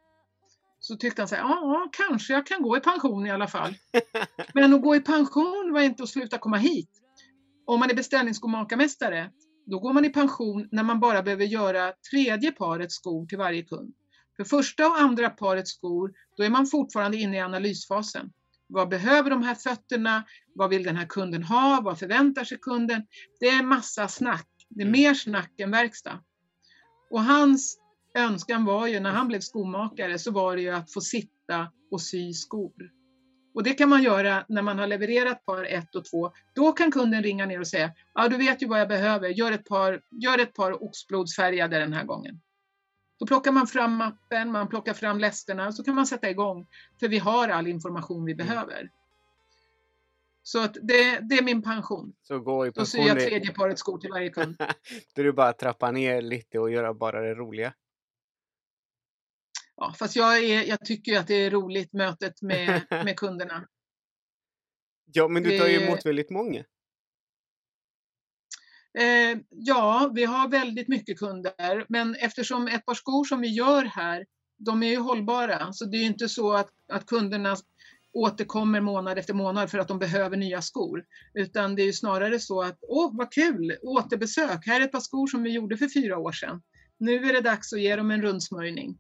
[0.81, 3.74] så tyckte han så här, ja, kanske jag kan gå i pension i alla fall.
[4.55, 6.90] Men att gå i pension var inte att sluta komma hit.
[7.66, 9.31] Om man är beställningsskomakarmästare
[9.66, 13.62] då går man i pension när man bara behöver göra tredje paret skor till varje
[13.62, 13.94] kund.
[14.36, 18.32] För första och andra paret skor, då är man fortfarande inne i analysfasen.
[18.66, 20.24] Vad behöver de här fötterna?
[20.55, 21.81] Vad vill den här kunden ha?
[21.85, 23.02] Vad förväntar sig kunden?
[23.40, 24.49] Det är massa snack.
[24.71, 25.01] Det är mm.
[25.01, 26.21] mer snack än verkstad.
[27.11, 27.79] Och hans
[28.15, 32.01] önskan var ju, när han blev skomakare, så var det ju att få sitta och
[32.01, 32.91] sy skor.
[33.55, 36.33] Och det kan man göra när man har levererat par 1 och 2.
[36.55, 39.53] Då kan kunden ringa ner och säga, ja du vet ju vad jag behöver, gör
[39.53, 42.41] ett par, gör ett par oxblodsfärgade den här gången.
[43.19, 46.67] Då plockar man fram mappen, man plockar fram lästerna så kan man sätta igång.
[47.01, 48.47] För vi har all information vi mm.
[48.47, 48.91] behöver.
[50.43, 52.12] Så att det, det är min pension.
[52.23, 52.83] Så gå i pension.
[52.83, 54.57] Då syr jag tredje paret skor till varje kund.
[55.15, 57.75] Då är det bara att trappa ner lite och göra bara det roliga.
[59.77, 63.69] Ja, fast jag, är, jag tycker att det är roligt mötet med, med kunderna.
[65.12, 66.65] Ja, men du tar ju emot väldigt många.
[68.99, 73.85] Eh, ja, vi har väldigt mycket kunder, men eftersom ett par skor som vi gör
[73.85, 74.27] här,
[74.59, 77.57] de är ju hållbara, så det är inte så att, att kunderna
[78.12, 81.05] återkommer månad efter månad för att de behöver nya skor.
[81.35, 85.01] Utan det är ju snarare så att, åh vad kul, återbesök, här är ett par
[85.01, 86.62] skor som vi gjorde för fyra år sedan.
[86.99, 88.99] Nu är det dags att ge dem en rundsmörjning.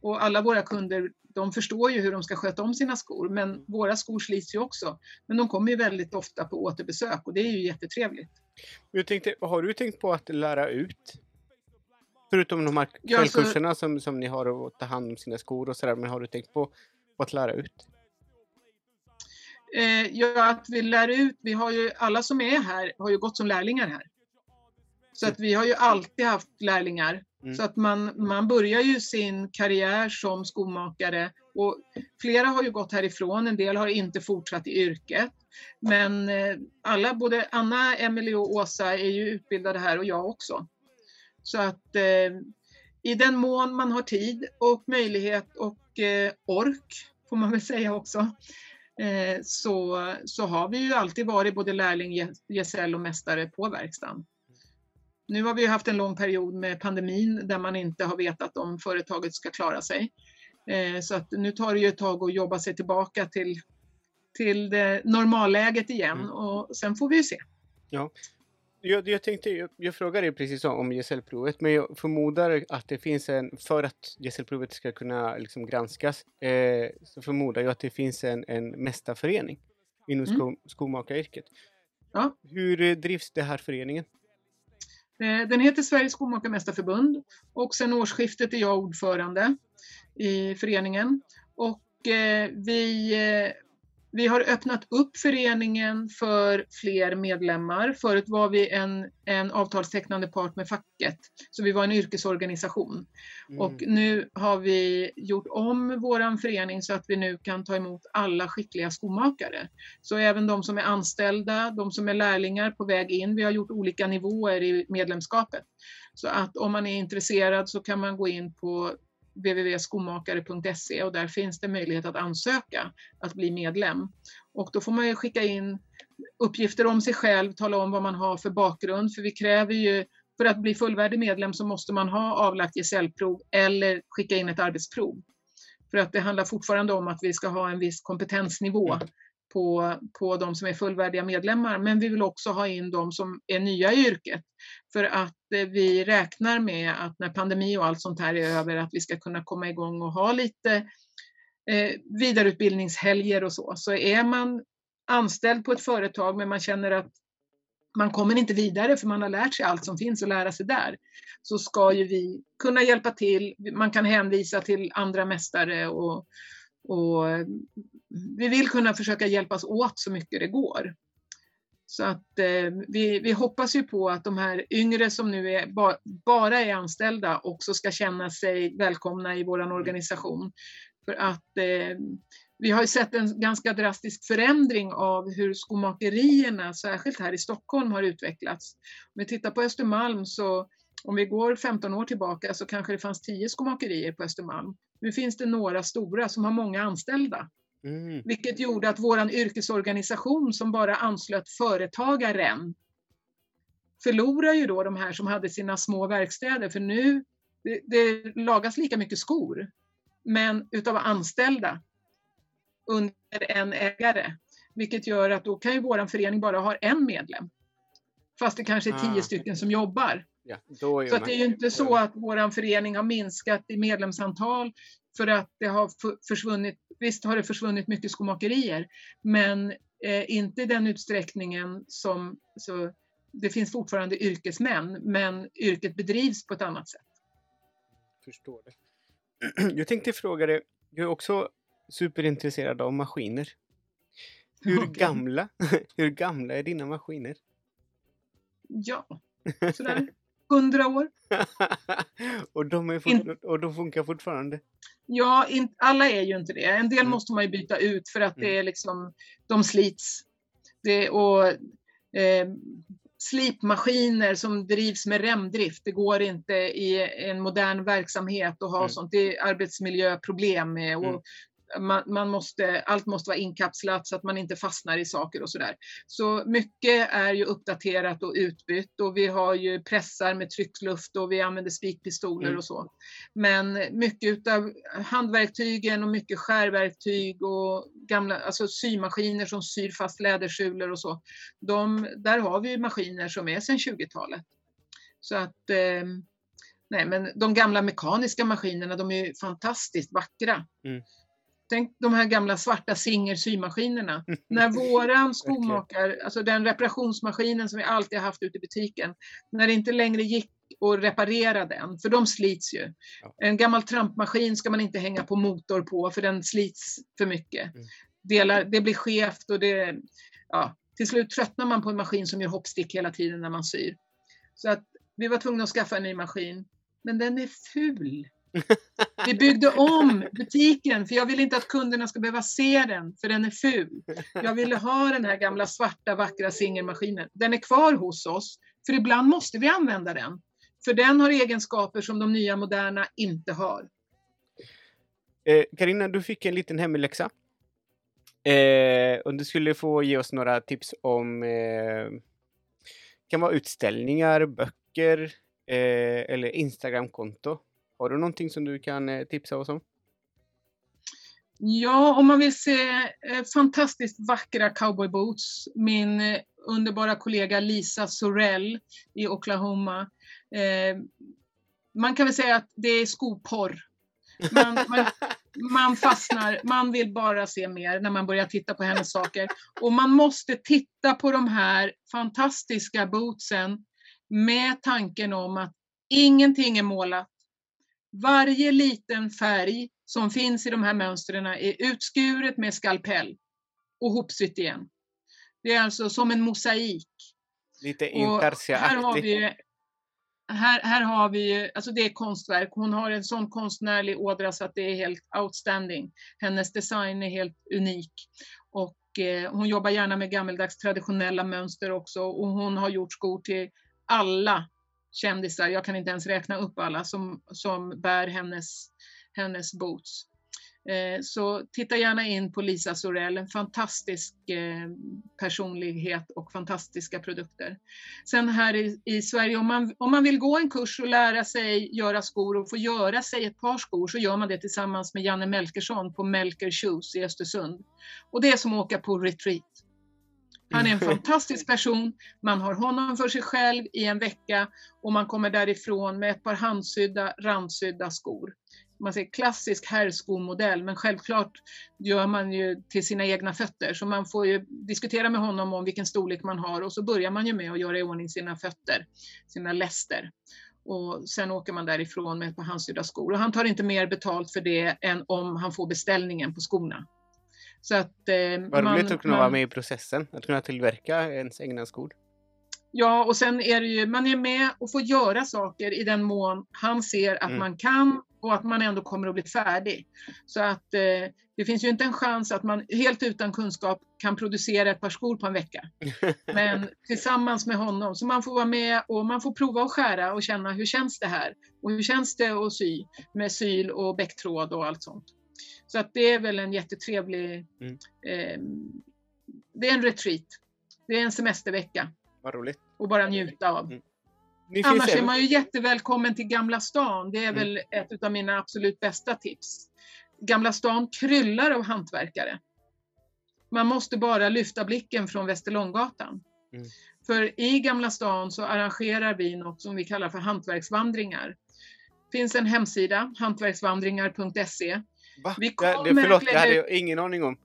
[0.00, 3.64] Och alla våra kunder, de förstår ju hur de ska sköta om sina skor, men
[3.68, 4.98] våra skor slits ju också.
[5.26, 8.30] Men de kommer ju väldigt ofta på återbesök och det är ju jättetrevligt.
[8.90, 11.14] Jag tänkte, har du tänkt på att lära ut?
[12.30, 15.38] Förutom de här Ja, alltså- kvällskurserna som, som ni har att ta hand om sina
[15.38, 16.66] skor och sådär, men har du tänkt på,
[17.16, 17.88] på att lära ut?
[19.76, 23.18] Eh, ja, att vi lär ut, vi har ju, alla som är här har ju
[23.18, 24.02] gått som lärlingar här.
[25.12, 27.24] Så att vi har ju alltid haft lärlingar.
[27.42, 27.54] Mm.
[27.54, 31.76] Så att man, man börjar ju sin karriär som skomakare och
[32.20, 35.32] flera har ju gått härifrån, en del har inte fortsatt i yrket.
[35.80, 40.66] Men eh, alla, både Anna, Emelie och Åsa är ju utbildade här och jag också.
[41.42, 42.40] Så att eh,
[43.02, 46.94] i den mån man har tid och möjlighet och eh, ork,
[47.28, 48.26] får man väl säga också,
[49.42, 54.26] så, så har vi ju alltid varit både lärling, ge- gesäll och mästare på verkstaden.
[55.28, 58.78] Nu har vi haft en lång period med pandemin där man inte har vetat om
[58.78, 60.12] företaget ska klara sig.
[60.70, 63.60] Eh, Så att nu tar det ju ett tag att jobba sig tillbaka till,
[64.36, 64.70] till
[65.04, 66.30] normalläget igen Mm.
[66.30, 67.36] och sen får vi ju se.
[68.80, 73.28] Jag, jag tänkte, jag, jag frågade precis om, gesällprovet, men jag förmodar att det finns
[73.28, 78.24] en, för att gesällprovet ska kunna liksom granskas, eh, så förmodar jag att det finns
[78.24, 79.58] en, en mästarförening
[80.08, 80.36] inom Mm.
[80.36, 81.44] sko, skomakaryrket.
[82.12, 82.36] Ja.
[82.50, 84.04] Hur eh, drivs det här föreningen?
[85.22, 89.56] Eh, Den heter Sveriges Skomakarmästarförbund och sedan årsskiftet är jag ordförande
[90.14, 91.22] i föreningen.
[91.54, 93.14] Och eh, vi,
[94.18, 97.92] vi har öppnat upp föreningen för fler medlemmar.
[97.92, 101.18] Förut var vi en, en avtalstecknande part med facket,
[101.50, 103.06] så vi var en yrkesorganisation.
[103.48, 103.60] Mm.
[103.60, 108.00] Och nu har vi gjort om vår förening så att vi nu kan ta emot
[108.12, 109.68] alla skickliga skomakare.
[110.02, 113.36] Så även de som är anställda, de som är lärlingar på väg in.
[113.36, 115.64] Vi har gjort olika nivåer i medlemskapet.
[116.14, 118.92] Så att om man är intresserad så kan man gå in på
[119.38, 124.08] www.skomakare.se och där finns det möjlighet att ansöka att bli medlem.
[124.54, 125.78] Och då får man ju skicka in
[126.44, 130.04] uppgifter om sig själv, tala om vad man har för bakgrund, för vi kräver ju
[130.36, 134.60] för att bli fullvärdig medlem så måste man ha avlagt gesällprov eller skicka in ett
[134.60, 135.22] arbetsprov.
[135.90, 139.08] För att det handlar fortfarande om att vi ska ha en viss kompetensnivå Mm
[139.52, 141.78] på, på de som är fullvärdiga medlemmar.
[141.78, 144.42] Men vi vill också ha in de som är nya i yrket.
[144.92, 148.76] För att eh, vi räknar med att när pandemi och allt sånt här är över
[148.76, 150.76] att vi ska kunna komma igång och ha lite
[151.70, 153.72] eh, vidareutbildningshelger och så.
[153.76, 154.62] Så är man
[155.10, 157.12] anställd på ett företag men man känner att
[157.98, 160.66] man kommer inte vidare för man har lärt sig allt som finns att lära sig
[160.66, 160.96] där.
[161.42, 163.54] Så ska ju vi kunna hjälpa till.
[163.72, 166.26] Man kan hänvisa till andra mästare och,
[166.88, 167.24] och
[168.38, 170.94] vi vill kunna försöka hjälpas åt så mycket det går.
[171.90, 175.66] Så att eh, vi, vi hoppas ju på att de här yngre som nu är,
[175.66, 180.52] ba, bara är anställda också ska känna sig välkomna i vår organisation.
[181.04, 181.98] För att eh,
[182.58, 187.92] vi har ju sett en ganska drastisk förändring av hur skomakerierna, särskilt här i Stockholm,
[187.92, 188.74] har utvecklats.
[189.14, 190.68] Om vi tittar på Östermalm så
[191.04, 194.76] om vi går 15 år tillbaka så kanske det fanns 10 skomakerier på Östermalm.
[195.00, 197.50] Nu finns det några stora som har många anställda.
[197.84, 198.22] Mm.
[198.24, 202.74] Vilket gjorde att vår yrkesorganisation som bara anslöt företagaren
[204.02, 207.24] förlorar ju då de här som hade sina små verkstäder för nu
[207.64, 209.70] det, det lagas lika mycket skor
[210.24, 211.82] men utav anställda
[212.90, 213.14] under
[213.48, 214.32] en ägare.
[214.74, 217.50] Vilket gör att då kan ju vår förening bara ha en medlem.
[218.38, 219.22] Fast det kanske är tio Ah.
[219.22, 220.26] stycken som jobbar.
[220.48, 224.72] Ja, Så att det är ju inte så att vår förening har minskat i medlemsantal
[225.16, 225.90] för att det har
[226.28, 228.86] försvunnit, visst har det försvunnit mycket skomakerier,
[229.22, 229.70] men
[230.04, 232.92] eh, inte i den utsträckningen som, så
[233.32, 237.00] det finns fortfarande yrkesmän, men yrket bedrivs på ett annat sätt.
[238.24, 238.72] Förstår det.
[239.74, 241.48] Jag tänkte fråga dig, du är också
[241.88, 243.48] superintresserad av maskiner.
[244.60, 244.92] Hur Okej.
[244.92, 245.48] gamla,
[245.96, 247.36] hur gamla är dina maskiner?
[248.68, 249.20] Ja,
[249.74, 250.08] sådär.
[250.48, 251.08] Hundra år.
[252.52, 254.60] och, de är fort, och de funkar fortfarande?
[255.06, 256.64] Ja, in, alla är ju inte det.
[256.64, 257.10] En del Mm.
[257.10, 258.48] måste man ju byta ut för att Mm.
[258.48, 259.14] det är liksom,
[259.46, 260.20] de slits.
[260.82, 261.46] Det, och
[262.18, 262.48] eh,
[263.18, 268.88] slipmaskiner som drivs med remdrift, det går inte i en modern verksamhet att ha Mm.
[268.88, 269.10] sånt.
[269.10, 270.96] Det är arbetsmiljöproblem med.
[270.96, 271.20] Och Mm.
[271.78, 275.50] Man, man måste, allt måste vara inkapslat så att man inte fastnar i saker och
[275.50, 275.76] sådär.
[276.06, 281.32] Så mycket är ju uppdaterat och utbytt och vi har ju pressar med tryckluft och
[281.32, 282.58] vi använder spikpistoler Mm.
[282.58, 282.92] och så.
[283.34, 284.72] Men mycket av
[285.04, 291.22] handverktygen och mycket skärverktyg och gamla alltså symaskiner som syr fast lädersulor och så.
[291.60, 294.42] De, där har vi ju maskiner som är sedan 20-talet.
[295.20, 296.04] Så att eh,
[296.90, 300.66] nej, men de gamla mekaniska maskinerna, de är fantastiskt vackra.
[300.84, 301.02] Mm.
[301.68, 304.24] Tänk de här gamla svarta Singer symaskinerna.
[304.48, 309.14] När våran skomakare, alltså den reparationsmaskinen som vi alltid har haft ute i butiken,
[309.52, 310.50] när det inte längre gick
[310.80, 312.92] och reparera den, för de slits ju.
[313.42, 317.74] En gammal trampmaskin ska man inte hänga på motor på för den slits för mycket.
[317.74, 317.86] Mm.
[318.22, 319.96] Delar, det blir skevt och det,
[320.48, 323.64] ja, till slut tröttnar man på en maskin som gör hoppstick hela tiden när man
[323.64, 323.96] syr.
[324.54, 324.84] Så att
[325.16, 326.64] vi var tvungna att skaffa en ny maskin.
[327.04, 328.28] Men den är ful.
[329.26, 333.28] Vi byggde om butiken för jag vill inte att kunderna ska behöva se den för
[333.28, 334.02] den är ful.
[334.34, 337.28] Jag ville ha den här gamla svarta vackra singelmaskinen.
[337.32, 340.40] Den är kvar hos oss för ibland måste vi använda den.
[340.84, 343.88] För den har egenskaper som de nya moderna inte har.
[345.44, 347.30] Eh, Carina, du fick en liten hemläxa.
[348.44, 352.10] Eh, och du skulle få ge oss några tips om eh,
[353.28, 355.32] kan vara utställningar, böcker
[355.66, 357.58] eh, eller Instagramkonto.
[357.98, 359.80] Har du någonting som du kan eh, tipsa oss om?
[361.58, 362.88] Ja, om man vill se
[363.30, 365.68] eh, fantastiskt vackra cowboyboots.
[365.74, 368.78] Min eh, underbara kollega Lisa Sorell
[369.14, 370.10] i Oklahoma.
[371.94, 373.80] Man kan väl säga att det är skoporr.
[374.52, 375.06] Man, man,
[375.70, 379.48] man fastnar, man vill bara se mer när man börjar titta på hennes saker.
[379.80, 383.84] Och man måste titta på de här fantastiska bootsen
[384.28, 385.72] med tanken om att
[386.08, 387.28] ingenting är målat.
[388.12, 393.36] Varje liten färg som finns i de här mönstren är utskuret med skalpell
[394.00, 394.88] och hopsytt igen.
[395.62, 397.08] Det är alltså som en mosaik.
[397.82, 399.24] Lite Och här har intarsia-aktigt.
[399.24, 399.54] vi
[400.52, 402.68] här, här har vi, alltså det är konstverk.
[402.72, 406.12] Hon har en sån konstnärlig ådra så att det är helt outstanding.
[406.38, 408.12] Hennes design är helt unik.
[408.70, 412.22] Och eh, hon jobbar gärna med gammeldags traditionella mönster också.
[412.22, 413.70] Och hon har gjort skor till
[414.06, 414.68] alla
[415.12, 418.88] kändisar, jag kan inte ens räkna upp alla, som, som bär hennes,
[419.32, 420.24] hennes boots.
[420.88, 424.88] Eh, Så titta gärna in på Lisa Sorell, en fantastisk eh,
[425.40, 427.78] personlighet och fantastiska produkter.
[428.24, 431.44] Sen här i, i Sverige, om man, om man vill gå en kurs och lära
[431.44, 435.14] sig göra skor och få göra sig ett par skor så gör man det tillsammans
[435.14, 437.84] med Janne Melkersson på Melker Shoes i Östersund.
[438.30, 439.84] Och det är som att åka på retreat.
[440.70, 442.12] Han är en fantastisk person.
[442.42, 444.68] Man har honom för sig själv i en vecka
[445.02, 448.54] och man kommer därifrån med ett par handsydda, randsydda skor.
[449.00, 451.52] Man säger klassisk herrskomodell, men självklart
[451.98, 453.94] gör man ju till sina egna fötter.
[453.94, 457.30] Så man får ju diskutera med honom om vilken storlek man har och så börjar
[457.30, 459.06] man ju med att göra i ordning sina fötter,
[459.46, 460.30] sina läster.
[460.84, 463.32] Och sen åker man därifrån med ett par handsydda skor.
[463.32, 467.06] Och han tar inte mer betalt för det än om han får beställningen på skorna.
[467.80, 471.32] Så att, eh, Vad roligt att kunna man- vara med i processen, att kunna tillverka
[471.32, 472.10] ens egna skor.
[472.90, 476.22] Ja, och sen är det ju, man är med och får göra saker i den
[476.22, 477.58] mån han ser att Mm.
[477.58, 480.06] man kan och att man ändå kommer att bli färdig.
[480.46, 484.36] Så att eh, det finns ju inte en chans att man helt utan kunskap kan
[484.36, 485.82] producera ett par skor på en vecka.
[486.54, 490.32] Men tillsammans med honom, så man får vara med och man får prova att skära
[490.34, 491.54] och känna hur känns det här?
[491.82, 495.24] Och hur känns det att sy med syl och bäcktråd och allt sånt.
[495.86, 497.98] Så att det är väl en jättetrevlig, Mm.
[498.26, 498.60] eh,
[499.72, 500.46] det är en retreat.
[501.08, 502.12] Det är en semestervecka
[502.42, 502.78] Vad roligt.
[502.96, 503.84] och bara njuta av.
[503.92, 504.02] Mm.
[504.84, 507.30] Annars är man ju jättevälkommen till Gamla stan.
[507.30, 507.54] Det är Mm.
[507.54, 509.88] väl ett av mina absolut bästa tips.
[510.40, 512.58] Gamla stan kryllar av hantverkare.
[513.70, 516.40] Man måste bara lyfta blicken från Västerlånggatan.
[516.72, 516.86] Mm.
[517.26, 521.56] För i Gamla stan så arrangerar vi något som vi kallar för hantverksvandringar.
[522.30, 525.02] Det finns en hemsida, hantverksvandringar.se.
[525.44, 525.54] Va?
[525.58, 527.56] Vi det, det, kommer förlåt, det hade jag ingen aning om.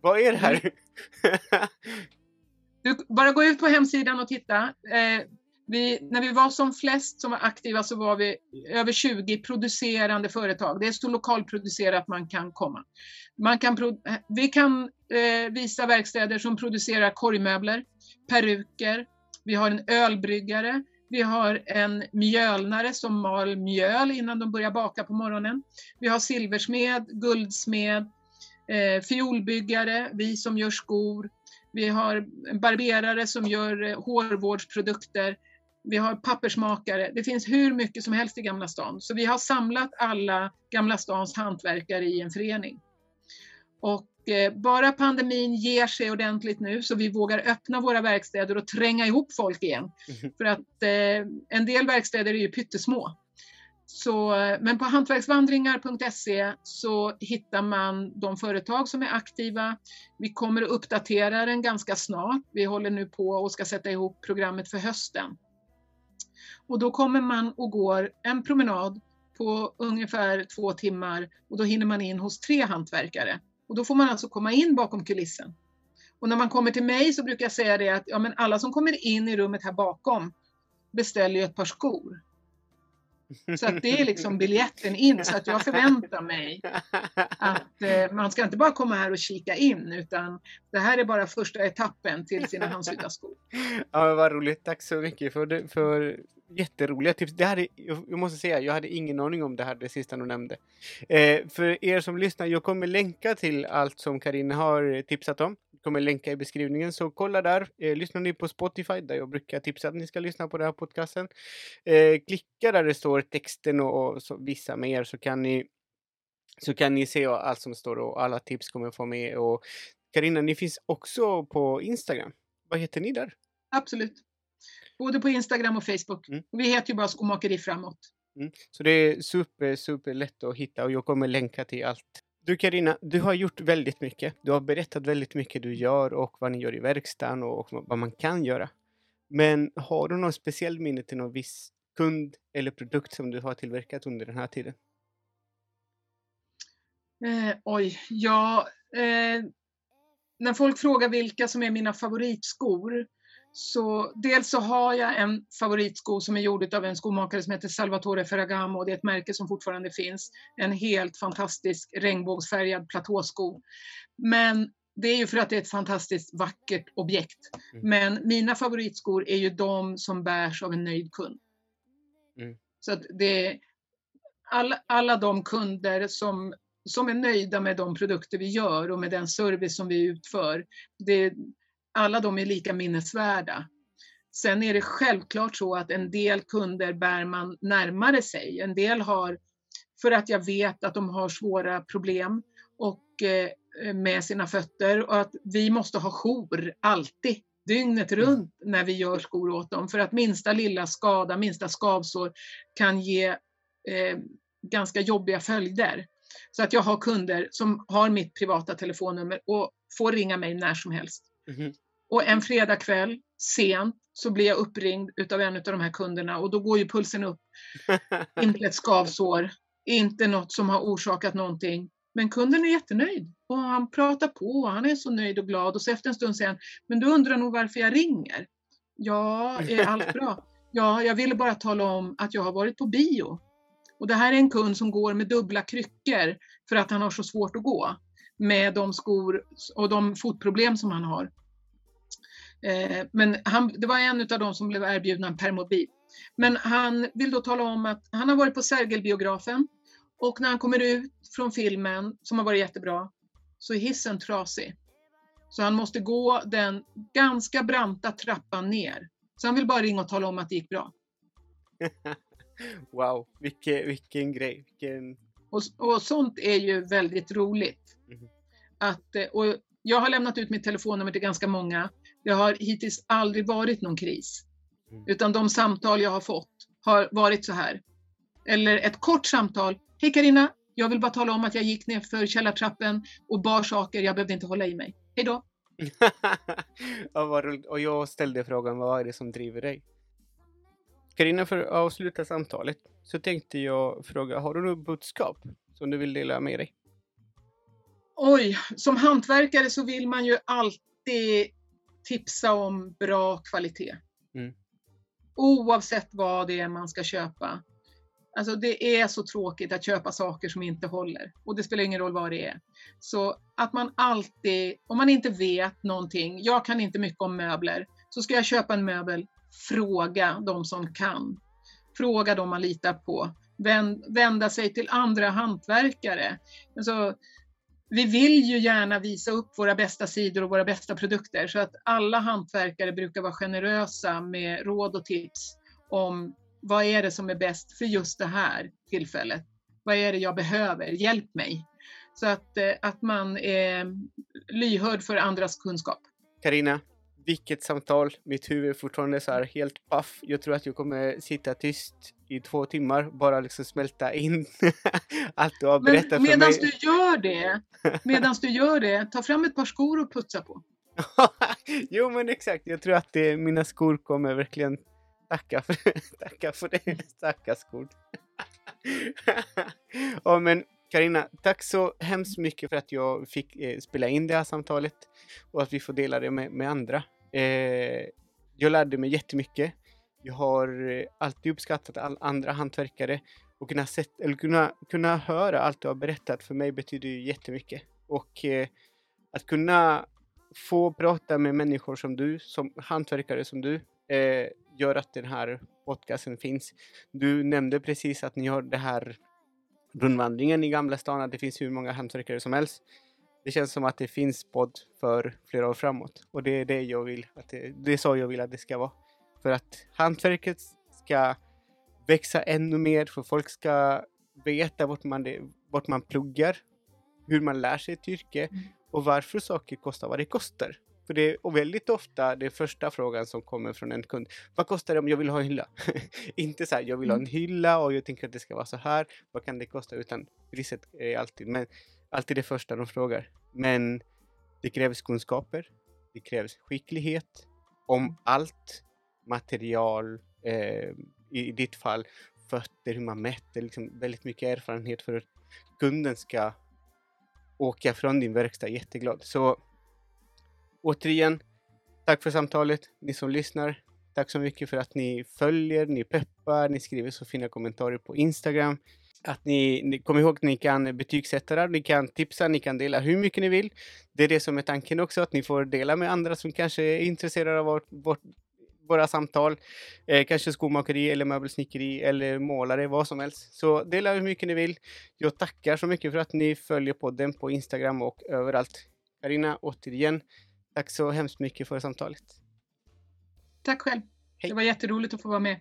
[0.00, 0.70] Vad är det här?
[2.82, 4.56] Du, bara gå ut på hemsidan och titta.
[4.64, 5.24] Eh,
[5.66, 8.36] vi, när vi var som flest som var aktiva så var vi
[8.70, 10.80] över 20 producerande företag.
[10.80, 12.84] Det är så lokalproducerat man kan komma.
[13.38, 17.84] Man kan eh, vi kan eh, visa verkstäder som producerar korgmöbler,
[18.30, 19.06] peruker,
[19.44, 25.04] vi har en ölbryggare, vi har en mjölnare som mal mjöl innan de börjar baka
[25.04, 25.62] på morgonen.
[26.00, 28.10] Vi har silversmed, guldsmed,
[28.68, 31.30] eh, fiolbyggare, vi som gör skor,
[31.76, 35.36] vi har en barberare som gör eh, hårvårdsprodukter.
[35.84, 37.10] Vi har pappersmakare.
[37.14, 39.00] Det finns hur mycket som helst i Gamla stan.
[39.00, 42.80] Så vi har samlat alla Gamla stans hantverkare i en förening.
[43.80, 44.06] Och
[44.54, 49.32] bara pandemin ger sig ordentligt nu så vi vågar öppna våra verkstäder och tränga ihop
[49.32, 49.90] folk igen.
[50.38, 53.16] För att eh, en del verkstäder är ju pyttesmå.
[53.86, 59.76] Så, eh, men på hantverksvandringar.se så hittar man de företag som är aktiva.
[60.18, 62.42] Vi kommer att uppdatera den ganska snart.
[62.52, 65.36] Vi håller nu på och ska sätta ihop programmet för hösten.
[66.68, 69.00] Och då kommer man och går en promenad
[69.38, 73.40] på ungefär två timmar och då hinner man in hos tre hantverkare.
[73.66, 75.54] Och då får man alltså komma in bakom kulissen.
[76.18, 78.58] Och när man kommer till mig så brukar jag säga det att ja, men alla
[78.58, 80.32] som kommer in i rummet här bakom,
[80.90, 82.20] beställer ju ett par skor.
[83.58, 86.60] Så att det är liksom biljetten in, så att jag förväntar mig
[87.38, 90.40] att eh, man ska inte bara komma här och kika in, utan
[90.70, 93.34] det här är bara första etappen till sina handsydda skor.
[93.90, 94.64] Ja, vad roligt.
[94.64, 97.32] Tack så mycket för, för jätteroliga tips.
[97.32, 97.66] Det hade,
[98.08, 100.56] jag måste säga, jag hade ingen aning om det här, det sista du nämnde.
[101.08, 105.56] Eh, för er som lyssnar, jag kommer länka till allt som Karin har tipsat om
[105.72, 107.68] Jag kommer länka i beskrivningen, så kolla där.
[107.78, 110.64] Eh, lyssnar ni på Spotify, där jag brukar tipsa att ni ska lyssna på den
[110.64, 111.28] här podcasten.
[111.84, 115.66] Eh, klicka där det står texten och, och så, vissa mer så kan ni
[116.58, 119.38] så kan ni se allt som står och alla tips kommer få med.
[119.38, 119.60] Och
[120.12, 122.32] Karina, ni finns också på Instagram.
[122.68, 123.34] Vad heter ni där?
[123.70, 124.25] Absolut.
[124.98, 126.28] Både på Instagram och Facebook.
[126.28, 126.42] Mm.
[126.52, 127.98] Vi heter ju bara Skomakeri framåt.
[128.40, 128.52] Mm.
[128.70, 132.56] Så det är super, super lätt att hitta och jag kommer länka till allt du
[132.56, 134.34] Karina, du har gjort väldigt mycket.
[134.42, 137.98] Du har berättat väldigt mycket du gör och vad ni gör i verkstaden och vad
[137.98, 138.70] man kan göra.
[139.28, 143.54] Men har du någon speciell minne till någon viss kund eller produkt som du har
[143.54, 144.74] tillverkat under den här tiden?
[147.24, 148.68] Eh, oj, ja.
[148.96, 149.42] Eh,
[150.38, 153.06] när folk frågar vilka som är mina favoritskor
[153.58, 157.68] så dels så har jag en favoritsko som är gjord av en skomakare som heter
[157.68, 158.84] Salvatore Ferragamo.
[158.84, 160.30] Det är ett märke som fortfarande finns.
[160.56, 163.60] En helt fantastisk regnbågsfärgad platåsko.
[164.18, 167.38] Men det är ju för att det är ett fantastiskt vackert objekt.
[167.72, 167.88] Mm.
[167.88, 171.40] Men mina favoritskor är ju de som bärs av en nöjd kund.
[172.40, 172.56] Mm.
[172.80, 173.58] Så att det
[174.50, 176.54] alla, alla de kunder som,
[176.84, 180.66] som är nöjda med de produkter vi gör och med den service som vi utför.
[180.98, 181.32] Det,
[181.96, 183.68] alla de är lika minnesvärda.
[184.32, 188.60] Sen är det självklart så att en del kunder bär man närmare sig.
[188.60, 189.38] En del har,
[190.02, 192.42] för att jag vet att de har svåra problem
[192.78, 198.24] och eh, med sina fötter och att vi måste ha jour alltid, dygnet mm.
[198.24, 199.88] runt när vi gör skor åt dem.
[199.88, 202.32] För att minsta lilla skada, minsta skavsår
[202.74, 203.26] kan ge
[203.88, 204.18] eh,
[204.62, 206.06] ganska jobbiga följder.
[206.50, 210.74] Så att jag har kunder som har mitt privata telefonnummer och får ringa mig när
[210.74, 211.24] som helst.
[211.48, 211.72] Mm.
[212.10, 216.50] Och en fredagkväll, sent, så blir jag uppringd utav en av de här kunderna och
[216.50, 217.40] då går ju pulsen upp.
[218.40, 219.50] inte ett skavsår,
[219.84, 221.90] inte något som har orsakat någonting.
[222.14, 225.74] Men kunden är jättenöjd och han pratar på och han är så nöjd och glad
[225.74, 226.58] och så efter en stund säger han,
[226.88, 228.46] men du undrar nog varför jag ringer?
[228.96, 230.44] Ja, är allt bra?
[230.70, 233.38] Ja, jag ville bara tala om att jag har varit på bio.
[234.00, 236.36] Och det här är en kund som går med dubbla kryckor
[236.68, 237.96] för att han har så svårt att gå
[238.38, 239.42] med de skor
[239.74, 241.30] och de fotproblem som han har.
[242.66, 245.86] Eh, men han, det var en av dem som blev erbjudna en permobil.
[246.36, 249.68] Men han vill då tala om att han har varit på Sergelbiografen
[250.18, 253.10] och när han kommer ut från filmen, som har varit jättebra,
[253.58, 254.76] så är hissen trasig.
[255.50, 256.84] Så han måste gå den
[257.14, 259.08] ganska branta trappan ner.
[259.36, 260.92] Så han vill bara ringa och tala om att det gick bra.
[262.92, 264.64] wow, vilken, vilken grej.
[264.68, 265.16] Vilken...
[265.50, 267.96] Och, och sånt är ju väldigt roligt.
[268.08, 268.28] Mm.
[268.78, 271.90] Att, eh, och jag har lämnat ut mitt telefonnummer till ganska många.
[272.26, 274.44] Det har hittills aldrig varit någon kris.
[274.90, 275.04] Mm.
[275.06, 277.82] Utan de samtal jag har fått har varit så här.
[278.46, 279.78] Eller ett kort samtal.
[280.02, 283.62] Hej Karina, jag vill bara tala om att jag gick ner för källartrappen och bar
[283.62, 284.94] saker, jag behövde inte hålla i mig.
[285.16, 285.42] Hej då!
[287.12, 287.42] ja.
[287.68, 289.82] Och jag ställde frågan, vad är det som driver dig?
[291.14, 295.38] Karina, för att avsluta samtalet så tänkte jag fråga, har du något budskap
[295.74, 296.72] som du vill dela med dig?
[298.16, 301.52] Oj, som hantverkare så vill man ju alltid
[302.08, 303.96] tipsa om bra kvalitet.
[304.34, 304.54] Mm.
[305.34, 307.62] Oavsett vad det är man ska köpa.
[308.38, 312.00] Alltså det är så tråkigt att köpa saker som inte håller och det spelar ingen
[312.00, 312.60] roll vad det är.
[313.00, 317.86] Så att man alltid, om man inte vet någonting, jag kan inte mycket om möbler,
[318.10, 319.26] så ska jag köpa en möbel,
[319.68, 321.40] fråga de som kan.
[321.96, 323.30] Fråga de man litar på.
[324.08, 326.38] Vända sig till andra hantverkare.
[326.76, 327.14] Alltså,
[327.88, 331.74] vi vill ju gärna visa upp våra bästa sidor och våra bästa produkter så att
[331.84, 335.56] alla hantverkare brukar vara generösa med råd och tips
[335.90, 339.44] om vad är det som är bäst för just det här tillfället?
[339.82, 340.86] Vad är det jag behöver?
[340.86, 341.64] Hjälp mig!
[342.14, 343.86] Så att, eh, att man är
[344.48, 346.00] lyhörd för andras kunskap.
[346.42, 346.80] Karina,
[347.26, 348.10] vilket samtal.
[348.24, 350.18] Mitt huvud är fortfarande så här helt paff.
[350.22, 351.94] Jag tror att jag kommer sitta tyst
[352.28, 354.46] i två timmar, bara liksom smälta in
[355.34, 356.38] allt du har berättat Men för mig.
[356.38, 357.60] Medan du gör det,
[358.04, 360.62] medans du gör det, ta fram ett par skor och putsa på.
[361.90, 364.78] jo men exakt, jag tror att det, mina skor kommer verkligen
[365.28, 365.74] tacka för,
[366.18, 367.08] tacka för det.
[367.08, 367.88] Stackars skor.
[370.24, 374.34] ja, men Karina, tack så hemskt mycket för att jag fick eh, spela in det
[374.34, 374.94] här samtalet
[375.52, 377.02] och att vi får dela det med, med andra.
[377.32, 378.06] Eh,
[378.56, 379.72] jag lärde mig jättemycket.
[380.22, 383.20] Jag har eh, alltid uppskattat all andra hantverkare
[383.58, 387.20] och kunna, sett, eller kunna, kunna höra allt du har berättat för mig betyder ju
[387.20, 387.82] jättemycket.
[388.08, 388.68] Och eh,
[389.32, 390.06] att kunna
[390.56, 393.74] få prata med människor som du, som hantverkare som du,
[394.08, 394.48] eh,
[394.78, 396.72] gör att den här podcasten finns.
[397.12, 399.16] Du nämnde precis att ni har det här
[399.94, 402.82] rundvandringen i Gamla stan, att det finns hur många hantverkare som helst.
[403.46, 406.82] Det känns som att det finns podd för flera år framåt och det är det
[406.82, 407.26] jag vill.
[407.34, 408.90] Att det, det är så jag vill att det ska vara.
[409.42, 410.58] För att hantverket
[411.04, 411.34] ska
[412.06, 414.04] växa ännu mer, för folk ska
[414.44, 415.26] veta vart man,
[415.70, 416.56] vart man pluggar,
[417.26, 418.64] hur man lär sig ett yrke mm.
[418.90, 420.78] och varför saker kostar vad det kostar.
[421.06, 424.28] För det är och väldigt ofta det första frågan som kommer från en kund.
[424.54, 425.68] Vad kostar det om jag vill ha en hylla?
[426.36, 427.32] Inte så här, jag vill ha en mm.
[427.32, 429.06] hylla och jag tänker att det ska vara så här.
[429.32, 429.96] Vad kan det kosta?
[429.96, 431.66] Utan priset är alltid, men,
[432.16, 433.30] alltid det första de frågar.
[433.52, 434.02] Men
[434.62, 435.68] det krävs kunskaper.
[436.14, 437.46] Det krävs skicklighet
[437.86, 438.82] om allt.
[439.28, 440.90] Material, eh,
[441.30, 442.06] i, i ditt fall
[442.50, 445.24] fötter, hur man mäter, liksom väldigt mycket erfarenhet för att
[445.80, 446.52] kunden ska
[447.58, 449.22] åka från din verkstad jätteglad.
[449.22, 449.56] Så
[450.82, 451.42] återigen,
[452.04, 453.82] tack för samtalet, ni som lyssnar.
[454.14, 458.16] Tack så mycket för att ni följer, ni peppar, ni skriver så fina kommentarer på
[458.16, 458.78] Instagram.
[459.26, 462.78] Att ni, ni kom ihåg att ni kan betygsätta det, ni kan tipsa, ni kan
[462.78, 463.70] dela hur mycket ni vill.
[464.12, 466.82] Det är det som är tanken också, att ni får dela med andra som kanske
[466.82, 468.20] är intresserade av vårt, vårt
[468.88, 469.56] våra samtal.
[470.06, 473.54] Eh, kanske skomakeri eller möbelsnickeri eller målare, vad som helst.
[473.54, 474.76] Så dela hur mycket ni vill.
[475.18, 478.86] Jag tackar så mycket för att ni följer podden på Instagram och överallt.
[479.22, 480.20] Karina, återigen,
[480.74, 482.22] tack så hemskt mycket för samtalet.
[483.62, 484.00] Tack själv.
[484.38, 484.50] Hej.
[484.50, 485.60] Det var jätteroligt att få vara med.